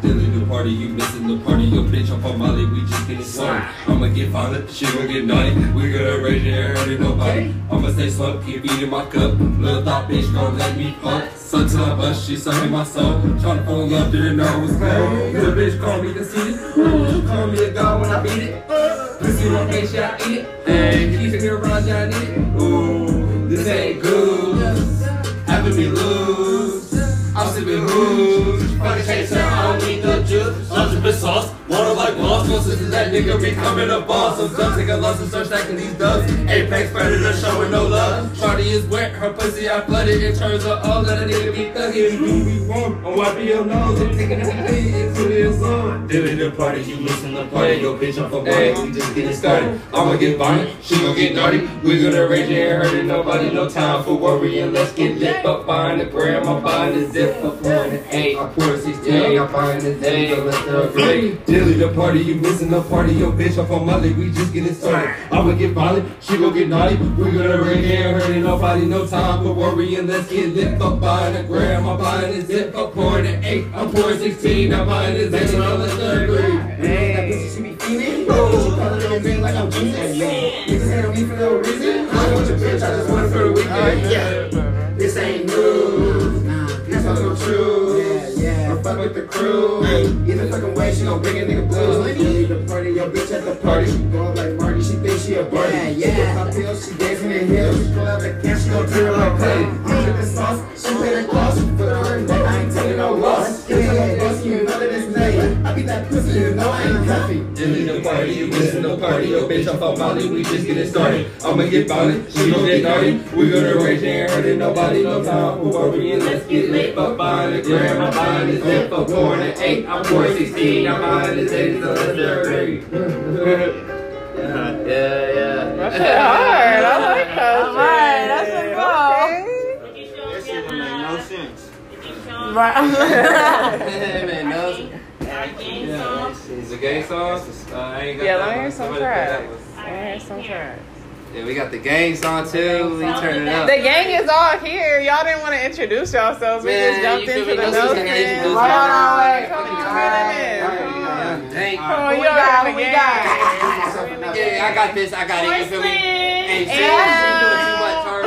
Dilly 0.03 0.27
the 0.27 0.47
party, 0.47 0.71
you 0.71 0.91
missing 0.91 1.27
the 1.27 1.39
party, 1.43 1.65
your 1.65 1.85
bitch 1.85 2.11
up 2.11 2.23
on 2.25 2.39
Molly, 2.39 2.67
we 2.67 2.81
just 2.83 3.09
getting 3.09 3.25
started. 3.25 3.67
I'ma 3.89 4.09
get 4.09 4.29
violent, 4.29 4.71
she 4.71 4.85
gon' 4.85 5.07
get 5.07 5.25
naughty. 5.25 5.55
We 5.73 5.91
gonna 5.91 6.19
raise 6.19 6.45
your 6.45 6.55
hair, 6.55 6.77
hurting 6.77 7.01
nobody. 7.01 7.55
I'ma 7.71 7.91
stay 7.93 8.11
slow, 8.11 8.39
keep 8.43 8.65
eating 8.65 8.91
my 8.91 9.07
cup. 9.07 9.39
Little 9.39 9.83
thought 9.83 10.09
bitch 10.09 10.33
gon' 10.35 10.59
let 10.59 10.77
me 10.77 10.95
fuck. 11.03 11.31
So 11.35 11.67
till 11.67 11.83
I 11.83 11.95
bust, 11.97 12.27
she 12.27 12.37
sucking 12.37 12.71
my 12.71 12.85
soul. 12.85 13.21
Tryna 13.41 13.65
fall 13.65 13.83
in 13.85 13.91
love, 13.91 14.13
didn't 14.13 14.37
know 14.37 14.59
it 14.59 14.61
was 14.61 14.73
cold. 14.73 15.35
The 15.35 15.53
bitch 15.57 15.81
call 15.81 16.03
me 16.03 16.13
conceited. 16.13 16.61
Ooh, 16.77 17.27
call 17.27 17.47
me 17.47 17.65
a 17.65 17.71
god 17.73 18.01
when 18.03 18.11
I 18.11 18.23
beat 18.23 18.43
it. 18.43 18.96
Pussy 19.19 19.49
on 19.49 19.69
face, 19.71 19.93
yeah, 19.93 20.17
I 20.19 20.29
eat 20.29 20.39
it. 20.39 20.67
Hey, 20.67 21.17
keep 21.17 21.35
it 21.35 21.41
here 21.41 21.59
around, 21.59 21.89
I 21.89 22.07
need 22.07 22.17
it. 22.17 22.61
Ooh, 22.61 23.49
this 23.49 23.67
ain't 23.67 24.03
good. 24.03 24.77
Having 25.47 25.77
me 25.77 25.89
lose. 25.89 26.95
I'm 27.35 27.53
sipping 27.53 27.87
booze. 27.87 28.79
Fucking 28.79 29.05
chaser, 29.05 29.39
I 29.39 29.79
don't 29.79 29.87
need 29.87 30.03
the 30.03 30.23
juice. 30.23 30.71
Of 30.71 31.03
bit 31.03 31.15
sauce, 31.15 31.51
water 31.77 31.95
like 31.95 32.17
no 32.17 32.61
sisters, 32.61 32.91
that 32.91 33.13
nigga 33.13 33.41
becoming 33.41 33.91
a 33.91 34.01
boss. 34.01 34.39
So 34.39 34.49
dumb, 34.49 34.79
take 34.79 34.89
a 34.89 34.97
loss 34.97 35.21
and 35.21 35.29
start 35.29 35.47
stacking 35.47 35.77
these 35.77 35.95
dubs. 35.95 36.31
Apex 36.49 36.91
predator 36.93 37.33
showing 37.35 37.71
no 37.71 37.87
love. 37.87 38.37
Shorty 38.39 38.69
is 38.71 38.85
wet, 38.87 39.13
her 39.13 39.33
pussy 39.33 39.69
I 39.69 39.81
flooded. 39.83 40.23
It 40.23 40.37
turns 40.37 40.65
her 40.65 40.81
all 40.85 41.03
let 41.03 41.23
a 41.23 41.27
nigga 41.27 41.53
be 41.53 41.65
thugging. 41.79 42.19
Do 42.19 42.45
we 42.45 42.67
want? 42.67 43.05
I'm 43.07 43.17
wiping 43.17 43.47
your 43.47 43.65
nose. 43.65 44.01
I'm 44.01 44.17
taking 44.17 44.41
it 44.41 44.47
away 44.47 45.03
into 45.03 45.25
the 45.29 45.59
song. 45.59 46.07
Dilly 46.07 46.35
the 46.37 46.51
party, 46.53 46.83
you 46.83 46.97
listen 46.97 47.35
the 47.35 47.47
party. 47.47 47.77
Yo, 47.77 47.99
bitch, 47.99 48.23
I'm 48.23 48.31
for. 48.31 48.43
We 48.43 48.93
just 48.93 49.15
getting 49.15 49.35
started. 49.35 49.81
I'ma 49.93 50.17
get 50.17 50.39
violent, 50.39 50.83
she 50.83 50.97
gon' 50.97 51.17
get 51.17 51.35
naughty. 51.35 51.67
We 51.83 52.03
gonna 52.03 52.27
rage 52.27 52.51
and 52.51 52.83
hurting 52.83 53.07
nobody. 53.07 53.53
No 53.53 53.69
time 53.69 54.05
for 54.05 54.15
worrying. 54.15 54.73
Let's 54.73 54.93
get 54.93 55.19
lit 55.19 55.45
up 55.45 55.67
behind 55.67 56.01
the 56.01 56.07
gram. 56.07 56.47
I'm 56.49 56.63
buying 56.63 56.99
the 56.99 57.11
zip 57.11 57.37
up 57.45 57.57
on 57.57 57.63
the 57.63 58.17
eight. 58.17 58.37
I'm 58.37 58.53
pouring 58.55 58.81
16. 58.81 59.39
I'm 59.39 59.53
buying 59.53 59.83
the 59.83 59.95
day. 59.95 60.35
So 60.35 60.45
let's 60.45 60.59
celebrate. 60.59 61.47
Dilly 61.67 61.79
the 61.79 61.93
party, 61.95 62.21
you 62.21 62.37
missing 62.37 62.71
the 62.71 62.81
party. 62.81 63.15
Yo, 63.15 63.33
bitch, 63.33 63.59
I'm 63.59 63.67
for 63.67 63.85
Molly. 63.85 64.13
We 64.13 64.31
just 64.31 64.53
getting 64.53 64.73
started. 64.73 65.11
I'ma 65.33 65.51
get 65.55 65.73
violent, 65.73 66.23
she 66.23 66.37
gon' 66.37 66.55
get 66.55 66.69
naughty. 66.69 66.95
We 66.95 67.33
gonna 67.33 67.61
and 67.61 67.85
ain't 67.85 68.23
hurting 68.23 68.45
nobody. 68.45 68.87
No 68.87 69.05
time 69.05 69.43
for 69.43 69.53
worrying. 69.53 70.07
Let's 70.07 70.31
get 70.31 70.55
lit 70.55 70.81
up 70.81 71.01
behind 71.01 71.35
the 71.35 71.43
gram. 71.43 71.89
I'm 71.89 71.99
buying 71.99 72.39
the 72.39 72.47
zip 72.47 72.77
up 72.77 72.95
pouring 72.95 73.25
the 73.25 73.45
eight. 73.45 73.67
I'm 73.75 73.91
pouring 73.91 74.17
16. 74.17 74.73
I'm 74.73 74.87
buying 74.87 75.19
the 75.19 75.29
day. 75.29 75.47
So 75.49 75.77
let's 75.77 75.93
celebrate. 75.95 76.39
That 76.47 77.31
bitch, 77.33 77.57
she 77.57 77.63
be 77.63 77.75
feeling. 77.75 78.27
Oh, 78.31 78.71
she 78.71 78.77
calling 78.77 79.07
on 79.13 79.23
me 79.25 79.37
like 79.39 79.57
I'm 79.57 79.71
Jesus. 79.73 80.17
Niggas 80.17 80.89
hate 80.89 81.05
on 81.05 81.15
me 81.15 81.25
for 81.25 81.37
no 81.37 81.57
reason. 81.57 82.09
I 82.11 82.33
want 82.33 82.47
your 82.47 82.59
bitch, 82.59 82.75
I 82.75 82.79
just 82.79 83.11
want 83.11 83.27
it 83.27 83.31
for 83.31 83.39
the 83.39 83.53
weekend. 83.53 84.11
Yeah. 84.13 84.95
This 84.95 85.17
ain't 85.17 85.47
news. 85.47 86.45
This 86.87 87.05
was 87.05 87.21
no 87.21 87.35
true. 87.35 87.76
With 89.07 89.15
the 89.15 89.23
crew. 89.23 89.85
Either 89.85 90.49
fucking 90.49 90.75
way, 90.75 90.95
she 90.95 91.05
gon' 91.05 91.23
bring 91.23 91.39
a 91.39 91.45
nigga 91.45 91.69
blues. 91.69 92.19
Leave 92.19 92.49
the 92.49 92.57
party, 92.67 92.91
your 92.91 93.09
bitch 93.09 93.33
at 93.33 93.45
the 93.45 93.55
party. 93.57 93.91
She 93.91 93.99
go 93.99 94.33
like 94.33 94.55
Marty, 94.55 94.83
she 94.83 94.95
thinks 94.95 95.25
she 95.25 95.35
a 95.35 95.45
Barty. 95.45 95.73
Yeah, 95.73 96.09
yeah. 96.09 96.35
Pop 96.35 96.53
pills, 96.53 96.87
she 96.87 96.95
dancing 96.97 97.31
in 97.31 97.47
heels. 97.47 97.87
She 97.87 97.93
pull 97.93 98.07
out 98.07 98.21
the 98.21 98.41
cash, 98.43 98.65
she 98.65 98.71
gon' 98.71 98.89
turn 98.89 99.13
like 99.13 99.37
clay. 99.39 99.65
I 99.65 100.05
took 100.05 100.17
the 100.17 100.27
sauce, 100.27 100.87
she 100.87 100.95
paid 100.95 101.25
the 101.25 101.29
cost. 101.31 101.77
Put 101.77 101.89
her 101.89 102.19
in 102.19 102.27
beat 106.37 106.49
you 106.49 106.55
know 106.55 106.71
I 106.71 106.83
ain't 106.83 107.07
cuffy. 107.07 107.55
Dilly 107.55 107.85
the 107.85 108.01
party, 108.03 108.33
you 108.33 108.47
missing 108.49 108.83
the 108.83 108.97
party. 108.97 109.29
Yo, 109.29 109.49
bitch, 109.49 109.69
I'm 109.69 109.79
for 109.79 109.97
Molly. 109.97 110.29
We 110.29 110.43
just 110.43 110.67
getting 110.67 110.89
started. 110.89 111.31
I'ma 111.45 111.67
get 111.67 111.89
violent, 111.89 112.31
she 112.33 112.51
gon' 112.51 112.67
get 112.67 112.83
naughty. 112.83 113.13
We 113.37 113.51
gonna 113.51 113.77
rage 113.77 113.99
and 113.99 114.07
ain't 114.07 114.31
hurting 114.31 114.59
nobody. 114.59 115.03
No 115.03 115.25
time 115.25 115.59
for 115.59 115.69
worrying. 115.69 116.21
Let's 116.21 116.47
get 116.47 116.71
lit 116.71 116.99
up 116.99 117.17
behind 117.17 117.55
the 117.55 117.63
gram. 117.63 118.03
I'm 118.03 118.13
buying 118.13 118.55
the 118.55 118.61
zip 118.61 118.93
up, 118.93 119.07
pouring 119.09 119.41
an 119.43 119.59
eight. 119.59 119.87
I'm 119.87 120.05
pouring 120.05 120.37
16. 120.37 120.87
I'm 120.87 121.01
buying 121.01 121.37
the 121.37 121.45
day. 121.47 121.81
So 121.81 121.93
let's 121.93 122.05
celebrate. 122.05 122.83
Yeah, 124.37 124.85
yeah. 124.87 125.65
That 125.77 125.93
shit 125.93 126.19
hard. 126.19 126.85
I 126.85 126.99
like 127.01 127.29
that. 127.35 127.67
All 127.67 127.75
right, 127.75 128.27
that's 128.29 128.51
a 128.51 128.63
go. 128.75 128.89
That 130.33 130.45
shit 130.45 130.69
don't 130.69 130.79
make 130.79 130.99
no 131.01 131.15
sense. 131.21 131.61
Right. 132.55 132.75
Man, 134.27 134.49
no. 134.49 136.26
It's 136.49 136.71
a 136.71 136.77
gang 136.77 137.03
song. 137.05 137.41
Uh, 137.73 137.77
I 137.77 138.01
ain't 138.03 138.19
got 138.19 138.25
Yeah, 138.27 138.37
that 138.39 138.47
let 138.49 138.55
me 138.57 138.61
hear 138.63 138.71
some 138.71 138.87
Somebody 138.95 139.01
play 139.01 139.09
that 139.09 139.41
tracks. 139.41 139.49
one. 139.51 139.85
Let 139.85 139.87
me 139.93 139.99
hear 140.07 140.21
some 140.21 140.43
tracks. 140.43 140.83
Yeah, 141.35 141.45
we 141.45 141.55
got 141.55 141.71
the 141.73 141.79
gang 141.79 142.15
song 142.17 142.49
too. 142.49 142.97
We 142.99 143.05
turn 143.21 143.43
it 143.43 143.49
up. 143.53 143.67
The 143.67 143.77
gang 143.83 144.23
is 144.23 144.29
all 144.31 144.57
here. 144.59 145.01
Y'all 145.01 145.25
didn't 145.25 145.41
want 145.43 145.55
to 145.55 145.65
introduce 145.67 146.13
yourselves. 146.15 146.65
We 146.65 146.71
Man, 146.71 146.93
just 146.93 147.03
jumped 147.03 147.29
into 147.29 147.45
the 147.51 147.57
No 147.57 147.71
notes. 147.71 147.77
sense 147.77 147.99
in 147.99 148.07
introducing 148.07 148.55
Hold 148.55 148.71
on, 148.71 149.19
wait. 149.19 149.49
Come 149.51 149.59
on. 149.59 149.67
Come 149.67 149.97
on. 149.97 151.51
Come 151.77 152.01
on, 152.01 152.15
you 152.15 152.21
we 152.21 152.27
got? 152.27 152.63
already 152.63 152.77
we 152.77 152.83
got? 152.85 152.95
gang. 152.95 154.37
Yeah, 154.37 154.69
I 154.71 154.75
got 154.75 154.95
this. 154.95 155.13
I 155.13 155.27
got 155.27 155.45
it. 155.45 155.59
You 155.59 155.65
feel 155.67 155.83
me? 155.83 155.89
Hey, 155.89 156.63
she, 156.65 156.71
she 156.71 156.79
doing 157.43 157.59
too 157.67 157.77
much 157.83 158.07
hard. 158.07 158.27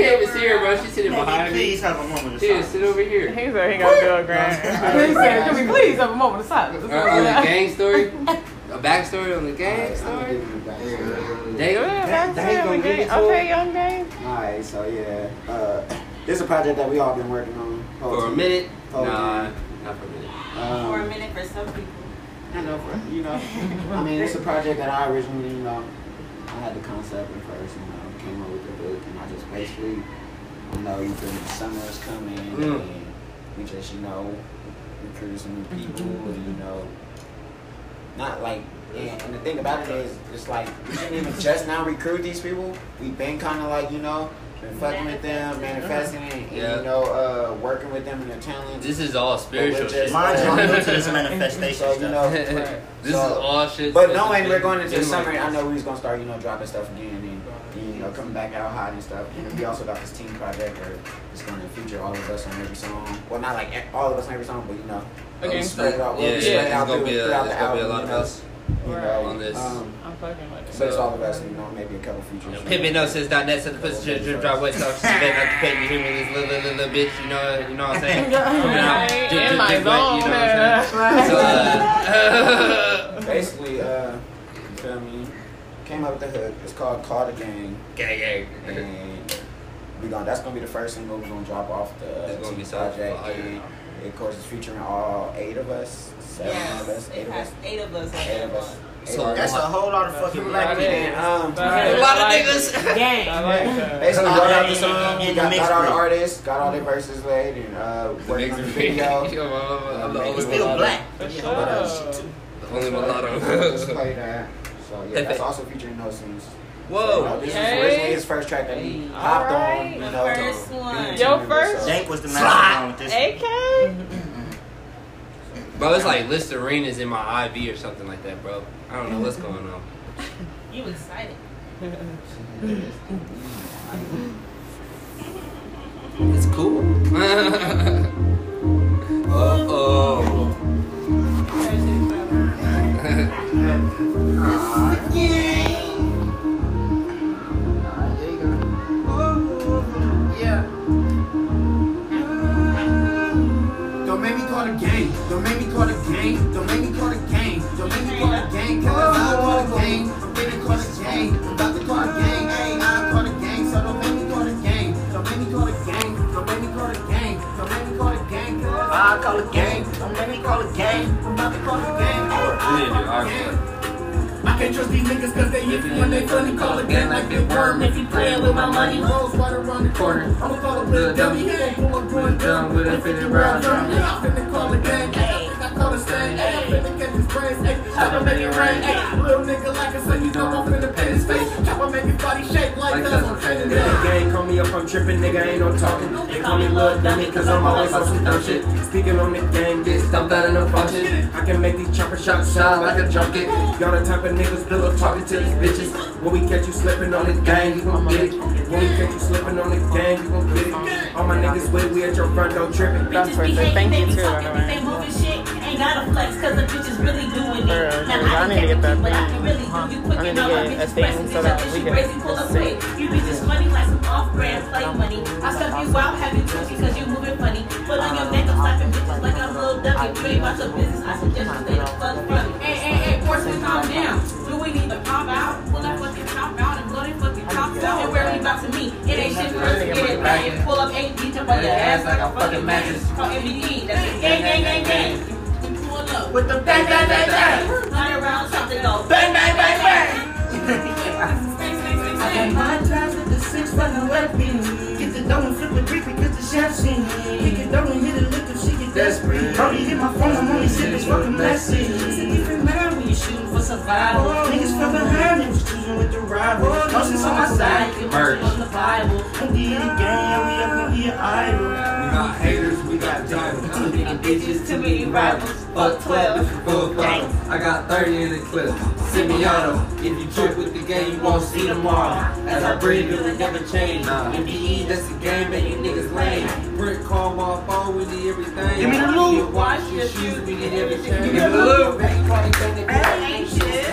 Yeah, 0.00 0.08
see, 0.08 0.10
can't 0.10 0.22
even 0.22 0.34
see 0.40 0.48
her, 0.48 0.58
bro. 0.58 0.76
She's 0.82 0.92
sitting 0.92 1.12
behind 1.12 1.52
me. 1.52 1.58
Please 1.58 1.80
have 1.82 1.98
a 2.00 2.08
moment 2.08 2.34
of 2.34 2.40
Here, 2.40 2.50
silence. 2.54 2.66
sit 2.68 2.82
over 2.82 3.00
here. 3.02 3.28
He 3.30 3.50
said 3.52 3.72
he 3.72 3.78
gonna 3.78 4.00
do 4.00 4.14
a 4.16 4.24
grand. 4.24 4.56
He 5.08 5.14
said, 5.14 5.48
"Can 5.48 5.54
we 5.66 5.72
please 5.72 5.96
have 5.98 6.10
a 6.10 6.16
moment 6.16 6.40
of 6.42 6.46
silence?" 6.48 6.84
Uh, 6.84 6.96
on 6.96 7.24
the 7.24 7.30
gang 7.48 7.74
story, 7.74 8.04
a 8.70 8.78
backstory 8.78 9.36
on 9.36 9.44
the 9.46 9.52
gang 9.52 9.96
story. 9.96 10.40
They 11.56 11.74
Go 11.74 11.82
ahead, 11.84 12.08
back 12.08 12.28
to 12.30 12.34
Dang, 12.36 12.56
the 12.56 12.62
gonna 12.64 12.82
give 12.82 12.98
it? 13.00 13.12
Okay, 13.12 13.48
young 13.48 13.72
gang. 13.72 14.06
Alright, 14.24 14.64
so 14.64 14.84
yeah. 14.86 15.28
Uh, 15.52 15.82
this 16.26 16.36
is 16.36 16.42
a 16.42 16.46
project 16.46 16.76
that 16.78 16.88
we 16.88 16.98
all 16.98 17.14
been 17.16 17.28
working 17.28 17.54
on. 17.58 17.84
for 18.00 18.26
a 18.26 18.30
minute. 18.30 18.68
Nah, 18.92 19.02
yeah. 19.02 19.50
not 19.84 19.96
for 19.98 20.04
a 20.06 20.08
minute. 20.08 20.30
Um, 20.56 20.86
For 20.86 21.00
a 21.00 21.06
minute 21.08 21.32
for 21.32 21.44
some 21.44 21.66
people. 21.66 21.92
I 22.54 22.62
know, 22.62 22.78
for, 22.78 23.12
you 23.12 23.22
know. 23.22 23.40
I 23.92 24.02
mean, 24.02 24.20
it's 24.20 24.34
a 24.34 24.40
project 24.40 24.78
that 24.78 24.88
I 24.90 25.08
originally, 25.10 25.48
you 25.50 25.62
know, 25.62 25.84
I 26.46 26.50
had 26.60 26.74
the 26.74 26.80
concept 26.80 27.30
at 27.36 27.42
first, 27.44 27.74
you 27.76 27.80
know, 27.82 28.18
came 28.18 28.42
up 28.42 28.48
with 28.50 28.59
the 28.59 28.59
book, 28.59 28.59
and 29.08 29.18
I 29.18 29.28
just 29.32 29.50
basically, 29.52 29.90
you 30.74 30.80
know, 30.82 31.00
you 31.00 31.10
feel 31.14 31.32
me, 31.32 31.38
summer 31.48 31.80
is 31.86 31.98
coming, 32.04 32.36
Mm. 32.38 32.80
and 32.80 33.06
we 33.58 33.64
just, 33.64 33.94
you 33.94 34.00
know, 34.00 34.34
recruit 35.02 35.38
some 35.40 35.54
new 35.54 35.64
people, 35.76 36.06
and, 36.06 36.46
you 36.46 36.52
know, 36.64 36.86
not 38.16 38.42
like, 38.42 38.62
and, 38.96 39.22
and 39.22 39.34
the 39.34 39.38
thing 39.40 39.58
about 39.58 39.82
it 39.88 39.90
is, 39.90 40.16
it's 40.34 40.48
like, 40.48 40.68
we 40.88 40.96
didn't 40.96 41.14
even 41.18 41.40
just 41.40 41.66
now 41.66 41.84
recruit 41.84 42.22
these 42.22 42.40
people, 42.40 42.72
we've 43.00 43.16
been 43.16 43.38
kind 43.38 43.60
of 43.62 43.68
like, 43.70 43.90
you 43.90 43.98
know, 43.98 44.30
been 44.60 44.74
fucking 44.78 45.06
with 45.06 45.22
them, 45.22 45.58
manifesting 45.60 46.22
it, 46.22 46.34
and, 46.34 46.52
Yeah. 46.52 46.76
you 46.78 46.84
know, 46.84 47.02
uh, 47.04 47.54
working 47.62 47.90
with 47.92 48.04
them 48.04 48.20
and 48.20 48.30
their 48.30 48.40
talents. 48.40 48.86
This 48.86 48.98
is 48.98 49.16
all 49.16 49.38
spiritual 49.38 49.84
But 49.84 49.84
we're 49.84 49.88
shit. 49.88 50.02
just- 50.02 50.12
Mind 50.12 50.38
you, 50.38 50.44
I'm 50.50 50.56
new 50.68 50.76
to 50.76 50.84
this 50.84 51.06
manifestation 51.06 51.74
So, 51.78 51.92
you 51.94 52.00
know, 52.08 52.30
stuff. 52.30 52.44
this 53.02 53.12
So- 53.12 53.26
is 53.26 53.32
all 53.38 53.68
shit. 53.68 53.94
But 53.94 54.08
that's 54.08 54.18
knowing 54.18 54.42
been 54.42 54.50
we're 54.52 54.60
going 54.60 54.80
into 54.80 54.98
the 54.98 55.04
summer, 55.04 55.30
I 55.30 55.48
know 55.50 55.66
we 55.66 55.72
was 55.72 55.82
gonna 55.82 55.96
start, 55.96 56.18
you 56.20 56.26
know, 56.26 56.38
dropping 56.38 56.66
stuff 56.66 56.90
again 56.90 57.06
and, 57.06 57.24
and, 57.24 57.39
you 58.00 58.06
know, 58.06 58.12
coming 58.12 58.32
back 58.32 58.54
out 58.54 58.70
hot 58.72 58.92
and 58.94 59.02
stuff. 59.02 59.26
And 59.36 59.58
we 59.58 59.64
also 59.66 59.84
got 59.84 60.00
this 60.00 60.16
team 60.16 60.28
project 60.36 60.78
where 60.78 60.92
it's 61.34 61.42
gonna 61.42 61.68
feature 61.68 62.00
all 62.00 62.12
of 62.12 62.30
us 62.30 62.46
on 62.46 62.52
every 62.62 62.74
song. 62.74 63.06
Well, 63.28 63.40
not 63.40 63.54
like 63.56 63.68
all 63.92 64.10
of 64.12 64.18
us 64.18 64.26
on 64.28 64.32
every 64.34 64.46
song, 64.46 64.64
but 64.66 64.76
you 64.78 64.84
know, 64.84 65.02
Okay. 65.44 65.58
we'll 65.58 65.68
spread 65.68 65.94
it 65.94 66.00
out. 66.00 66.16
We'll 66.16 66.24
Yeah, 66.24 66.30
yeah, 66.38 66.62
it's 66.62 66.72
out 66.72 66.86
gonna 66.88 67.00
through- 67.00 67.10
be 67.10 67.18
a, 67.18 67.24
it's 67.26 67.54
gonna 67.54 67.74
be 67.74 67.80
a 67.80 67.88
lot 67.88 68.02
of 68.04 68.08
you 68.08 68.14
know. 68.14 68.20
us 68.22 68.40
You 68.86 68.92
know, 68.92 69.24
on 69.26 69.38
this. 69.38 69.56
Um, 69.58 69.92
I'm 70.06 70.12
fucking 70.16 70.50
with 70.50 70.68
it. 70.68 70.72
so 70.74 70.86
it's 70.86 70.96
all 70.96 71.12
of 71.14 71.20
us, 71.20 71.42
you 71.42 71.50
know, 71.56 71.66
maybe 71.74 71.96
a 71.96 71.98
couple 71.98 72.22
features. 72.22 72.60
Pimpin'Nosis.net 72.62 73.62
said 73.62 73.74
the 73.74 73.78
pussy 73.80 74.04
drip 74.06 74.22
drip 74.22 74.40
drop 74.40 74.60
west 74.62 74.80
off. 74.82 74.94
She's 74.94 75.02
better 75.02 75.34
not 75.34 75.52
to 75.52 75.58
pay 75.60 75.78
me. 75.80 75.86
Hear 75.88 75.98
me, 76.00 76.22
this 76.24 76.30
little, 76.34 76.48
little, 76.48 76.72
little 76.76 76.94
bitch. 76.94 77.10
You 77.22 77.28
know, 77.28 77.66
you 77.68 77.74
know 77.76 77.88
what 77.88 77.96
I'm 77.96 78.00
saying? 78.00 78.30
Coming 78.32 78.78
out, 78.78 79.08
drip, 79.08 79.32
In 79.32 79.38
drip, 79.48 79.58
my 79.58 79.66
drip, 79.68 79.84
wet, 79.84 79.84
zone, 79.84 80.16
You 80.16 80.24
know 80.24 80.30
what 80.30 80.94
I'm 80.94 81.28
saying? 81.28 81.28
So, 81.28 81.36
uh, 81.36 83.20
Basically, 83.26 83.80
uh, 83.82 84.12
you 84.54 84.76
feel 84.76 85.00
me? 85.00 85.19
Came 85.90 86.04
up 86.04 86.20
with 86.20 86.32
the 86.32 86.38
hook. 86.38 86.54
It's 86.62 86.72
called 86.72 87.02
"Call 87.02 87.26
the 87.26 87.32
Gang," 87.32 87.76
gang, 87.96 88.18
gang. 88.20 88.46
and 88.68 89.34
we 90.00 90.08
gonna 90.08 90.24
that's 90.24 90.38
gonna 90.38 90.54
be 90.54 90.60
the 90.60 90.66
first 90.68 90.94
single 90.94 91.18
we're 91.18 91.26
gonna 91.28 91.44
drop 91.44 91.68
off 91.68 91.98
the 91.98 92.06
It's 92.26 92.34
gonna 92.36 92.46
team 92.50 92.54
be 92.58 92.64
so 92.64 92.78
project. 92.78 93.20
fire. 93.20 93.32
And 93.32 94.06
of 94.06 94.16
course, 94.16 94.36
it's 94.36 94.46
featuring 94.46 94.78
all 94.78 95.34
eight 95.36 95.56
of 95.56 95.68
us, 95.68 96.12
seven 96.20 96.56
of 96.80 96.88
us, 96.88 97.10
eight 97.12 97.26
of 97.26 97.34
us, 97.34 97.52
eight 97.64 97.80
of 97.80 97.92
us 97.94 98.14
eight 98.14 98.42
of 98.42 98.54
us. 98.54 98.76
So 99.04 99.34
That's 99.34 99.52
a 99.52 99.56
whole 99.56 99.90
lot 99.90 100.08
of 100.10 100.14
fucking 100.14 100.44
black 100.44 100.78
people. 100.78 100.92
And, 100.92 101.14
um, 101.16 101.52
A 101.58 101.98
lot 101.98 102.18
of 102.18 102.24
niggas. 102.28 102.92
it. 102.92 102.94
Gang. 102.96 103.28
I 103.28 103.40
like 103.40 103.64
that. 103.76 104.00
Basically, 104.00 104.30
wrote 104.30 104.40
out 104.52 104.68
the 104.68 104.74
song, 104.76 105.18
hey, 105.20 105.34
got, 105.34 105.50
mixed 105.50 105.68
got 105.68 105.72
all 105.72 105.82
the 105.82 105.88
artists, 105.90 106.40
got 106.42 106.60
all 106.60 106.70
their 106.70 106.82
verses 106.82 107.24
laid, 107.24 107.56
and 107.56 107.76
uh, 107.76 108.14
working 108.28 108.52
on 108.52 108.58
the 108.60 108.66
video. 108.68 109.24
I'm 109.24 110.12
the 110.12 110.20
only 110.20 110.30
It's 110.32 110.42
still 110.44 110.68
mulatto. 110.68 110.78
black. 110.78 111.00
For 111.16 111.24
But, 111.24 111.32
sure. 111.32 111.48
uh, 111.56 112.12
The 112.60 112.68
only 112.68 112.80
Just 112.80 112.92
mulatto. 112.92 113.94
play 113.94 114.12
that. 114.14 114.48
So 114.90 115.06
yeah, 115.12 115.20
that's 115.22 115.40
also 115.40 115.62
featuring 115.64 115.96
No 115.96 116.10
Scenes. 116.10 116.42
So, 116.42 116.50
you 116.50 116.56
know, 116.96 117.22
Whoa. 117.22 117.40
this 117.40 117.50
Okay. 117.50 117.78
is 117.78 117.84
originally 117.84 118.14
his 118.14 118.24
first 118.24 118.48
track 118.48 118.66
that 118.66 118.78
he 118.78 119.06
hopped 119.14 119.52
Alright. 119.52 119.80
on. 119.80 119.92
You 119.92 120.00
The 120.00 120.10
know, 120.10 120.34
first 120.34 120.70
one. 120.72 121.16
Yo, 121.16 121.38
first- 121.46 121.86
Dank 121.86 122.08
was 122.10 122.20
the 122.22 122.28
master 122.28 122.86
with 122.88 122.98
this. 122.98 123.12
AK? 123.12 123.42
Bro, 125.78 125.94
it's 125.94 126.04
like 126.04 126.28
Listerine 126.28 126.84
is 126.84 126.98
in 126.98 127.08
my 127.08 127.46
IV 127.46 127.72
or 127.72 127.76
something 127.76 128.08
like 128.08 128.22
that, 128.24 128.42
bro. 128.42 128.62
I 128.90 128.96
don't 128.96 129.10
know 129.12 129.20
what's 129.20 129.36
going 129.36 129.70
on. 129.70 129.80
You 130.72 130.84
excited. 130.84 131.34
It's 136.20 136.46
cool. 136.54 136.84
oh, 139.32 140.49
Don't 143.20 143.28
make 154.22 154.36
me 154.36 154.42
call 154.46 154.64
the 154.64 154.72
gang. 154.72 155.12
Don't 155.28 155.42
make 155.42 155.58
me 155.60 155.66
call 155.70 155.86
the 155.86 155.92
gang. 156.10 156.52
Don't 156.52 156.66
make 156.66 156.80
me 156.80 156.98
call 156.98 157.10
the 157.10 157.16
gang. 157.30 157.60
Don't 157.76 157.88
make 157.90 158.06
me 158.06 158.18
call 158.18 158.30
the 158.30 158.48
gang. 158.52 158.82
Cause 158.82 159.16
I 159.16 159.36
call 159.36 159.66
the 159.66 159.76
gang. 159.76 160.19
I 169.20 169.22
I 169.22 169.24
call 169.24 169.38
it 169.38 169.52
game. 169.52 169.84
Don't 169.98 170.12
make 170.14 170.28
me 170.30 170.38
call 170.42 170.60
it 170.62 170.74
game. 170.74 171.18
I'm 171.26 171.34
about 171.34 171.52
to 171.52 171.58
call 171.60 171.76
it 171.76 171.98
game. 172.00 172.24
We 172.24 172.78
need 172.78 172.88
to 172.88 172.94
do 172.94 173.10
our 173.10 173.26
I 174.46 174.58
can't 174.58 174.74
trust 174.74 174.90
these 174.90 175.02
niggas 175.02 175.34
cause 175.34 175.50
they 175.50 175.60
iffy 175.60 176.00
when 176.00 176.10
they 176.10 176.26
funny. 176.26 176.56
Call 176.56 176.78
it 176.78 176.88
game 176.88 177.10
like 177.10 177.28
Big 177.28 177.46
Worm. 177.50 177.82
If 177.82 177.98
you 177.98 178.06
playin' 178.06 178.42
with 178.42 178.54
my 178.54 178.64
money, 178.64 178.98
rolls 178.98 179.36
right 179.36 179.52
around 179.52 179.84
the 179.84 179.90
corner. 179.90 180.24
I'ma 180.42 180.58
call 180.60 180.80
it 180.80 180.88
little 180.88 181.14
dummy. 181.14 181.44
Gon' 181.44 181.74
pull 181.74 181.96
up 181.96 182.08
doing 182.08 182.38
dumb 182.38 182.74
with 182.74 182.86
a 182.86 182.98
50 182.98 183.26
round 183.26 183.62
drum. 183.62 183.90
Yeah, 183.90 184.16
I'm 184.16 184.24
finna 184.24 184.50
call 184.50 184.72
it 184.72 184.84
game. 184.84 185.29
Hey, 186.10 186.16
I 186.16 186.18
I 186.18 186.18
call 186.18 186.24
it 186.24 186.36
stain. 186.36 186.36
Hey, 186.36 186.54
I'm 186.54 186.64
finna 186.70 186.98
catch 186.98 187.14
his 187.14 187.26
brains. 187.26 187.66
Hey, 187.66 187.94
chopper 187.94 188.24
make 188.24 188.40
it 188.40 188.56
rain. 188.56 188.82
Hey, 188.82 189.22
little 189.22 189.44
nigga 189.44 189.74
like 189.74 189.94
I 189.94 190.00
said, 190.04 190.22
you 190.22 190.32
know 190.32 190.46
I'm 190.46 190.72
finna 190.72 190.96
paint 190.96 191.10
his 191.10 191.24
face. 191.24 191.66
Chopper 191.66 191.90
make 191.90 192.04
his 192.04 192.22
body 192.22 192.44
shake 192.48 192.76
like 192.76 193.04
that. 193.04 193.24
I'm 193.24 193.40
training 193.40 193.68
day. 193.68 193.76
gang 193.76 194.30
call 194.30 194.44
me 194.44 194.58
up, 194.58 194.74
I'm 194.74 194.86
tripping, 194.86 195.20
nigga, 195.20 195.46
ain't 195.46 195.60
no 195.60 195.76
talking. 195.76 196.12
They 196.26 196.40
call 196.40 196.58
me 196.58 196.68
Lil 196.68 197.00
Dummy, 197.02 197.30
cause 197.30 197.48
I'm 197.48 197.64
always 197.64 197.92
on 197.92 198.04
some 198.06 198.24
dumb 198.24 198.42
shit. 198.42 198.64
Speaking 198.84 199.18
on 199.20 199.32
the 199.32 199.40
gang, 199.52 199.82
get 199.82 200.00
stumped 200.00 200.32
out 200.32 200.46
of 200.46 200.54
no 200.54 200.68
function. 200.68 201.30
I 201.32 201.44
can 201.44 201.60
make 201.60 201.76
these 201.76 201.96
chopper 201.96 202.16
shots 202.16 202.48
sound 202.48 202.82
like 202.82 202.98
a 202.98 203.08
junket. 203.08 203.46
Y'all 203.80 203.92
the 203.92 204.04
type 204.04 204.24
of 204.24 204.32
niggas 204.32 204.68
build 204.68 204.84
up 204.84 204.98
talking 204.98 205.24
to 205.24 205.38
these 205.38 205.54
bitches. 205.54 206.20
When 206.22 206.32
we 206.32 206.48
catch 206.48 206.66
you 206.66 206.72
slipping 206.72 207.14
on 207.14 207.26
the 207.26 207.40
gang, 207.42 207.78
you 207.78 207.84
gon' 207.84 208.08
get 208.08 208.20
it. 208.20 208.40
When 208.40 208.80
we 208.80 208.88
catch 208.96 209.12
you 209.12 209.18
slipping 209.20 209.58
on 209.58 209.70
the 209.70 209.96
gang, 209.96 210.22
you 210.22 210.28
gon' 210.28 210.54
get 210.54 210.66
it. 210.66 211.16
All 211.16 211.26
my 211.26 211.36
niggas 211.36 211.70
with, 211.72 211.92
we 211.92 212.04
at 212.04 212.16
your 212.16 212.28
front 212.34 212.54
door 212.54 212.70
tripping. 212.72 213.10
That's 213.10 213.34
perfect. 213.34 213.56
Thank 213.56 213.94
you 213.96 214.14
too, 214.14 214.22
by 214.22 214.42
the 214.42 214.50
way. 214.50 215.49
They 215.70 215.76
moving 215.76 215.78
shit, 215.78 215.78
ain't 215.78 215.78
gotta 215.78 216.12
flex, 216.12 216.40
cause 216.40 216.56
the 216.56 216.62
bitch 216.66 216.90
is 216.90 216.98
really 216.98 217.26
doing 217.30 217.68
it. 217.68 217.70
real, 217.70 218.06
Now 218.06 218.42
I 218.42 218.48
need 218.48 218.60
to 218.60 218.66
get 218.66 218.82
that 218.82 219.02
but 219.02 219.12
I 219.12 219.26
can 219.30 219.42
really 219.42 219.64
do 219.64 219.94
you 219.94 220.00
quick 220.02 220.18
I 220.18 220.22
need 220.22 220.28
and 220.30 220.38
to 220.38 220.42
all 220.42 220.50
my 220.50 220.66
get 220.66 220.72
a 220.72 220.86
bitches 220.86 220.90
thing 220.90 221.04
pressing 221.04 221.28
so 221.30 221.38
each 221.38 221.42
that 221.42 221.60
other, 221.60 221.70
we 221.70 221.78
she 221.78 221.84
can 221.84 221.92
crazy, 221.94 222.20
pull 222.20 222.36
up 222.36 222.48
just 222.50 222.58
quick. 222.58 222.76
You 222.98 223.06
bitches 223.08 223.46
funny 223.46 223.68
like 223.70 223.86
some 223.86 224.04
off-brand 224.04 224.60
play 224.70 224.84
money. 224.98 225.20
I 225.42 225.48
stuff 225.54 225.72
you 225.78 225.96
out, 225.96 226.18
have 226.18 226.34
you 226.36 226.42
twitching 226.42 226.78
cause 226.80 226.96
you 226.98 227.06
moving 227.06 227.38
funny. 227.38 227.62
Put 227.86 227.98
on 228.02 228.10
your 228.18 228.28
neck, 228.34 228.46
I'm 228.50 228.58
slapping 228.58 228.90
bitches 228.90 229.22
like 229.22 229.36
I'm 229.38 229.54
little 229.54 229.80
W. 229.80 230.20
You 230.20 230.26
ain't 230.26 230.38
about 230.42 230.58
your 230.58 230.70
business, 230.74 231.02
I 231.06 231.14
suggest 231.20 231.46
you 231.46 231.58
stay 231.62 231.78
the 231.78 231.86
fuck 231.86 232.16
from 232.26 232.42
me. 232.50 232.58
Hey, 232.58 232.74
hey, 232.74 232.94
hey, 233.06 233.26
forces 233.26 233.58
calm 233.62 233.82
down. 233.86 234.16
Do 234.50 234.52
we 234.58 234.68
need 234.74 234.90
to 234.90 234.98
pop 235.06 235.28
out? 235.30 235.54
Pull 235.70 235.82
that 235.82 235.98
fucking 235.98 236.26
top 236.26 236.58
out 236.58 236.82
and 236.82 236.86
blow 236.90 237.02
that 237.06 237.14
fucking 237.22 237.46
top 237.46 237.70
out 237.78 238.02
and 238.02 238.10
where 238.12 238.26
we 238.32 238.40
about 238.40 238.58
to 238.64 238.68
meet? 238.74 238.92
It 239.06 239.18
ain't 239.18 239.34
shit 239.38 239.50
for 239.54 239.62
us 239.62 239.78
to 239.78 239.86
get 239.86 240.10
it 240.10 240.22
back 240.22 240.42
and 240.50 240.64
pull 240.66 240.74
up 240.74 240.90
eight 240.94 241.16
deep 241.16 241.36
up 241.36 241.48
on 241.48 241.62
your 241.62 241.70
ass 241.70 242.04
like 242.04 242.18
a 242.18 242.28
fucking 242.34 242.64
mattress. 242.66 243.06
Call 243.14 243.30
MBD, 243.30 243.86
that's 243.86 244.02
it. 244.02 244.20
Gang, 244.20 244.42
gang, 244.42 244.62
gang, 244.62 244.84
gang. 244.84 245.29
Pull 246.30 246.38
up. 246.38 246.46
With 246.46 246.48
the 246.48 246.64
bang, 246.64 246.86
bang, 246.86 247.08
bang, 247.08 247.28
bang. 247.28 247.92
Hundred 247.92 248.22
rounds, 248.22 248.52
something 248.52 248.82
go. 248.82 249.04
Bang, 249.08 249.32
bang, 249.32 249.56
bang, 249.56 249.78
bang. 249.82 250.30
I 252.20 252.34
got 252.34 252.52
my 252.54 252.88
ties 252.88 253.14
with 253.14 253.28
the 253.28 253.40
six 253.40 253.74
by 253.74 253.90
the 253.90 254.04
left 254.06 254.34
hand. 254.36 254.98
Get 254.98 255.12
the 255.14 255.22
dough 255.22 255.46
and 255.46 255.56
flip 255.56 255.74
the 255.74 255.82
brick 255.82 256.04
because 256.04 256.36
the 256.36 256.42
chef's 256.42 256.84
in. 256.84 257.04
Pick 257.40 257.58
it 257.58 257.72
dough 257.72 257.86
and 257.86 258.06
hit 258.06 258.22
it 258.22 258.30
lick 258.30 258.44
if 258.48 258.60
she 258.62 258.76
get 258.76 258.94
desperate. 258.94 259.58
Already 259.58 259.84
hit 259.84 259.98
my 259.98 260.12
phone, 260.14 260.36
I'm 260.36 260.48
only 260.48 260.68
sipping 260.68 261.08
fucking 261.08 261.36
message. 261.36 262.39
For. 263.90 264.50
Niggas 264.52 264.78
behind, 264.92 265.40
they 265.40 265.48
was 265.48 265.64
with 265.98 266.12
the 266.12 266.20
rival. 266.20 266.68
Oh, 266.70 266.88
Emotions 266.88 267.22
on 267.22 267.34
my 267.34 267.48
side, 267.56 268.00
you 268.00 268.08
Merch. 268.08 268.42
on 268.42 268.60
the 268.60 268.66
Bible. 268.66 269.24
I'm 269.40 269.52
the 269.52 269.70
gang, 270.00 270.46
we 270.46 270.62
up 270.62 270.92
we 270.92 271.04
an 271.10 271.18
idol. 271.18 271.68
We 271.68 271.74
got 271.74 272.36
haters, 272.40 272.82
we 272.84 272.98
got 272.98 273.28
diamonds. 273.28 273.76
Too 273.76 273.90
many 274.04 274.18
bitches, 274.18 274.66
too 274.66 274.78
many 274.78 275.04
rivals. 275.06 275.64
Fuck 275.74 276.02
12. 276.02 276.64
Full. 276.64 277.00
I 277.00 277.58
got 277.58 277.88
30 277.88 278.22
in 278.22 278.30
the 278.30 278.38
clip. 278.38 278.99
Semi-auto. 279.10 279.74
If 279.98 280.04
you 280.04 280.30
trip 280.30 280.56
with 280.56 280.72
the 280.72 280.82
game, 280.86 281.16
you 281.16 281.20
won't 281.20 281.42
see 281.42 281.66
tomorrow. 281.66 282.32
As 282.46 282.62
I 282.62 282.76
breathe, 282.76 283.12
it 283.12 283.20
will 283.20 283.34
never 283.34 283.58
change. 283.66 284.06
MBE, 284.06 284.86
that's 284.86 285.06
the 285.08 285.18
game 285.18 285.50
that 285.50 285.62
you 285.62 285.76
niggas 285.76 286.14
lame. 286.14 286.76
Brick, 286.76 287.02
call 287.02 287.34
my 287.34 287.66
phone, 287.66 287.96
we 287.96 288.06
need 288.06 288.28
everything. 288.28 288.78
Give 288.78 288.88
me 288.88 288.98
the 289.00 289.08
loot. 289.08 289.36
Your 289.36 289.50
watch, 289.50 289.82
your 289.92 290.06
shoes, 290.06 290.40
we 290.46 290.54
need 290.54 290.72
everything. 290.74 291.24
Give 291.24 291.32
me 291.32 291.40
the 291.40 291.48
loot. 291.48 292.00
Ain't 292.00 293.48
shit. 293.48 293.86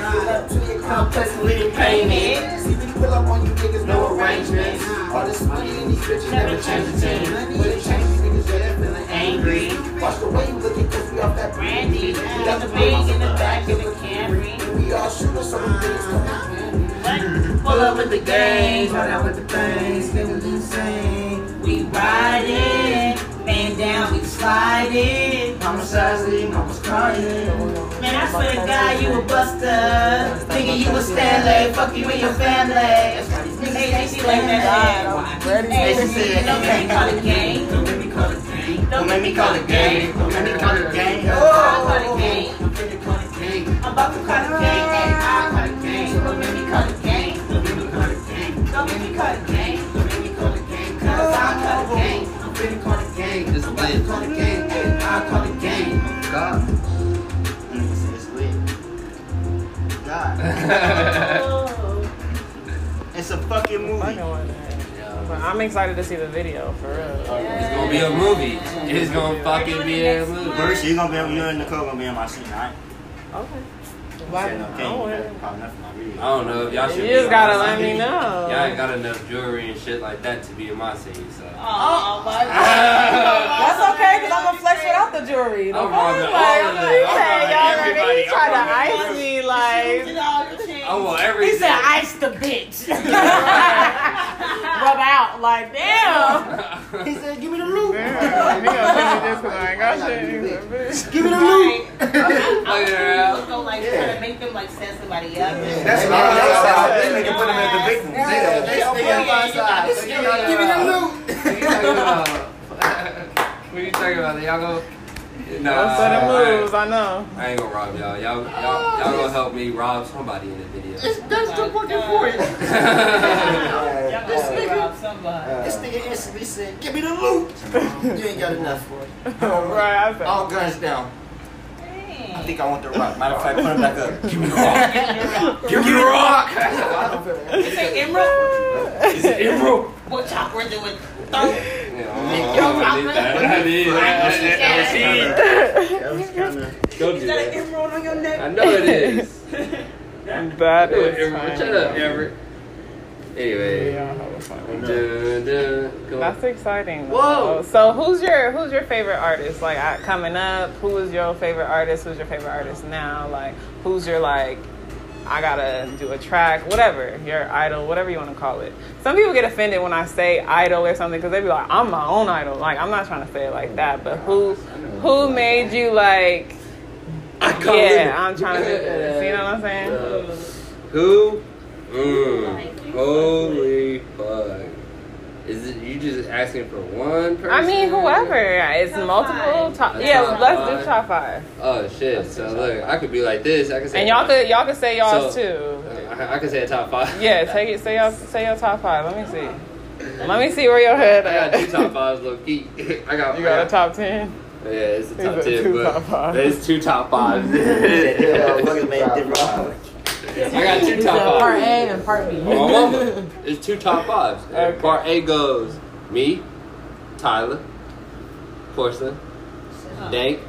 Complex 0.83 1.31
and 1.33 1.43
living 1.43 1.71
payment. 1.73 2.61
See, 2.63 2.75
we 2.75 2.91
pull 2.93 3.05
up 3.05 3.27
on 3.27 3.43
you 3.43 3.51
niggas, 3.53 3.85
no 3.87 4.15
arrangements. 4.15 4.85
All 5.11 5.25
this 5.25 5.41
money 5.41 5.81
in 5.81 5.89
these 5.89 5.99
bitches 5.99 6.31
never 6.31 6.61
change 6.61 6.93
the 6.93 7.01
team. 7.01 7.57
But 7.57 7.67
it 7.67 7.83
change 7.83 8.07
these 8.07 8.21
niggas, 8.21 8.47
yeah, 8.49 8.59
they're 8.59 8.77
feeling 8.77 9.09
angry. 9.09 9.99
Watch 9.99 10.19
the 10.19 10.29
way 10.29 10.47
you 10.47 10.53
looking, 10.59 10.87
cause 10.89 11.11
we 11.11 11.19
off 11.21 11.35
that 11.35 11.55
Brandy, 11.55 12.13
We 12.13 12.13
got 12.13 12.61
the 12.61 12.67
big 12.67 12.93
in 13.09 13.19
the 13.19 13.33
back 13.33 13.67
of 13.67 13.79
the 13.79 13.91
Camry. 14.05 14.56
And 14.87 14.95
we 14.95 15.01
all 15.01 15.09
shooters, 15.09 15.49
so 15.49 15.59
them 15.59 15.81
things 15.81 16.05
come 16.05 16.23
in. 16.55 17.59
Pull 17.59 17.71
up 17.71 17.97
with 17.97 18.09
the 18.09 18.19
gang, 18.19 18.93
Run 18.93 19.09
out 19.09 19.25
with 19.25 19.35
the 19.35 19.43
things, 19.53 20.09
niggas 20.11 20.43
insane. 20.43 21.61
we 21.61 21.83
riding. 21.83 23.19
Man 23.45 23.77
down, 23.77 24.13
we 24.13 24.19
sliding. 24.23 25.59
Mama 25.59 25.85
Sassy, 25.85 26.47
mama's 26.47 26.79
crying. 26.79 27.47
Man, 27.99 28.15
I 28.15 28.29
swear 28.31 28.51
to 28.51 28.57
God, 28.65 29.01
you 29.01 29.19
a 29.19 29.21
buster. 29.23 29.67
Nigga, 30.53 30.79
you 30.79 30.95
a 30.95 31.01
Stanley. 31.01 31.73
Fuck 31.73 31.97
you 31.97 32.05
and 32.09 32.21
your 32.21 32.33
family. 32.33 32.73
That's 32.73 33.29
why 33.29 33.43
these 33.43 33.57
niggas 33.57 33.73
hey, 33.73 34.07
they 34.07 34.23
like 34.23 34.45
that 34.45 35.43
shit. 35.43 35.71
Hey, 35.71 35.95
she 35.95 36.07
said, 36.07 36.45
don't 36.45 36.61
make 36.61 36.87
me 36.87 36.93
call 36.93 37.07
it 37.09 37.23
gang. 37.23 37.67
Don't 37.69 37.83
make 37.83 37.99
me 38.05 38.11
call 38.11 38.31
it 38.31 38.47
gang. 38.47 38.89
Don't 38.89 39.07
make 39.07 39.21
me 39.21 39.33
call 39.35 39.53
it 39.53 39.67
gang. 39.67 40.13
Don't 40.17 40.33
make 40.33 40.53
me 40.53 40.59
call 40.59 40.75
it 40.77 40.93
gang. 40.93 41.25
Oh. 41.29 41.35
I'll 41.35 41.85
call 41.85 42.15
it 42.15 42.19
gang. 42.19 42.36
Gang. 43.97 44.05
I'm 44.05 44.13
about 44.13 44.13
to 44.13 44.19
call 44.27 44.43
it 44.45 44.61
gang. 44.61 44.85
Hey, 44.93 45.11
I'll 45.13 45.51
call 45.51 45.65
it 45.65 45.81
gang. 45.81 46.13
Don't 46.23 46.39
make 46.39 46.53
me 46.53 46.61
call 46.69 46.89
it 46.89 47.03
gang. 47.03 47.33
Don't 47.47 47.63
make 47.63 47.77
me 47.77 47.87
call 47.91 48.09
it 48.09 48.27
gang. 48.27 48.53
Don't 48.65 48.85
make 48.87 49.01
me 49.01 49.09
call 49.17 49.33
it 49.33 49.47
gang. 49.47 49.77
Don't 49.93 50.05
make 50.05 50.21
me 50.21 50.29
call 50.35 50.53
it 50.53 50.65
gang. 50.69 50.99
Cause 50.99 51.33
I'll 51.33 51.55
call 51.63 51.81
it 51.81 51.97
gang. 51.97 52.21
I'm 52.27 52.53
finna 52.53 52.77
call 52.83 52.99
it 52.99 53.11
gang. 53.17 53.55
It's 53.55 53.65
I'm 53.65 53.75
lit. 53.75 54.05
call 54.05 54.21
it 54.21 54.35
gang. 54.35 54.69
Hey, 54.69 54.97
I 55.01 55.29
call 55.29 55.43
it 55.43 55.59
gang. 55.61 55.89
God. 56.31 56.61
Nigga 57.71 58.15
it's 58.15 58.27
lit. 58.29 58.55
God. 60.05 60.39
Oh. 61.41 61.63
It's 63.15 63.31
a 63.31 63.37
fucking 63.37 63.81
movie. 63.81 64.15
But 65.27 65.41
I'm 65.41 65.59
excited 65.59 65.95
to 65.97 66.03
see 66.03 66.15
the 66.15 66.27
video 66.27 66.71
for 66.73 66.87
real. 66.87 67.19
It's 67.19 67.29
gonna 67.75 67.91
be 67.91 67.97
a 67.97 68.09
movie. 68.09 68.59
It's 68.89 69.11
gonna 69.11 69.43
fucking 69.43 69.81
be 69.83 70.05
a 70.05 70.25
movie. 70.25 70.51
First, 70.51 70.85
you're 70.85 70.95
gonna 70.95 71.27
be, 71.27 71.33
you 71.35 71.43
and 71.43 71.57
Nicole 71.59 71.85
gonna 71.85 71.99
be 71.99 72.05
in 72.05 72.13
my 72.15 72.27
scene, 72.27 72.45
alright? 72.45 72.73
Okay. 73.33 73.76
Why? 74.37 74.53
Why? 74.53 74.57
No, 74.57 74.65
I 74.65 74.77
don't 74.77 74.97
you 74.97 75.03
worry. 75.03 75.23
got 75.23 75.39
probably 75.39 75.59
nothing 75.61 75.83
on 75.83 75.95
video. 75.97 76.21
I 76.21 76.25
don't 76.37 76.45
know 76.47 76.67
if 76.67 76.73
y'all 76.73 76.89
should. 76.89 77.03
You 77.03 77.09
just 77.09 77.25
in 77.25 77.29
gotta 77.31 77.57
let 77.57 77.81
me 77.81 77.97
know. 77.97 78.47
Y'all 78.49 78.65
ain't 78.65 78.77
got 78.77 78.97
enough 78.97 79.29
jewelry 79.29 79.71
and 79.71 79.79
shit 79.79 80.01
like 80.01 80.21
that 80.21 80.43
to 80.43 80.53
be 80.53 80.69
in 80.69 80.77
my 80.77 80.95
city. 80.95 81.25
so. 81.37 81.43
Oh, 81.57 82.21
my 82.25 82.45
That's 82.45 83.81
okay, 83.93 84.17
because 84.21 84.31
I'm 84.33 84.43
going 84.45 84.55
to 84.55 84.61
flex 84.61 84.83
without 84.83 85.11
the 85.13 85.21
jewelry. 85.25 85.71
No 85.71 85.87
I'm 85.87 85.89
problem. 85.89 86.21
robbing 86.21 86.33
Like, 86.33 86.63
I'm 86.65 86.75
like, 86.75 86.85
it. 86.85 86.97
he 86.97 87.05
I'm 87.05 87.17
said, 87.17 87.27
robbing 87.27 87.49
y'all 87.49 87.73
everybody. 87.81 88.07
ready? 88.07 88.21
He 88.23 88.29
tried 88.29 88.49
to 88.53 88.61
I'm 88.61 88.67
robbing 88.67 89.09
ice 89.09 89.17
me 89.17 89.41
like. 89.41 90.66
I 90.87 90.95
want 90.95 91.21
everything. 91.21 91.53
He 91.53 91.59
said, 91.59 91.71
ice 91.83 92.13
the 92.13 92.27
bitch. 92.27 92.87
Rub 94.77 94.97
out. 94.97 95.41
Like, 95.41 95.73
damn. 95.73 97.05
He 97.05 97.15
said, 97.15 97.41
give 97.41 97.51
me 97.51 97.57
the 97.57 97.65
loot. 97.65 97.93
Damn, 97.93 98.61
he 98.61 98.67
gonna 98.67 98.87
send 98.87 99.23
me 99.23 99.29
this 99.29 99.39
'cause 99.41 99.51
I 99.51 100.07
shit. 100.07 100.43
He's 100.43 100.51
a 100.51 100.55
bitch. 100.61 101.11
Give 101.11 101.23
me 101.25 101.29
the 101.31 101.39
loot. 101.39 101.87
I 101.99 103.33
was 103.33 103.41
gonna 103.49 103.55
oh, 103.55 103.61
like 103.63 103.81
try 103.81 104.13
to 104.15 104.19
make 104.21 104.39
them 104.39 104.53
like 104.53 104.69
set 104.69 104.97
somebody 104.99 105.27
up. 105.41 105.51
That's 105.59 106.03
Hey, 106.03 106.09
what 106.09 106.19
I 106.19 106.35
that's 106.35 106.47
was 106.47 106.55
how 106.67 106.87
saying. 106.87 107.13
this 107.13 107.27
nigga 107.27 107.33
put 107.35 107.47
him 107.49 107.57
as 107.57 107.71
the 107.73 107.79
victim. 107.91 108.11
Yeah, 108.13 108.59
they 108.61 108.79
stay 108.79 109.11
on 109.11 109.27
my 109.27 109.49
side. 109.51 109.85
Give 110.47 110.59
me 110.59 110.65
the 110.71 110.79
loot. 110.87 111.11
What 111.27 111.55
you 111.59 111.67
talking 111.67 111.89
about? 111.91 112.27
What 113.73 113.81
you 113.83 113.91
talking 113.91 114.17
about? 114.19 114.41
Y'all 114.41 114.59
go. 114.59 114.83
Nah, 115.47 115.71
Those 115.71 115.99
are 115.99 116.09
the 116.09 116.15
I- 116.25 116.59
moves, 116.61 116.73
I 116.73 116.87
know. 116.89 117.25
I 117.37 117.47
ain't 117.49 117.59
gonna 117.59 117.73
rob 117.73 117.95
y'all. 117.97 118.17
Y'all, 118.19 118.43
y'all, 118.43 118.99
y'all 118.99 119.11
gonna 119.17 119.31
help 119.31 119.53
me 119.53 119.69
rob 119.71 120.05
somebody 120.05 120.47
in 120.49 120.57
the 120.57 120.65
video. 120.65 120.97
That's 120.97 121.17
the 121.51 121.69
fucking 121.73 122.01
point. 122.01 122.35
Uh, 122.35 122.43
y'all 124.11 124.27
gonna 124.27 124.75
rob 124.75 124.95
somebody. 124.97 125.63
This 125.63 125.77
nigga 125.77 126.05
instantly 126.07 126.43
said, 126.43 126.79
give 126.81 126.93
me 126.93 127.01
the 127.01 127.09
loot. 127.13 127.51
You 128.03 128.25
ain't 128.27 128.39
got 128.39 128.53
enough 128.53 128.85
for 128.87 128.99
it. 129.01 129.09
right, 129.41 130.07
I 130.09 130.13
said. 130.13 130.21
All 130.27 130.47
guns 130.47 130.75
down. 130.77 131.09
I 131.79 132.43
think 132.43 132.59
I 132.59 132.69
want 132.69 132.83
the 132.83 132.89
rock. 132.91 133.17
Matter 133.17 133.35
of 133.35 133.41
fact, 133.41 133.55
put 133.55 133.65
him 133.65 133.81
back 133.81 133.97
up. 133.97 134.21
Give 134.29 134.39
me 134.39 134.47
the 134.47 134.55
rock. 134.55 135.61
Give 135.69 135.83
me 135.85 135.91
the 135.91 136.03
rock. 136.05 136.51
You 137.53 137.63
say 137.71 138.01
Emerald? 138.01 139.15
Is 139.15 139.25
it 139.25 139.41
Emerald? 139.47 139.85
What 140.09 140.27
chopper 140.27 140.69
do 140.69 140.85
it? 140.85 140.97
Thump. 141.27 141.55
Yeah, 141.55 142.83
I 142.85 142.99
need 142.99 143.07
that. 143.07 143.37
I 143.37 143.63
need 143.63 143.87
that. 143.87 145.89
That 146.01 146.13
was 146.13 146.29
kinda. 146.29 146.71
Don't 146.99 147.11
do 147.11 147.17
Is 147.17 147.27
that 147.27 147.47
an 147.47 147.53
emerald 147.53 147.93
on 147.93 148.03
your 148.03 148.15
neck? 148.15 148.39
I 148.39 148.49
know 148.49 148.63
it 148.63 148.89
is. 148.89 149.39
That 150.25 150.89
Do 150.89 151.03
it, 151.05 151.17
is 151.19 151.59
Shut 151.59 151.75
up, 151.75 151.95
Everett. 151.95 152.33
Anyway. 153.37 153.93
Yeah, 153.93 154.13
that 154.15 154.35
was 154.35 154.47
funny. 154.47 154.61
Dun, 154.81 155.45
dun. 155.45 155.91
Come 156.05 156.13
on. 156.13 156.19
That's 156.19 156.43
exciting. 156.43 157.09
Whoa. 157.09 157.61
So 157.61 157.93
who's 157.93 158.21
your 158.21 158.51
who's 158.51 158.71
your 158.71 158.81
favorite 158.83 159.17
artist? 159.19 159.61
Like 159.61 159.77
I- 159.77 159.97
coming 159.97 160.35
up, 160.35 160.71
who 160.81 160.97
is 160.97 161.13
your 161.13 161.35
favorite 161.35 161.67
artist? 161.67 162.03
Who's 162.05 162.17
your 162.17 162.25
favorite 162.25 162.49
artist 162.49 162.83
now? 162.85 163.27
Like 163.29 163.53
who's 163.83 164.07
your 164.07 164.19
like 164.19 164.57
I 165.29 165.41
gotta 165.41 165.91
do 165.97 166.11
a 166.11 166.17
track, 166.17 166.67
whatever, 166.69 167.19
your 167.25 167.51
idol, 167.51 167.87
whatever 167.87 168.09
you 168.09 168.17
want 168.17 168.29
to 168.29 168.35
call 168.35 168.61
it. 168.61 168.73
Some 169.01 169.15
people 169.15 169.33
get 169.33 169.43
offended 169.43 169.81
when 169.81 169.93
I 169.93 170.05
say 170.05 170.39
idol 170.39 170.85
or 170.85 170.95
something 170.95 171.19
because 171.19 171.31
they 171.31 171.41
be 171.41 171.47
like, 171.47 171.67
I'm 171.69 171.91
my 171.91 172.05
own 172.05 172.27
idol. 172.29 172.55
Like, 172.55 172.77
I'm 172.77 172.89
not 172.89 173.07
trying 173.07 173.25
to 173.25 173.31
say 173.33 173.47
it 173.47 173.51
like 173.51 173.75
that, 173.75 174.03
but 174.03 174.17
who 174.19 174.53
who 175.01 175.29
made 175.29 175.73
you 175.73 175.91
like, 175.91 176.55
I 177.41 177.51
can't. 177.53 177.65
yeah, 177.65 178.15
I'm 178.17 178.35
trying 178.35 178.63
to 178.63 178.69
do 178.69 178.77
this. 178.77 179.23
You 179.23 179.31
know 179.31 179.43
what 179.43 179.53
I'm 179.55 179.61
saying? 179.61 179.91
Who? 180.91 181.43
Mm, 181.91 182.91
holy 182.91 183.99
fuck. 184.17 184.61
Is 185.47 185.67
it 185.69 185.77
you 185.77 185.97
just 185.99 186.29
asking 186.29 186.69
for 186.69 186.81
one 186.81 187.37
person? 187.37 187.49
I 187.51 187.65
mean, 187.65 187.87
whoever. 187.89 188.35
It's 188.35 188.95
multiple 188.97 189.71
top. 189.73 189.95
Yeah, 189.99 190.23
Top 190.23 190.39
let's 190.41 190.59
five. 190.59 190.79
do 190.79 190.85
top 190.85 191.07
five. 191.07 191.43
Oh 191.61 191.87
shit! 191.87 192.25
So 192.25 192.49
look, 192.51 192.83
I 192.83 192.97
could 192.97 193.11
be 193.13 193.21
like 193.21 193.43
this. 193.43 193.71
I 193.71 193.79
could 193.79 193.89
say. 193.89 193.99
And 194.01 194.09
y'all 194.09 194.25
could 194.27 194.47
y'all 194.49 194.65
could 194.65 194.75
say 194.75 194.97
y'all's 194.97 195.33
So, 195.33 195.41
too. 195.41 195.87
Uh, 195.87 196.15
I, 196.15 196.35
I 196.35 196.39
could 196.39 196.49
say 196.49 196.63
a 196.63 196.67
top 196.67 196.91
five. 196.91 197.21
Yeah, 197.21 197.45
take 197.45 197.69
it. 197.69 197.79
Say 197.79 197.95
y'all 197.95 198.11
say 198.11 198.45
your 198.45 198.57
top 198.57 198.81
five. 198.81 199.05
Let 199.05 199.15
me 199.25 199.31
see. 199.31 199.49
Let 200.25 200.39
me 200.39 200.51
see 200.51 200.67
where 200.67 200.81
your 200.81 200.95
head 200.97 201.25
I 201.25 201.49
got 201.49 201.59
two 201.65 201.71
top 201.71 201.93
fives, 201.93 202.21
low 202.21 202.37
key. 202.37 202.67
I 203.07 203.15
got. 203.15 203.37
You 203.37 203.43
got 203.45 203.65
a 203.65 203.69
top 203.69 203.93
ten. 203.93 204.31
Oh, 204.65 204.69
yeah, 204.69 204.77
it's 204.79 205.11
a 205.11 205.15
He's 205.15 205.23
top 205.25 205.35
a 205.37 205.43
ten, 205.43 205.63
two 205.63 205.73
but 205.73 205.93
top 205.93 206.03
fives. 206.03 206.37
it's 206.57 206.67
two 206.67 206.81
top 206.81 207.09
fives. 207.09 207.47
I 210.45 210.63
got 210.63 210.83
two 210.83 211.01
top 211.01 211.17
fives. 211.17 211.39
Part 211.39 211.59
A 211.59 211.89
and 211.89 212.05
part 212.05 212.29
B. 212.29 212.37
Oh, 212.41 212.67
my 212.67 212.97
mama. 212.97 213.27
It's 213.45 213.65
two 213.65 213.77
top 213.77 214.05
fives. 214.05 214.43
And 214.53 214.79
Part 214.79 215.05
A 215.07 215.21
goes 215.21 215.79
me, 216.11 216.43
Tyler, 217.17 217.63
Porcelain, 218.75 219.19
Dank, 220.11 220.39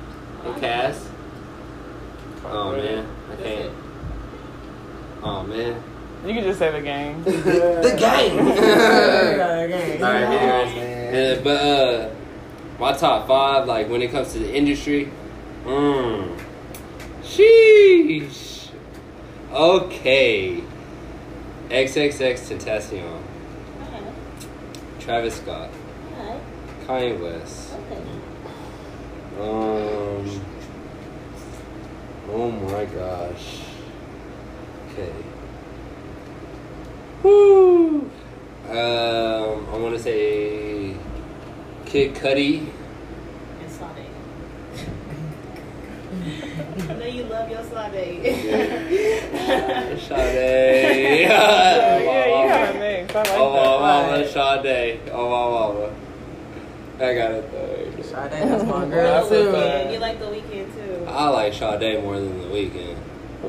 and 0.45 0.61
Cass. 0.61 1.09
Oh 2.45 2.73
man, 2.73 3.07
I 3.33 3.37
can't. 3.43 3.73
Oh 5.23 5.43
man. 5.45 5.83
You 6.27 6.35
can 6.35 6.43
just 6.43 6.59
say 6.59 6.73
the 6.73 6.81
game. 6.81 7.23
the 7.25 7.97
game. 7.99 8.37
game. 8.37 10.03
All 10.03 10.13
right, 10.13 10.23
anyways. 10.25 11.39
Uh, 11.39 11.41
but 11.45 11.61
uh, 11.63 12.11
my 12.79 12.93
top 12.93 13.29
five, 13.29 13.67
like 13.67 13.89
when 13.89 14.03
it 14.03 14.11
comes 14.11 14.33
to 14.33 14.41
the 14.41 14.53
industry, 14.53 15.11
mm, 15.65 16.39
sheesh. 17.23 18.48
Okay. 19.53 20.63
XXX 21.71 22.39
Tentacion. 22.49 23.21
Hi. 23.81 24.01
Travis 25.01 25.37
Scott. 25.37 25.71
Kanye 26.89 27.21
West. 27.21 27.75
Okay. 27.75 28.03
Um. 29.39 30.41
Oh 32.31 32.51
my 32.51 32.85
gosh. 32.87 33.61
Okay. 34.93 35.13
Woo. 37.23 38.11
Um, 38.69 38.75
I 38.75 39.77
want 39.77 39.97
to 39.97 40.03
say 40.03 40.95
Kid 41.85 42.15
Cudi. 42.15 42.71
And 43.61 43.71
Sade. 43.71 44.07
I 46.91 46.95
know 46.95 47.07
you 47.07 47.25
love 47.25 47.49
your 47.51 47.63
Sade. 47.65 48.23
Sade. 50.01 51.21
yeah, 51.29 51.99
you 51.99 52.49
have 52.49 52.75
a 52.75 52.79
mix. 52.79 53.15
I 53.15 53.19
like 53.19 53.29
Oh, 53.33 53.53
that. 53.53 53.81
my 53.81 54.17
mama, 54.17 54.29
Sade. 54.29 55.01
Oh, 55.13 55.31
my 55.31 55.45
mama. 55.85 55.95
I 57.01 57.15
got 57.15 57.31
it 57.31 57.53
though. 57.53 58.03
Sade, 58.03 58.33
that's 58.33 58.65
my 58.65 58.85
girl 58.87 59.29
too. 59.29 59.35
Weeknd. 59.35 59.93
You 59.93 59.99
like 59.99 60.19
the 60.19 60.27
Weeknd 60.27 60.75
too. 60.75 61.05
I 61.07 61.29
like 61.29 61.53
Sade 61.55 62.03
more 62.03 62.17
than 62.19 62.39
the 62.41 62.47
Weeknd. 62.49 62.97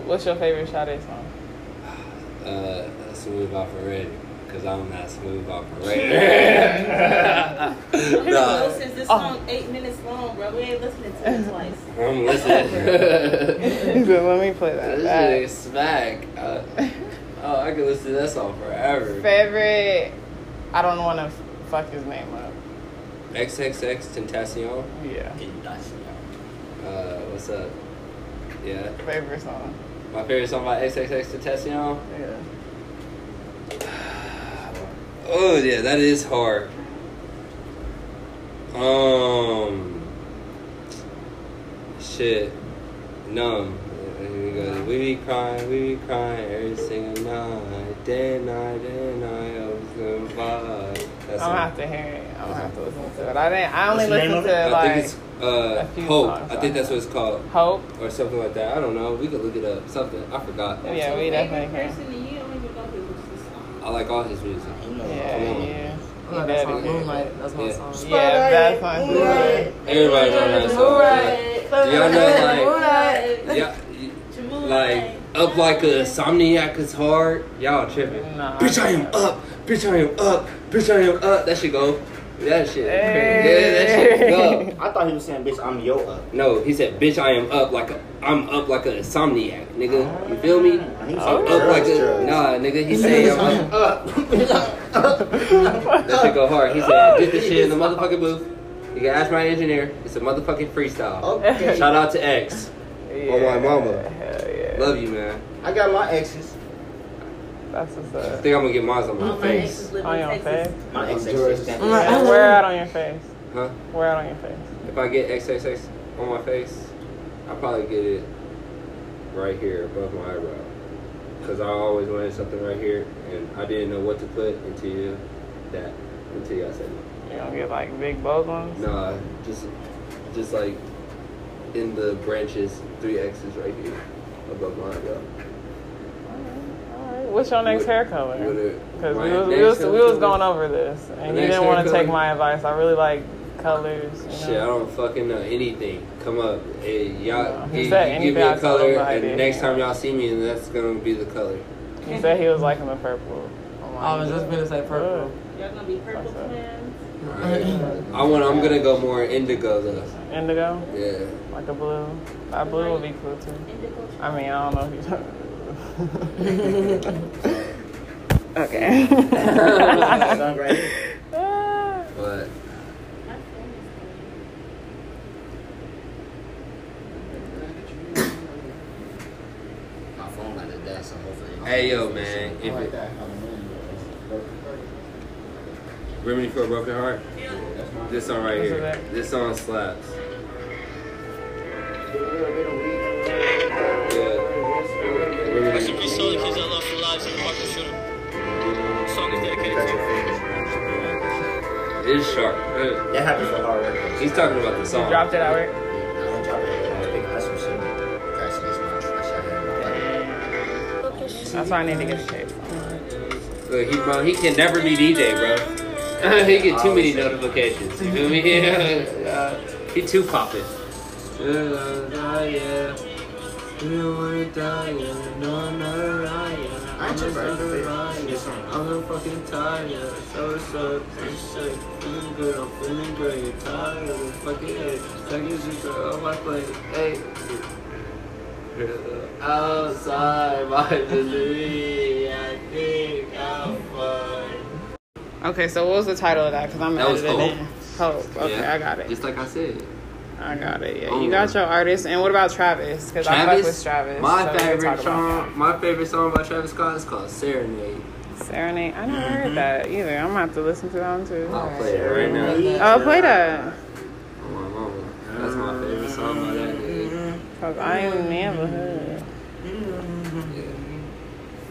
What's 0.06 0.26
your 0.26 0.36
favorite 0.36 0.70
Sade 0.70 1.02
song? 1.02 1.26
Uh, 2.46 2.88
smooth 3.14 3.54
operator. 3.54 4.12
Cause 4.52 4.66
I'm 4.66 4.90
not 4.90 5.10
smooth 5.10 5.48
operator. 5.50 7.76
No. 7.94 8.24
nah, 8.24 8.70
Since 8.72 8.94
this 8.96 9.08
song 9.08 9.40
eight 9.48 9.70
minutes 9.70 9.98
long, 10.06 10.36
bro, 10.36 10.50
we 10.56 10.62
ain't 10.62 10.82
listening 10.82 11.12
to 11.12 11.32
it 11.32 11.50
twice. 11.50 11.74
I'm 12.00 12.26
listening. 12.26 12.70
He 14.00 14.06
said, 14.06 14.24
Let 14.24 14.40
me 14.42 14.52
play 14.58 14.76
that. 14.76 14.96
This 14.98 15.06
back." 15.06 15.30
shit 15.30 15.44
is 15.44 15.52
smack. 15.58 16.28
Uh, 16.38 16.62
oh, 17.44 17.56
I 17.62 17.72
could 17.74 17.86
listen 17.86 18.06
to 18.08 18.12
that 18.14 18.30
song 18.30 18.58
forever. 18.60 19.20
Favorite. 19.22 20.14
I 20.74 20.82
don't 20.82 20.98
want 21.00 21.20
to 21.20 21.30
fuck 21.70 21.90
his 21.92 22.06
name 22.06 22.34
up. 22.34 22.52
XXX 23.34 23.98
Tentacion. 24.16 24.84
Yeah. 25.04 25.34
Uh, 26.88 27.20
what's 27.32 27.50
up? 27.50 27.70
Yeah. 28.66 28.90
Favorite 29.06 29.42
song. 29.42 29.74
My 30.14 30.24
favorite 30.24 30.50
song 30.50 30.66
by 30.66 30.82
XXX 30.88 31.26
Tentacion. 31.38 32.00
Yeah. 32.20 32.38
Oh 35.32 35.58
yeah, 35.58 35.82
that 35.82 36.00
is 36.00 36.26
hard. 36.26 36.70
Um, 38.74 40.02
shit, 42.00 42.52
numb. 43.30 43.78
Here 44.20 44.32
we 44.32 44.52
go. 44.52 44.84
We 44.86 44.98
be 44.98 45.16
crying, 45.18 45.70
we 45.70 45.96
be 45.96 46.02
crying 46.08 46.52
every 46.52 46.76
single 46.76 47.24
night, 47.24 48.04
day 48.06 48.38
and 48.38 48.46
night, 48.48 48.82
day 48.82 49.12
and 49.12 49.22
night. 49.22 49.58
I 49.62 49.68
was 49.68 49.88
gonna 49.96 50.34
vibe. 50.34 51.08
That's 51.28 51.42
I'm 51.44 51.50
gonna 51.50 51.60
have 51.60 51.76
to 51.78 51.88
hear 51.88 52.06
it. 52.06 52.28
I'm 52.40 52.48
gonna 52.50 52.62
have 52.62 52.74
to 52.74 52.82
listen 52.82 53.04
to 53.16 53.30
it. 53.30 53.38
I 53.38 53.50
didn't. 53.50 53.74
I 53.76 53.90
only 53.92 53.98
What's 53.98 54.10
the 54.10 54.18
name 54.18 54.32
listened 54.32 54.38
of 54.40 54.46
it? 54.46 54.50
to 54.50 54.58
I 54.58 54.70
like 54.70 54.94
think 54.94 55.06
it's 55.06 55.16
uh, 55.44 55.86
a 55.86 55.88
few 55.94 56.04
Hope. 56.06 56.38
songs, 56.38 56.52
I 56.52 56.56
think 56.60 56.74
that's 56.74 56.90
what 56.90 56.98
it's 56.98 57.06
called. 57.06 57.42
Hope. 57.50 58.02
Or 58.02 58.10
something 58.10 58.40
like 58.40 58.54
that. 58.56 58.78
I 58.78 58.82
don't 58.82 58.96
know. 58.96 59.14
We 59.14 59.28
could 59.28 59.42
look 59.42 59.56
it 59.56 59.64
up. 59.66 59.88
Something. 59.90 60.24
I 60.34 60.40
forgot. 60.44 60.84
Yeah, 60.86 61.16
we 61.16 61.30
definitely 61.30 61.78
can. 61.78 61.88
Person, 61.90 62.06
and 62.14 62.26
you 62.32 62.40
don't 62.40 62.56
even 62.56 62.76
know 62.76 62.82
who 62.84 63.08
this 63.36 63.46
song. 63.46 63.79
I 63.90 63.92
like 63.92 64.10
all 64.12 64.22
his 64.22 64.40
music. 64.44 64.70
Yeah, 64.70 64.84
Come 64.86 65.02
on. 65.02 65.68
yeah. 65.68 65.98
I 66.30 66.36
love 66.36 66.48
that 66.48 66.68
Moonlight. 66.68 67.40
That's 67.42 67.56
my 67.56 67.64
Yeah. 67.64 67.72
song. 67.72 67.94
Yeah, 68.08 68.50
that's 68.52 68.82
my 68.84 69.00
Moonlight. 69.06 69.74
Everybody 69.88 70.30
know 70.30 70.48
that 70.60 70.70
song. 70.70 71.90
Do 71.90 71.98
y'all 71.98 72.12
know 72.12 72.46
like 72.46 72.66
Moonlight. 72.66 73.58
yeah, 73.58 73.76
like 74.68 75.12
up 75.34 75.58
like 75.58 75.82
a 75.82 76.02
insomniac 76.04 76.78
is 76.78 76.94
hard? 76.94 77.46
Y'all 77.60 77.90
tripping? 77.90 78.38
Nah. 78.38 78.60
Bitch, 78.60 78.80
I 78.80 78.90
am 78.92 79.08
up. 79.12 79.40
Bitch, 79.66 79.92
I 79.92 79.98
am 79.98 80.20
up. 80.20 80.48
Bitch, 80.70 80.94
I 80.96 81.00
am 81.10 81.24
up. 81.24 81.48
That 81.48 81.58
should 81.58 81.72
go. 81.72 82.00
That 82.40 82.68
shit. 82.70 82.86
Yeah, 82.86 83.72
that 83.72 84.18
shit 84.20 84.30
go. 84.30 84.76
I 84.84 84.92
thought 84.92 85.08
he 85.08 85.14
was 85.14 85.26
saying, 85.26 85.44
bitch, 85.44 85.64
I'm 85.64 85.80
yo 85.82 86.00
up. 86.08 86.34
No, 86.34 86.62
he 86.64 86.74
said, 86.74 87.00
"Bitch, 87.00 87.18
I 87.22 87.32
am 87.32 87.52
up 87.52 87.72
like 87.72 87.92
a, 87.92 88.02
I'm 88.22 88.50
up 88.50 88.68
like 88.70 88.86
a 88.86 88.94
insomniac, 89.00 89.68
nigga. 89.76 90.30
You 90.30 90.38
feel 90.38 90.62
me? 90.62 90.80
Ah, 91.18 91.38
I'm 91.38 91.48
up 91.48 91.68
like 91.68 91.84
a, 91.84 91.98
drugs. 91.98 92.26
nah, 92.26 92.54
nigga. 92.54 92.88
He 92.88 92.96
said, 92.96 93.38
I'm 93.38 93.74
up. 93.74 94.08
up. 94.96 95.30
That 96.10 96.20
shit 96.22 96.34
go 96.34 96.48
hard. 96.48 96.76
He 96.76 96.82
said, 96.82 97.18
"Did 97.20 97.32
this 97.32 97.44
shit 97.46 97.60
in 97.66 97.70
the 97.70 97.76
motherfucking 97.76 98.20
booth." 98.20 98.48
You 98.96 99.02
can 99.02 99.14
ask 99.16 99.32
my 99.32 99.48
engineer. 99.48 99.94
It's 100.04 100.16
a 100.16 100.20
motherfucking 100.20 100.72
freestyle. 100.72 101.22
Okay. 101.24 101.78
Shout 101.78 101.96
out 101.96 102.12
to 102.14 102.26
X. 102.26 102.72
Yeah, 103.14 103.32
Oh, 103.34 103.40
my 103.40 103.60
mama. 103.60 104.10
Hell 104.10 104.50
yeah. 104.50 104.76
Love 104.80 104.98
you, 104.98 105.10
man. 105.10 105.40
I 105.64 105.72
got 105.74 105.92
my 105.94 106.10
exes. 106.12 106.56
That's 107.72 107.96
what's 107.96 108.16
I 108.16 108.42
think 108.42 108.56
I'm 108.56 108.62
gonna 108.64 108.74
get 108.74 108.84
mine 108.84 109.04
on 109.04 109.20
my 109.20 109.30
All 109.30 109.36
my 109.38 109.42
face. 109.42 109.86
exes 109.92 110.06
On 110.06 110.20
your 110.20 110.40
face? 110.40 110.68
My 110.94 111.04
I'm 111.04 111.16
exes. 111.16 111.34
George. 111.34 111.68
Yeah, 111.68 112.24
Where 112.24 112.52
out 112.52 112.66
on 112.66 112.76
your 112.76 112.86
face? 112.88 113.22
Huh? 113.54 113.68
Where 113.92 114.08
out 114.10 114.18
on 114.18 114.26
your 114.26 114.36
face? 114.36 114.58
If 114.88 114.98
I 114.98 115.08
get 115.08 115.30
XXX 115.30 115.80
on 116.20 116.30
my 116.30 116.42
face, 116.42 116.90
I'll 117.48 117.56
probably 117.58 117.84
get 117.88 118.04
it 118.06 118.24
right 119.36 119.60
here 119.60 119.86
above 119.86 120.14
my 120.14 120.34
eyebrow. 120.34 120.66
Cause 121.46 121.60
I 121.62 121.68
always 121.68 122.08
wanted 122.10 122.34
something 122.34 122.62
right 122.64 122.78
here, 122.78 123.08
and 123.32 123.50
I 123.58 123.66
didn't 123.66 123.92
know 123.92 124.02
what 124.02 124.20
to 124.20 124.26
put 124.28 124.56
until 124.56 124.90
you, 124.90 125.18
that 125.72 125.92
until 126.34 126.58
y'all 126.58 126.74
said 126.74 126.86
it. 126.92 127.32
You 127.32 127.38
don't 127.38 127.56
get 127.56 127.70
like 127.70 127.98
big 128.00 128.22
bold 128.22 128.48
ones? 128.48 128.78
Nah, 128.80 129.18
just 129.46 129.66
just 130.36 130.54
like 130.54 130.76
in 131.76 131.96
the 131.96 132.14
branches, 132.26 132.82
three 133.00 133.20
X's 133.20 133.56
right 133.56 133.74
here 133.84 134.00
above 134.52 134.78
my 134.78 134.90
eyebrow. 134.90 135.22
Alright. 137.20 137.34
What's 137.34 137.52
your 137.52 137.64
next 137.64 137.82
What- 137.86 137.90
hair 137.90 138.06
color? 138.06 138.38
Because 138.96 139.18
we 139.18 139.32
was, 139.32 139.48
we 139.48 139.62
was, 139.62 139.80
we 139.80 140.00
was 140.02 140.18
going 140.18 140.42
over 140.42 140.68
this, 140.68 141.10
and 141.20 141.38
you 141.38 141.48
didn't 141.48 141.66
want 141.66 141.86
to 141.86 141.92
take 141.94 142.08
my 142.08 142.32
advice. 142.32 142.64
I 142.64 142.78
really 142.78 142.96
like 142.96 143.22
colors. 143.60 144.04
You 144.24 144.30
know? 144.30 144.36
Shit, 144.38 144.50
I 144.62 144.66
don't 144.66 144.90
fucking 144.92 145.28
know 145.28 145.38
anything. 145.38 146.06
Come 146.24 146.40
up, 146.40 146.60
hey, 146.82 147.08
y'all, 147.12 147.68
He 147.70 147.84
you, 147.84 147.90
said 147.90 148.22
you 148.22 148.28
give 148.32 148.36
me 148.36 148.42
anything 148.42 148.44
I 148.44 148.54
a 148.56 148.60
told 148.60 148.80
color, 148.96 149.10
and 149.10 149.22
did. 149.22 149.38
next 149.38 149.60
time 149.60 149.80
y'all 149.80 149.94
see 149.94 150.14
me, 150.14 150.30
and 150.30 150.44
that's 150.44 150.68
gonna 150.70 150.96
be 151.00 151.14
the 151.14 151.26
color. 151.26 151.58
He 152.08 152.20
said 152.20 152.40
he 152.40 152.48
was 152.48 152.62
liking 152.62 152.86
the 152.88 152.96
purple. 152.98 153.50
Oh, 153.84 153.98
I 153.98 154.18
was 154.18 154.30
just 154.30 154.50
gonna 154.50 154.66
say 154.68 154.82
purple. 154.88 155.32
Y'all 155.60 155.70
gonna 155.74 155.84
be 155.88 155.98
purple 155.98 156.24
What's 156.24 156.36
up? 156.38 156.48
twins. 156.48 156.96
I 158.14 158.24
want. 158.24 158.44
I'm 158.44 158.62
gonna 158.62 158.80
go 158.80 158.98
more 158.98 159.24
indigo 159.26 159.82
though. 159.82 160.04
Indigo, 160.34 160.82
Yeah. 160.96 161.26
like 161.54 161.68
a 161.68 161.74
blue. 161.74 162.06
That 162.52 162.70
blue 162.72 162.94
would 162.94 163.02
be 163.02 163.14
cool 163.22 163.36
too. 163.38 163.52
Indigo. 163.70 164.08
I 164.22 164.36
mean, 164.36 164.50
I 164.50 164.72
don't 164.72 164.76
know 164.92 164.98
if 164.98 165.10
you. 165.10 165.18
okay. 168.58 169.08
Song 169.08 170.58
right 170.58 170.76
here. 170.76 170.92
But 172.16 172.50
My 180.18 180.28
phone 180.30 180.56
like 180.56 180.68
a 180.68 180.78
that, 180.78 181.06
so 181.06 181.16
hopefully. 181.18 181.66
Hey 181.66 181.90
yo, 181.92 182.10
man. 182.14 182.58
If 182.62 182.76
it, 182.76 182.94
Remedy 186.24 186.50
for 186.50 186.64
a 186.64 186.68
Broken 186.68 186.96
Heart? 186.96 187.22
This 188.10 188.28
song 188.28 188.44
right 188.44 188.62
here. 188.62 189.00
This 189.12 189.30
song 189.30 189.56
slaps. 189.56 190.08
Yeah. 196.20 196.26
Rest 196.26 196.28
in 196.28 196.28
peace, 196.28 196.28
all 196.28 196.32
the 196.32 196.38
kids 196.38 196.58
I 196.58 196.66
lost 196.68 196.88
their 196.88 197.02
lives 197.02 197.26
in 197.26 197.32
the 197.32 197.38
Parkland 197.42 197.72
shooting. 197.72 197.96
The 197.96 199.08
song 199.16 199.32
is 199.32 199.40
dedicated 199.40 199.78
to 199.78 199.94
you. 199.94 200.00
It's 202.12 202.28
sharp. 202.34 202.56
That 203.14 203.24
happens 203.24 203.50
for 203.50 203.64
hard 203.64 203.82
work. 203.82 204.20
He's 204.20 204.34
talking 204.34 204.60
about 204.60 204.78
the 204.78 204.86
song. 204.86 205.04
You 205.04 205.10
dropped 205.10 205.34
it 205.34 205.42
out, 205.42 205.56
right? 205.56 205.70
I 205.70 205.74
don't 206.26 206.44
drop 206.44 206.60
it. 206.60 206.70
I 206.92 207.00
was 207.00 207.08
picking 207.08 207.32
up 207.32 207.42
some 207.42 207.58
shit. 207.58 207.80
Crash 208.34 208.58
against 208.58 208.82
my. 208.82 208.90
That's 211.54 211.70
why 211.70 211.80
I 211.80 211.84
need 211.86 211.98
to 212.00 212.06
get 212.06 212.28
paid. 212.28 212.48
Look, 213.70 213.88
he, 213.88 213.96
bro, 213.98 214.24
he 214.24 214.34
can 214.34 214.56
never 214.58 214.82
be 214.82 214.98
DJ, 214.98 215.36
bro. 215.36 215.56
he 216.46 216.60
get 216.60 216.82
too 216.82 216.94
many 216.96 217.14
notifications. 217.14 218.02
You 218.02 218.12
feel 218.12 218.30
me? 218.30 219.08
Uh, 219.30 219.56
he 219.94 220.02
too 220.02 220.24
poppin'. 220.24 220.64
Uh, 221.40 221.44
uh, 221.46 222.44
yeah. 222.44 223.09
You 223.82 224.02
don't 224.02 224.18
wanna 224.18 224.46
die. 224.52 224.92
No, 225.40 225.56
I'm 225.56 225.80
not 225.80 225.98
a 225.98 226.08
liar. 226.24 226.58
I 227.00 227.10
ain't 227.10 227.18
tripping. 227.18 227.88
I'm 227.88 228.86
so 228.88 229.02
fucking 229.04 229.46
tired. 229.46 230.14
So 230.34 230.58
so 230.58 231.02
sick. 231.38 231.74
Feeling 232.02 232.34
good, 232.36 232.56
I'm 232.60 232.70
feeling 232.84 233.16
great. 233.16 233.60
Tired 233.62 234.10
of 234.10 234.34
fucking 234.44 234.76
head. 234.76 235.00
Second 235.30 235.50
just 235.50 235.86
on 235.86 236.22
my 236.22 236.36
plate. 236.36 236.66
Hey. 236.94 237.22
Outside 239.42 240.70
my 240.70 240.90
misery, 240.90 242.34
I 242.34 242.58
think 242.72 243.30
I'm 243.38 243.82
fine. 243.94 245.50
Okay, 245.52 245.68
so 245.70 245.88
what 245.88 245.96
was 245.98 246.06
the 246.06 246.16
title 246.16 246.46
of 246.46 246.52
that? 246.52 246.68
Because 246.68 246.82
I'm 246.82 246.96
That 246.96 247.10
was 247.10 247.24
Hope. 247.24 247.40
it. 247.40 247.58
Hope. 247.98 248.38
Okay, 248.44 248.60
Yeah. 248.60 248.74
I 248.74 248.78
got 248.78 249.00
it. 249.00 249.08
Just 249.08 249.24
like 249.24 249.38
I 249.38 249.46
said. 249.46 249.82
I 250.42 250.56
got 250.56 250.82
it. 250.82 251.02
Yeah, 251.04 251.10
Oh. 251.12 251.22
you 251.22 251.30
got 251.30 251.54
your 251.54 251.66
artist. 251.66 252.06
And 252.08 252.22
what 252.22 252.32
about 252.32 252.52
Travis? 252.52 253.08
Because 253.10 253.28
I 253.28 253.46
fuck 253.46 253.64
with 253.66 253.84
Travis. 253.84 254.22
My 254.22 254.46
so 254.52 254.58
favorite 254.60 255.00
song, 255.02 255.58
my 255.58 255.78
favorite 255.80 256.08
song 256.08 256.34
by 256.34 256.44
Travis 256.44 256.72
Scott 256.72 256.96
is 256.96 257.04
called 257.04 257.30
Serenade. 257.30 258.02
Serenade. 258.38 258.94
I 258.96 259.06
never 259.06 259.20
heard 259.22 259.56
that 259.56 259.88
either. 259.90 260.18
I'm 260.18 260.28
gonna 260.28 260.40
have 260.40 260.54
to 260.54 260.62
listen 260.62 260.90
to 260.92 260.98
that 260.98 261.18
one 261.20 261.28
too. 261.28 261.50
I'll 261.54 261.78
play 261.78 261.96
it 261.98 262.10
right 262.10 262.32
now. 262.80 262.96
Oh, 262.96 263.00
play 263.04 263.22
that. 263.22 263.74
Oh, 264.44 264.48
my 264.50 264.62
mama. 264.70 265.04
That's 265.40 265.56
my 265.56 265.74
favorite 265.82 266.10
song 266.10 266.36
by 266.46 266.54
that 266.54 266.76
nigga. 266.76 267.40
Cause 267.60 267.78
I 267.78 267.98
ain't 268.00 268.30
never 268.30 268.68
heard. 268.68 269.24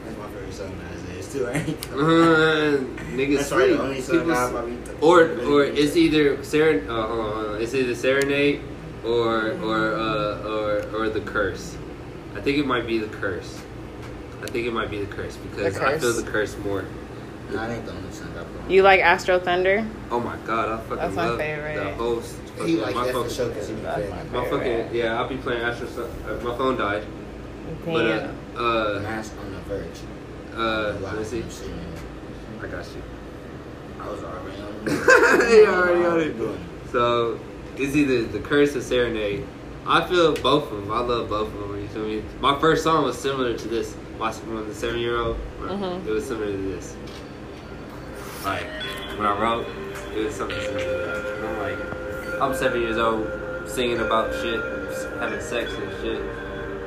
That's 0.05 0.19
my 0.19 0.27
favorite 0.29 0.53
song 0.53 0.73
nowadays 0.79 1.33
too, 1.33 1.49
ain't 1.49 1.87
Uh, 1.93 1.97
niggas 3.17 3.37
That's 3.39 3.53
right, 3.53 3.59
the 3.59 3.67
sleep. 3.69 3.81
only 3.81 4.01
song 4.01 4.19
People 4.19 4.33
I 4.35 4.45
s- 4.45 4.51
probably- 4.51 4.77
or 5.01 5.23
or 5.49 5.65
it's 5.65 5.97
either 5.97 6.37
seren. 6.39 6.89
Uh, 6.89 7.07
hold 7.07 7.21
on, 7.21 7.35
hold 7.35 7.47
on. 7.57 7.63
It's 7.63 7.75
either 7.75 7.95
serenade 7.95 8.61
or 9.05 9.53
or 9.63 9.95
uh, 9.95 10.43
or 10.49 10.83
or 10.97 11.09
the 11.09 11.21
curse. 11.21 11.77
I 12.35 12.41
think 12.41 12.59
it 12.59 12.67
might 12.67 12.87
be 12.87 12.99
the 12.99 13.09
curse. 13.09 13.61
I 14.43 14.47
think 14.47 14.67
it 14.67 14.73
might 14.73 14.91
be 14.91 14.99
the 15.05 15.13
curse 15.13 15.37
because 15.37 15.75
The 15.75 15.87
I 15.87 15.99
feel 15.99 16.13
Curse? 16.13 16.23
the 16.23 16.31
curse 16.31 16.57
more. 16.59 16.85
Nah, 17.51 17.67
that 17.67 17.77
ain't 17.77 17.87
the 17.87 17.93
only 17.93 18.13
song 18.13 18.29
I 18.39 18.45
put 18.45 18.61
on. 18.63 18.71
You 18.71 18.83
like 18.83 19.01
Astro 19.01 19.39
Thunder? 19.41 19.85
Oh 20.11 20.21
my 20.21 20.37
god, 20.47 20.69
I 20.69 20.77
fucking 20.83 20.97
That's 20.97 21.15
my 21.17 21.29
love 21.29 21.39
favorite. 21.39 21.75
the 21.77 21.95
host. 21.95 22.37
He 22.65 22.77
like 22.77 22.95
my 22.95 23.05
that 23.07 23.13
for 23.15 23.23
fucking- 23.23 23.37
sure 23.37 23.49
because 23.49 23.69
he 23.69 23.75
be 23.75 23.81
That's 23.83 24.33
My 24.33 24.45
fucking 24.49 24.95
yeah, 24.95 25.19
I'll 25.19 25.29
be 25.29 25.37
playing 25.39 25.63
Astro. 25.63 25.89
Uh, 25.89 26.35
my 26.45 26.57
phone 26.57 26.77
died, 26.77 27.05
but 27.85 28.07
uh, 28.07 28.59
uh, 28.61 29.01
Mask 29.03 29.33
on 29.41 29.53
the 29.53 29.59
verge. 29.61 30.01
uh, 30.55 30.99
let's 31.17 31.31
see. 31.31 31.43
I 32.63 32.67
got 32.67 32.85
you. 32.95 33.03
There. 33.99 34.07
I 34.07 34.11
was 34.11 34.23
already 34.25 34.63
on. 34.63 35.51
you 35.51 35.67
already 35.67 36.05
on 36.07 36.21
it. 36.21 36.37
Doing 36.39 36.65
So 36.93 37.39
it's 37.77 37.95
either 37.97 38.25
the 38.25 38.41
curse 38.41 38.75
or 38.77 38.81
serenade. 38.81 39.47
I 39.87 40.07
feel 40.07 40.35
both 40.35 40.71
of 40.71 40.81
them. 40.83 40.91
I 40.93 41.01
love 41.01 41.29
both 41.31 41.49
of 41.55 41.59
them. 41.61 41.81
You 41.81 41.89
feel 41.89 42.05
me? 42.07 42.23
My 42.41 42.59
first 42.61 42.83
song 42.85 43.05
was 43.05 43.17
similar 43.19 43.57
to 43.57 43.69
this. 43.69 43.97
My 44.19 44.33
when 44.33 44.69
the 44.69 44.75
seven 44.75 44.99
year 45.01 45.19
old, 45.19 45.37
Mhm. 45.61 46.07
it 46.07 46.11
was 46.11 46.27
similar 46.27 46.51
to 46.51 46.57
this. 46.59 46.97
Like 48.45 48.67
when 49.17 49.27
I 49.27 49.39
wrote, 49.41 49.67
it 50.15 50.25
was 50.25 50.35
something 50.35 50.59
similar 50.61 50.81
to 50.81 50.85
that. 50.85 51.45
I'm 51.45 51.59
like, 51.63 52.43
I'm 52.43 52.55
seven 52.55 52.81
years 52.83 52.99
old, 52.99 53.27
singing 53.69 54.01
about 54.01 54.33
shit, 54.35 54.61
having 55.21 55.41
sex 55.41 55.73
and 55.73 55.93
shit. 56.03 56.21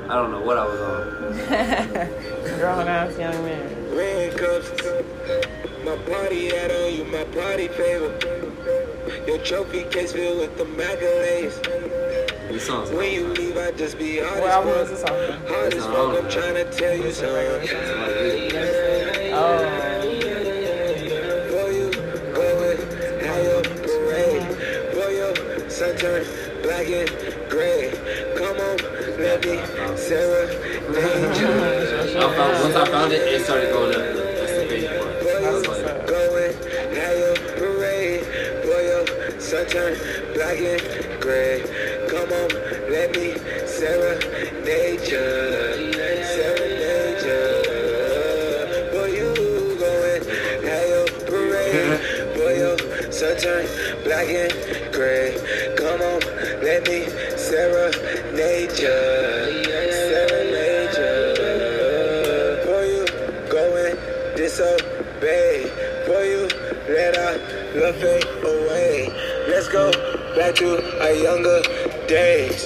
I 0.10 0.16
don't 0.16 0.32
know 0.32 0.42
what 0.42 0.58
I 0.58 0.66
was 0.66 0.82
on. 0.82 2.58
Grown 2.60 2.88
ass 2.88 3.18
young 3.18 3.44
man. 3.46 3.78
Red 5.84 5.98
cups, 5.98 6.08
my 6.08 6.14
party 6.14 6.50
hat 6.50 6.72
on 6.72 6.94
you, 6.94 7.06
my 7.06 7.24
party 7.26 7.68
favor. 7.68 8.18
Your 9.28 9.38
trophy 9.40 9.84
case 9.86 10.14
filled 10.14 10.40
with 10.40 10.58
the 10.58 10.66
accolades. 10.66 12.50
These 12.50 12.64
songs. 12.66 12.90
When 12.92 13.12
you 13.14 13.28
leave, 13.28 13.58
I 13.58 13.72
just 13.72 13.98
be 13.98 14.20
hard 14.20 14.42
What 14.42 14.50
as 14.50 14.56
album 14.56 14.72
was 14.72 14.90
fuck. 15.02 15.10
this 15.10 15.32
on? 15.32 15.48
Hard 15.48 15.74
as 15.74 15.86
fuck, 15.86 16.24
I'm 16.24 16.30
trying 16.30 16.56
to 16.56 16.66
tell 16.72 16.96
you 16.96 17.12
something. 17.12 17.70
Oh. 19.34 20.02
You, 21.72 21.90
go 22.34 22.72
and 22.72 22.80
have 23.22 23.44
your 23.44 23.62
parade. 23.64 24.44
For 24.94 25.10
your 25.12 25.34
sunturn, 25.70 26.26
black 26.64 26.88
and 26.88 27.10
gray. 27.50 27.92
Come 28.36 28.58
on, 28.58 28.78
let 29.20 29.46
me 29.46 29.56
serenade 29.96 31.38
you. 31.38 31.48
I 32.20 32.36
found, 32.36 32.64
once 32.64 32.76
I 32.76 32.86
found 32.90 33.14
it, 33.14 33.22
it 33.22 33.44
started 33.46 33.72
going 33.72 33.96
up. 33.96 34.21
Your 39.74 39.96
sunturn, 39.96 40.34
black 40.34 40.58
and 40.58 41.22
gray. 41.22 41.62
Come 42.10 42.32
on, 42.32 42.50
let 42.90 43.16
me 43.16 43.36
serenade 43.66 45.02
you. 45.02 45.26
Serenade 46.26 47.22
you. 47.26 47.44
For 48.92 49.08
you, 49.08 49.34
go 49.80 49.92
and 50.14 50.26
have 50.66 50.90
your 50.90 51.08
parade. 51.26 52.00
For 52.36 52.52
your 52.52 52.78
sunturn, 53.12 53.66
black 54.04 54.28
and 54.28 54.54
gray. 54.94 55.36
Come 55.78 56.02
on, 56.02 56.20
let 56.62 56.88
me 56.88 57.08
serenade 57.38 58.72
you. 58.72 59.00
Serenade 60.12 60.96
you. 60.98 61.14
For 62.66 62.84
you, 62.84 63.06
go 63.50 63.64
and 63.78 63.98
disobey. 64.36 65.70
For 66.06 66.24
you, 66.24 66.48
let 66.90 67.18
our 67.18 67.38
love 67.80 67.96
fade 67.96 68.26
away. 68.26 68.31
Let's 69.62 69.74
go 69.74 69.92
back 70.36 70.56
to 70.56 71.02
our 71.04 71.12
younger 71.12 71.62
days. 72.08 72.66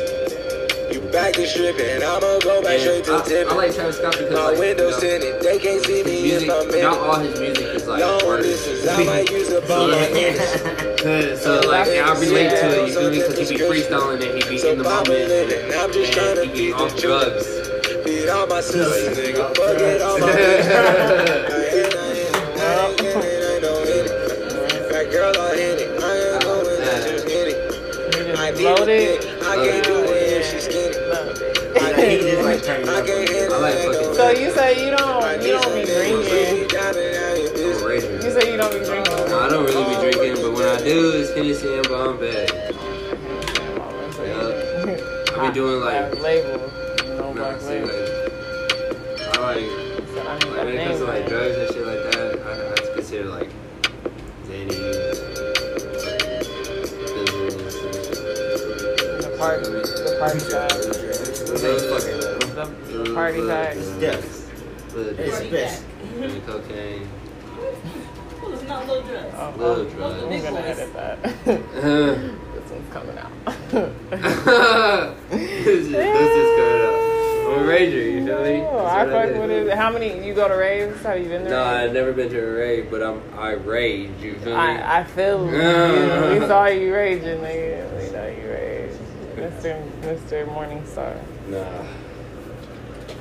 You 0.96 1.02
back 1.12 1.34
to 1.34 1.46
stripping, 1.46 2.02
I'ma 2.02 2.39
go 2.39 2.64
back 2.64 2.80
straight 2.80 3.04
to 3.04 3.18
I, 3.18 3.22
tipping. 3.22 3.52
I 3.52 3.56
like 3.56 3.76
Travis 3.76 3.98
Scott 3.98 4.14
because 4.14 4.32
My 4.32 4.52
like, 4.52 4.60
windows 4.60 5.04
you 5.04 5.10
know, 5.10 5.20
tinted, 5.20 5.41
they 5.43 5.60
can't 5.60 5.84
see 5.84 6.04
me 6.06 6.24
music, 6.24 6.48
if 6.48 6.56
I'm 6.56 6.74
in 6.74 6.84
not 6.84 6.98
all 6.98 7.20
his 7.20 7.38
music 7.38 7.66
is 7.76 7.86
like 7.86 8.00
Long 8.00 8.26
word. 8.26 8.43
distance, 8.43 8.88
I 8.88 9.04
might 9.04 9.30
use 9.30 9.50
ball 9.68 9.89
like 9.89 10.14
this. 10.14 11.43
so 11.43 11.60
like 11.68 11.89
I 11.89 12.18
relate 12.18 12.50
to 12.52 12.84
it, 12.84 12.88
you 12.88 12.93
feel 12.93 13.12
me? 13.12 13.20
Because 13.20 13.50
he 13.50 13.58
be 13.58 13.64
freestyling 13.64 14.24
and 14.24 14.41
he 14.41 14.50
be 14.50 14.56
in 14.66 14.78
the 14.78 14.84
moment 14.86 15.10
living, 15.10 15.74
I'm 15.78 15.91
just 15.91 16.14
trying 16.14 16.36
to 16.36 16.41
and 16.43 16.52
he 16.52 16.68
be 16.68 16.72
the 16.72 16.78
off 16.78 16.96
drugs. 16.96 17.43
Beat 18.06 18.30
all 18.30 18.48
my 18.48 18.62
sisters, 18.72 19.18
nigga. 19.18 19.52
Fuck 19.58 19.82
it, 19.82 20.02
all 20.02 20.18
my 20.18 21.52
don't 28.66 28.86
So 34.16 34.30
you 34.32 34.49
say 34.51 34.86
you 34.86 34.91
don't 34.97 35.43
you 35.43 35.51
don't 35.51 35.76
be 35.76 35.86
drinking. 35.86 36.70
You 38.24 38.32
say 38.32 38.51
you 38.51 38.57
don't 38.57 38.74
be 38.74 38.84
drinking. 38.84 39.13
No, 39.30 39.39
I 39.39 39.49
don't 39.49 39.66
really 39.66 39.84
be 39.95 40.01
drinking, 40.01 40.41
but 40.41 40.53
when 40.53 40.68
I 40.68 40.78
do, 40.84 41.11
it's 41.11 41.32
Hennessy 41.34 41.76
and 41.76 41.88
bomb 41.88 42.18
bag. 42.20 42.49
Yeah. 44.26 45.38
I 45.38 45.47
be 45.47 45.53
doing 45.53 45.82
like 45.82 46.20
label. 46.20 46.57
No 47.05 47.16
no, 47.18 47.34
black 47.34 47.61
see, 47.61 47.68
label. 47.68 47.88
like, 47.88 49.38
I 49.38 49.41
like, 49.41 49.66
like 50.16 50.66
when 50.66 50.68
it 50.70 50.88
comes 50.88 50.99
to 50.99 51.05
like 51.05 51.28
drugs 51.28 51.55
and 51.55 51.68
shit 51.72 51.86
like 51.86 52.03
that, 52.11 52.39
I, 52.47 52.72
I 52.72 52.95
consider 52.95 53.30
like 53.30 53.49
party, 59.46 59.70
the 59.70 60.18
party 60.20 60.39
side. 60.39 60.70
The, 60.72 60.78
the 63.04 63.14
party 63.14 63.46
side. 63.48 63.78
Yes. 64.02 64.50
It's 64.96 65.39
best. 65.52 65.84
And 66.20 66.46
cocaine. 66.46 67.08
It's 68.48 68.64
not 68.64 68.88
little 68.88 69.04
drugs. 69.04 69.36
Oh, 69.38 69.54
Little 69.58 69.86
oh, 69.86 69.89
drugs. 69.89 70.24
I'm 70.24 70.41
gonna 70.43 70.60
edit 70.66 70.93
that. 70.93 71.18
This 72.56 72.72
one's 72.72 72.89
coming 72.93 73.18
out. 73.20 73.32
this 75.30 75.68
is 75.68 75.91
this 75.91 76.32
is 76.32 76.50
good. 76.58 76.82
I'm 76.89 76.96
I'm 77.46 77.54
a 77.64 77.66
rager. 77.68 78.04
You 78.12 78.26
feel 78.26 78.41
me? 78.43 78.56
Oh, 78.62 78.66
That's 78.84 79.12
I 79.12 79.14
fuck 79.28 79.30
with 79.41 79.52
it. 79.52 79.78
How 79.78 79.89
many? 79.91 80.26
You 80.26 80.34
go 80.34 80.48
to 80.48 80.56
raves? 80.56 81.00
Have 81.04 81.20
you 81.20 81.30
been 81.30 81.43
there? 81.43 81.52
No, 81.52 81.64
I've 81.64 81.93
never 81.93 82.12
been 82.12 82.30
to 82.30 82.39
a 82.39 82.52
rave, 82.54 82.89
but 82.89 83.04
I'm 83.04 83.22
I 83.38 83.52
rage. 83.52 84.10
You 84.20 84.34
feel 84.36 84.56
me? 84.56 84.62
I, 84.62 85.02
I 85.02 85.04
feel 85.04 85.46
you. 85.52 85.58
Yeah. 85.58 86.34
We 86.34 86.39
saw 86.48 86.66
you 86.66 86.91
raging, 86.93 87.39
nigga. 87.39 88.04
We 88.04 88.10
know 88.12 88.28
you 88.28 88.50
rage. 88.50 88.91
Mr. 89.46 90.02
Mr. 90.02 90.48
Morningstar. 90.48 91.16
Nah. 91.48 91.86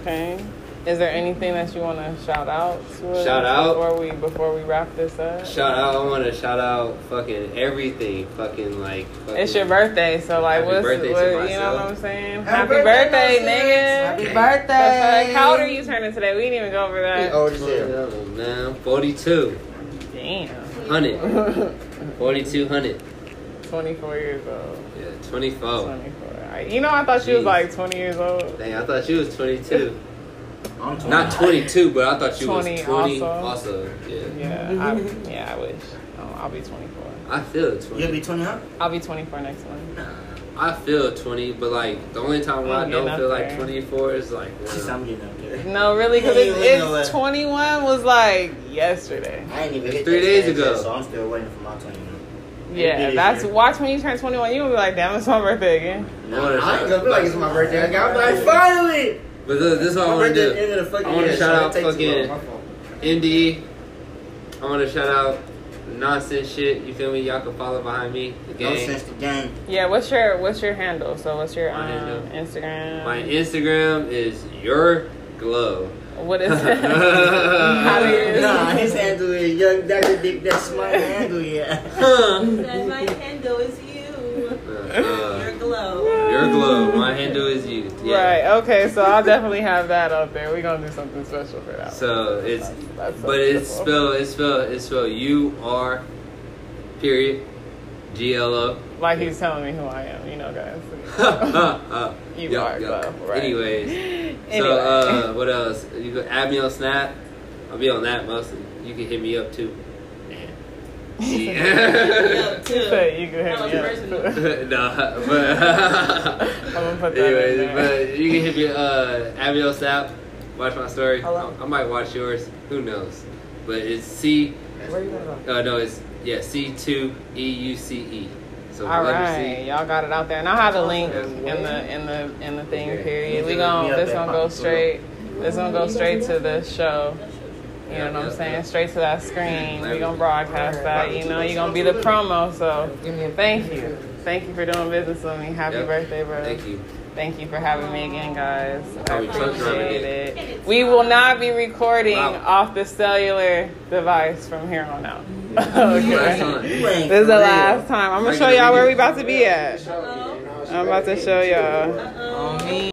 Okay. 0.00 0.42
Is 0.86 0.98
there 0.98 1.10
anything 1.10 1.54
that 1.54 1.74
you 1.74 1.80
want 1.80 1.96
to 1.98 2.24
shout 2.26 2.46
out 2.46 2.78
to 2.98 3.12
us 3.12 3.24
Shout 3.24 3.46
out? 3.46 3.74
before 3.74 3.98
we 3.98 4.10
before 4.10 4.54
we 4.54 4.62
wrap 4.62 4.94
this 4.96 5.18
up? 5.18 5.46
Shout 5.46 5.78
out! 5.78 5.94
I 5.94 6.04
want 6.04 6.24
to 6.24 6.32
shout 6.32 6.60
out 6.60 6.98
fucking 7.08 7.56
everything. 7.56 8.26
Fucking 8.36 8.80
like. 8.80 9.06
Fucking, 9.06 9.36
It's 9.42 9.54
your 9.54 9.64
birthday, 9.64 10.20
so 10.20 10.42
like, 10.42 10.56
Happy 10.64 10.66
what's 10.66 10.82
birthday 10.82 11.08
to 11.08 11.12
what, 11.14 11.50
you 11.50 11.56
know 11.56 11.74
what 11.74 11.86
I'm 11.86 11.96
saying? 11.96 12.44
Happy 12.44 12.50
Happy, 12.50 12.68
birthday, 12.84 13.38
birthday, 13.38 13.44
my 13.46 13.50
nigga! 13.50 14.04
Happy 14.04 14.34
birthday. 14.34 15.26
The 15.28 15.32
fuck? 15.32 15.36
How 15.42 15.50
old 15.52 15.60
are 15.60 15.68
you 15.68 15.84
turning 15.84 16.12
today? 16.12 16.34
We 16.34 16.42
didn't 16.42 16.58
even 16.58 16.70
go 16.72 16.86
over 16.86 17.00
that. 17.00 17.32
Oh, 17.32 18.24
man, 18.36 18.74
forty-two. 18.82 19.58
Damn. 20.12 20.64
Hundred. 20.86 21.74
Forty-two 22.18 22.68
hundred. 22.68 23.02
24 23.62 24.16
years 24.18 24.46
old. 24.46 24.84
Yeah, 25.00 25.06
twenty-four. 25.30 25.84
24. 25.84 26.12
I- 26.54 26.60
You 26.62 26.80
know, 26.80 26.90
I 26.90 27.04
thought 27.04 27.22
she 27.22 27.32
was 27.34 27.42
Jeez. 27.42 27.46
like 27.46 27.72
20 27.74 27.96
years 27.96 28.16
old. 28.16 28.58
Dang, 28.58 28.74
I 28.74 28.84
thought 28.84 29.04
she 29.04 29.14
was 29.14 29.34
twenty-two. 29.36 29.98
I'm 30.82 31.08
Not 31.08 31.32
twenty-two, 31.32 31.90
but 31.92 32.08
I 32.08 32.18
thought 32.18 32.34
she 32.36 32.44
20 32.44 32.72
was 32.72 32.80
twenty. 32.82 33.20
also. 33.22 33.26
Also, 33.26 33.90
yeah. 34.08 34.22
Yeah, 34.38 34.84
I, 34.86 35.00
yeah, 35.30 35.54
I 35.54 35.58
wish. 35.58 35.74
Oh, 36.18 36.38
I'll 36.38 36.50
be 36.50 36.60
24. 36.60 37.04
I 37.30 37.40
feel 37.42 37.78
twenty. 37.80 38.02
You'll 38.02 38.12
be 38.12 38.20
20 38.20 38.42
huh? 38.42 38.58
I'll 38.80 38.90
be 38.90 39.00
24 39.00 39.40
next 39.40 39.64
month. 39.68 40.08
I 40.56 40.72
feel 40.72 41.12
20, 41.12 41.52
but 41.54 41.72
like 41.72 42.12
the 42.12 42.20
only 42.20 42.40
time 42.40 42.62
where 42.68 42.76
I 42.76 42.88
don't 42.88 43.16
feel 43.16 43.32
up 43.32 43.40
like 43.40 43.56
24 43.56 44.12
is 44.14 44.30
like 44.30 44.50
when 44.60 44.70
She's 44.70 44.88
I'm 44.88 45.04
getting 45.04 45.24
up 45.28 45.36
there. 45.38 45.64
No, 45.64 45.96
really, 45.96 46.20
because 46.20 46.36
Yeah, 46.64 46.98
it's, 46.98 47.08
it's 47.08 47.10
21 47.10 47.82
was 47.82 48.04
like 48.04 48.52
yesterday. 48.70 49.44
I 49.52 49.64
ain't 49.64 49.72
even 49.74 49.88
It's 49.88 49.96
hit 49.96 50.04
three 50.04 50.20
days 50.20 50.46
ago. 50.48 50.72
yet, 50.72 50.80
so 50.80 50.94
I'm 50.94 51.02
still 51.02 51.28
waiting 51.28 51.50
for 51.50 51.60
my 51.64 51.74
21. 51.76 52.03
Yeah, 52.74 53.10
that's 53.12 53.44
watch 53.44 53.78
when 53.80 53.90
you 53.90 54.00
turn 54.00 54.18
21. 54.18 54.50
You 54.52 54.58
gonna 54.58 54.70
be 54.70 54.76
like, 54.76 54.96
damn, 54.96 55.16
it's 55.16 55.26
my 55.26 55.40
birthday 55.40 55.76
again. 55.78 56.06
I 56.32 56.36
I 56.36 56.80
ain't 56.80 56.88
gonna 56.88 57.02
feel 57.02 57.10
like 57.10 57.24
it's 57.24 57.34
my 57.36 57.52
birthday. 57.52 57.82
I 57.88 57.90
got 57.92 58.16
like 58.16 58.44
finally. 58.44 59.20
But 59.46 59.58
look, 59.58 59.78
this 59.78 59.90
is 59.90 59.96
what 59.96 60.06
I 60.06 60.10
My 60.10 60.14
want 60.16 60.34
to 60.34 60.40
birthday 60.40 60.44
do. 60.44 60.50
at 60.50 60.54
the 60.54 60.62
end 60.62 60.72
of 60.80 60.84
the 60.84 60.90
fucking 60.90 61.06
I 61.06 61.10
want 61.10 61.20
to 61.26 61.30
year, 61.32 61.36
shout 61.38 61.54
out 61.54 61.72
takes 61.72 61.80
too 61.80 61.84
long. 61.84 61.92
fucking 61.94 62.28
My 62.28 62.38
fault. 62.38 62.62
Indy. 63.02 63.62
I 64.62 64.64
want 64.66 64.82
to 64.82 64.90
shout 64.90 65.08
out 65.08 65.38
nonsense 65.98 66.48
shit. 66.50 66.82
You 66.84 66.94
feel 66.94 67.12
me? 67.12 67.20
Y'all 67.20 67.40
can 67.42 67.54
follow 67.58 67.82
behind 67.82 68.14
me. 68.14 68.34
The 68.48 68.54
gang. 68.54 68.74
Nonsense 68.74 69.02
the 69.02 69.14
gang. 69.14 69.52
Yeah, 69.68 69.86
what's 69.86 70.10
your 70.10 70.38
what's 70.38 70.62
your 70.62 70.74
handle? 70.74 71.16
So 71.18 71.36
what's 71.36 71.54
your 71.54 71.70
um. 71.70 71.82
Instagram? 72.30 73.04
My 73.04 73.22
Instagram 73.22 74.08
is 74.08 74.44
your 74.62 75.08
glow. 75.38 75.90
What 76.16 76.40
is 76.42 76.52
it? 76.64 76.78
How 76.84 78.00
do 78.00 78.08
you- 78.08 78.40
Nah, 78.40 78.66
his 78.70 78.92
handle 78.92 79.32
is 79.32 79.54
Young 79.58 79.86
Dr. 79.88 80.20
Dick. 80.20 80.42
That's 80.42 80.70
my 80.72 80.88
handle, 80.88 81.40
yeah. 81.40 81.80
Said 81.98 82.88
my 82.88 83.10
handle 83.12 83.56
is 83.58 83.80
you. 83.80 83.94
Uh, 84.92 85.40
Your 85.42 85.58
glow. 85.58 86.28
your 86.30 86.48
glow. 86.50 86.92
My 86.92 87.14
handle 87.14 87.46
is 87.46 87.66
you. 87.66 87.90
Yeah. 88.04 88.16
Right. 88.44 88.56
Okay. 88.62 88.88
So 88.90 89.02
I'll 89.02 89.22
definitely 89.22 89.60
have 89.62 89.88
that 89.88 90.12
up 90.12 90.32
there. 90.34 90.50
We're 90.50 90.62
gonna 90.62 90.86
do 90.86 90.92
something 90.92 91.24
special 91.24 91.60
for 91.62 91.72
that. 91.72 91.92
So 91.92 92.38
it's, 92.40 92.68
That's 92.96 93.16
so 93.20 93.26
but 93.26 93.40
it's 93.40 93.68
simple. 93.68 93.84
spelled, 93.86 94.14
it's 94.16 94.30
spelled, 94.30 94.72
it's 94.72 94.84
spelled 94.84 95.12
U 95.12 95.56
R, 95.62 96.02
period, 97.00 97.46
G 98.14 98.34
L 98.34 98.54
O. 98.54 98.78
Like 99.04 99.18
he's 99.18 99.38
telling 99.38 99.64
me 99.66 99.72
who 99.78 99.84
I 99.84 100.04
am. 100.04 100.26
You 100.26 100.36
know, 100.36 100.50
guys. 100.52 100.80
You 102.38 102.48
Yup, 102.50 102.66
are 102.66 102.80
yup. 102.80 103.02
glow, 103.18 103.26
right. 103.28 103.44
Anyways, 103.44 103.88
Anyway. 104.50 104.58
so 104.58 104.76
uh, 104.78 105.32
what 105.34 105.48
else? 105.48 105.86
You 105.94 106.10
can 106.14 106.26
add 106.26 106.50
me 106.50 106.58
on 106.58 106.70
Snap. 106.70 107.14
I'll 107.70 107.78
be 107.78 107.88
on 107.90 108.02
that 108.02 108.26
mostly. 108.26 108.58
You 108.82 108.94
can 108.94 109.06
hit 109.06 109.20
me 109.22 109.36
up 109.36 109.52
too. 109.52 109.76
Yeah. 110.28 110.36
He 111.20 111.46
said 112.64 113.20
you 113.20 113.28
can 113.28 113.44
hit 113.46 113.60
me 113.60 113.76
up. 113.76 114.34
too. 114.34 114.66
no, 114.68 115.22
but 115.28 115.62
I'm 115.62 116.72
gonna 116.72 116.96
put 116.98 117.14
that 117.14 117.18
in 117.18 117.60
anyways, 117.60 117.74
but 118.08 118.18
you 118.18 118.30
can 118.32 118.40
hit 118.40 118.56
me 118.56 118.66
uh, 118.68 119.30
add 119.38 119.54
me 119.54 119.62
on 119.62 119.74
Snap. 119.74 120.10
Watch 120.58 120.74
my 120.76 120.88
story. 120.88 121.22
I, 121.22 121.30
I 121.30 121.66
might 121.66 121.84
watch 121.84 122.14
yours. 122.14 122.48
Who 122.70 122.80
knows? 122.82 123.24
But 123.66 123.78
it's 123.78 124.04
C. 124.04 124.54
Where 124.88 125.04
you 125.04 125.10
gonna 125.10 125.58
Uh, 125.60 125.62
no, 125.62 125.76
it's 125.76 126.00
yeah 126.24 126.40
C 126.40 126.74
two 126.76 127.14
E 127.36 127.48
U 127.48 127.76
C 127.76 127.96
E. 128.00 128.28
So 128.74 128.88
All 128.88 129.04
letter 129.04 129.62
y'all 129.62 129.86
got 129.86 130.02
it 130.02 130.12
out 130.12 130.26
there, 130.26 130.40
and 130.40 130.48
I'll 130.48 130.56
have 130.56 130.74
the 130.74 130.82
link 130.82 131.14
in 131.14 131.44
the 131.62 131.92
in 131.92 132.06
the 132.06 132.44
in 132.44 132.56
the 132.56 132.64
thing. 132.64 133.02
Period. 133.04 133.46
We 133.46 133.54
gon' 133.54 133.90
this 133.90 134.12
gonna 134.12 134.32
go 134.32 134.48
straight. 134.48 135.00
This 135.38 135.54
gonna 135.54 135.72
go 135.72 135.86
straight 135.86 136.24
to 136.24 136.40
the 136.40 136.62
show. 136.64 137.16
You 137.88 137.98
know 137.98 138.12
what 138.12 138.22
I'm 138.24 138.30
saying? 138.32 138.64
Straight 138.64 138.88
to 138.90 138.94
that 138.96 139.22
screen. 139.22 139.82
We 139.82 140.00
gonna 140.00 140.16
broadcast 140.16 140.82
that. 140.82 141.14
You 141.14 141.28
know, 141.28 141.40
you 141.40 141.54
gonna 141.54 141.72
be 141.72 141.82
the 141.82 141.92
promo. 141.92 142.52
So 142.52 142.90
thank 143.36 143.72
you, 143.72 143.96
thank 144.24 144.48
you 144.48 144.54
for 144.54 144.66
doing 144.66 144.90
business 144.90 145.22
with 145.22 145.38
me. 145.38 145.46
Happy 145.52 145.84
birthday, 145.84 146.24
bro. 146.24 146.42
Thank 146.42 146.66
you. 146.66 146.82
Thank 147.14 147.38
you 147.38 147.46
for 147.46 147.58
having 147.58 147.92
me 147.92 148.06
again, 148.06 148.34
guys. 148.34 148.84
I 148.96 149.02
Call 149.04 149.20
me 149.20 149.26
truck 149.26 149.36
driver 149.54 149.54
appreciate 149.54 150.02
it. 150.02 150.66
We 150.66 150.82
will 150.82 151.04
not 151.04 151.38
be 151.38 151.50
recording 151.50 152.18
off 152.18 152.74
the 152.74 152.84
cellular 152.84 153.70
device 153.88 154.48
from 154.48 154.68
here 154.68 154.82
on 154.82 155.06
out. 155.06 155.24
Last 155.56 156.42
okay. 156.42 157.08
This 157.08 157.20
is 157.20 157.26
the 157.26 157.38
last 157.38 157.86
time. 157.86 158.12
I'm 158.12 158.24
gonna 158.24 158.36
show 158.36 158.48
y'all 158.48 158.72
where 158.72 158.86
we 158.86 158.94
about 158.94 159.16
to 159.18 159.24
be 159.24 159.44
at. 159.44 159.86
I'm 159.88 160.86
about 160.88 161.04
to 161.04 161.16
show 161.16 161.42
y'all. 161.42 162.58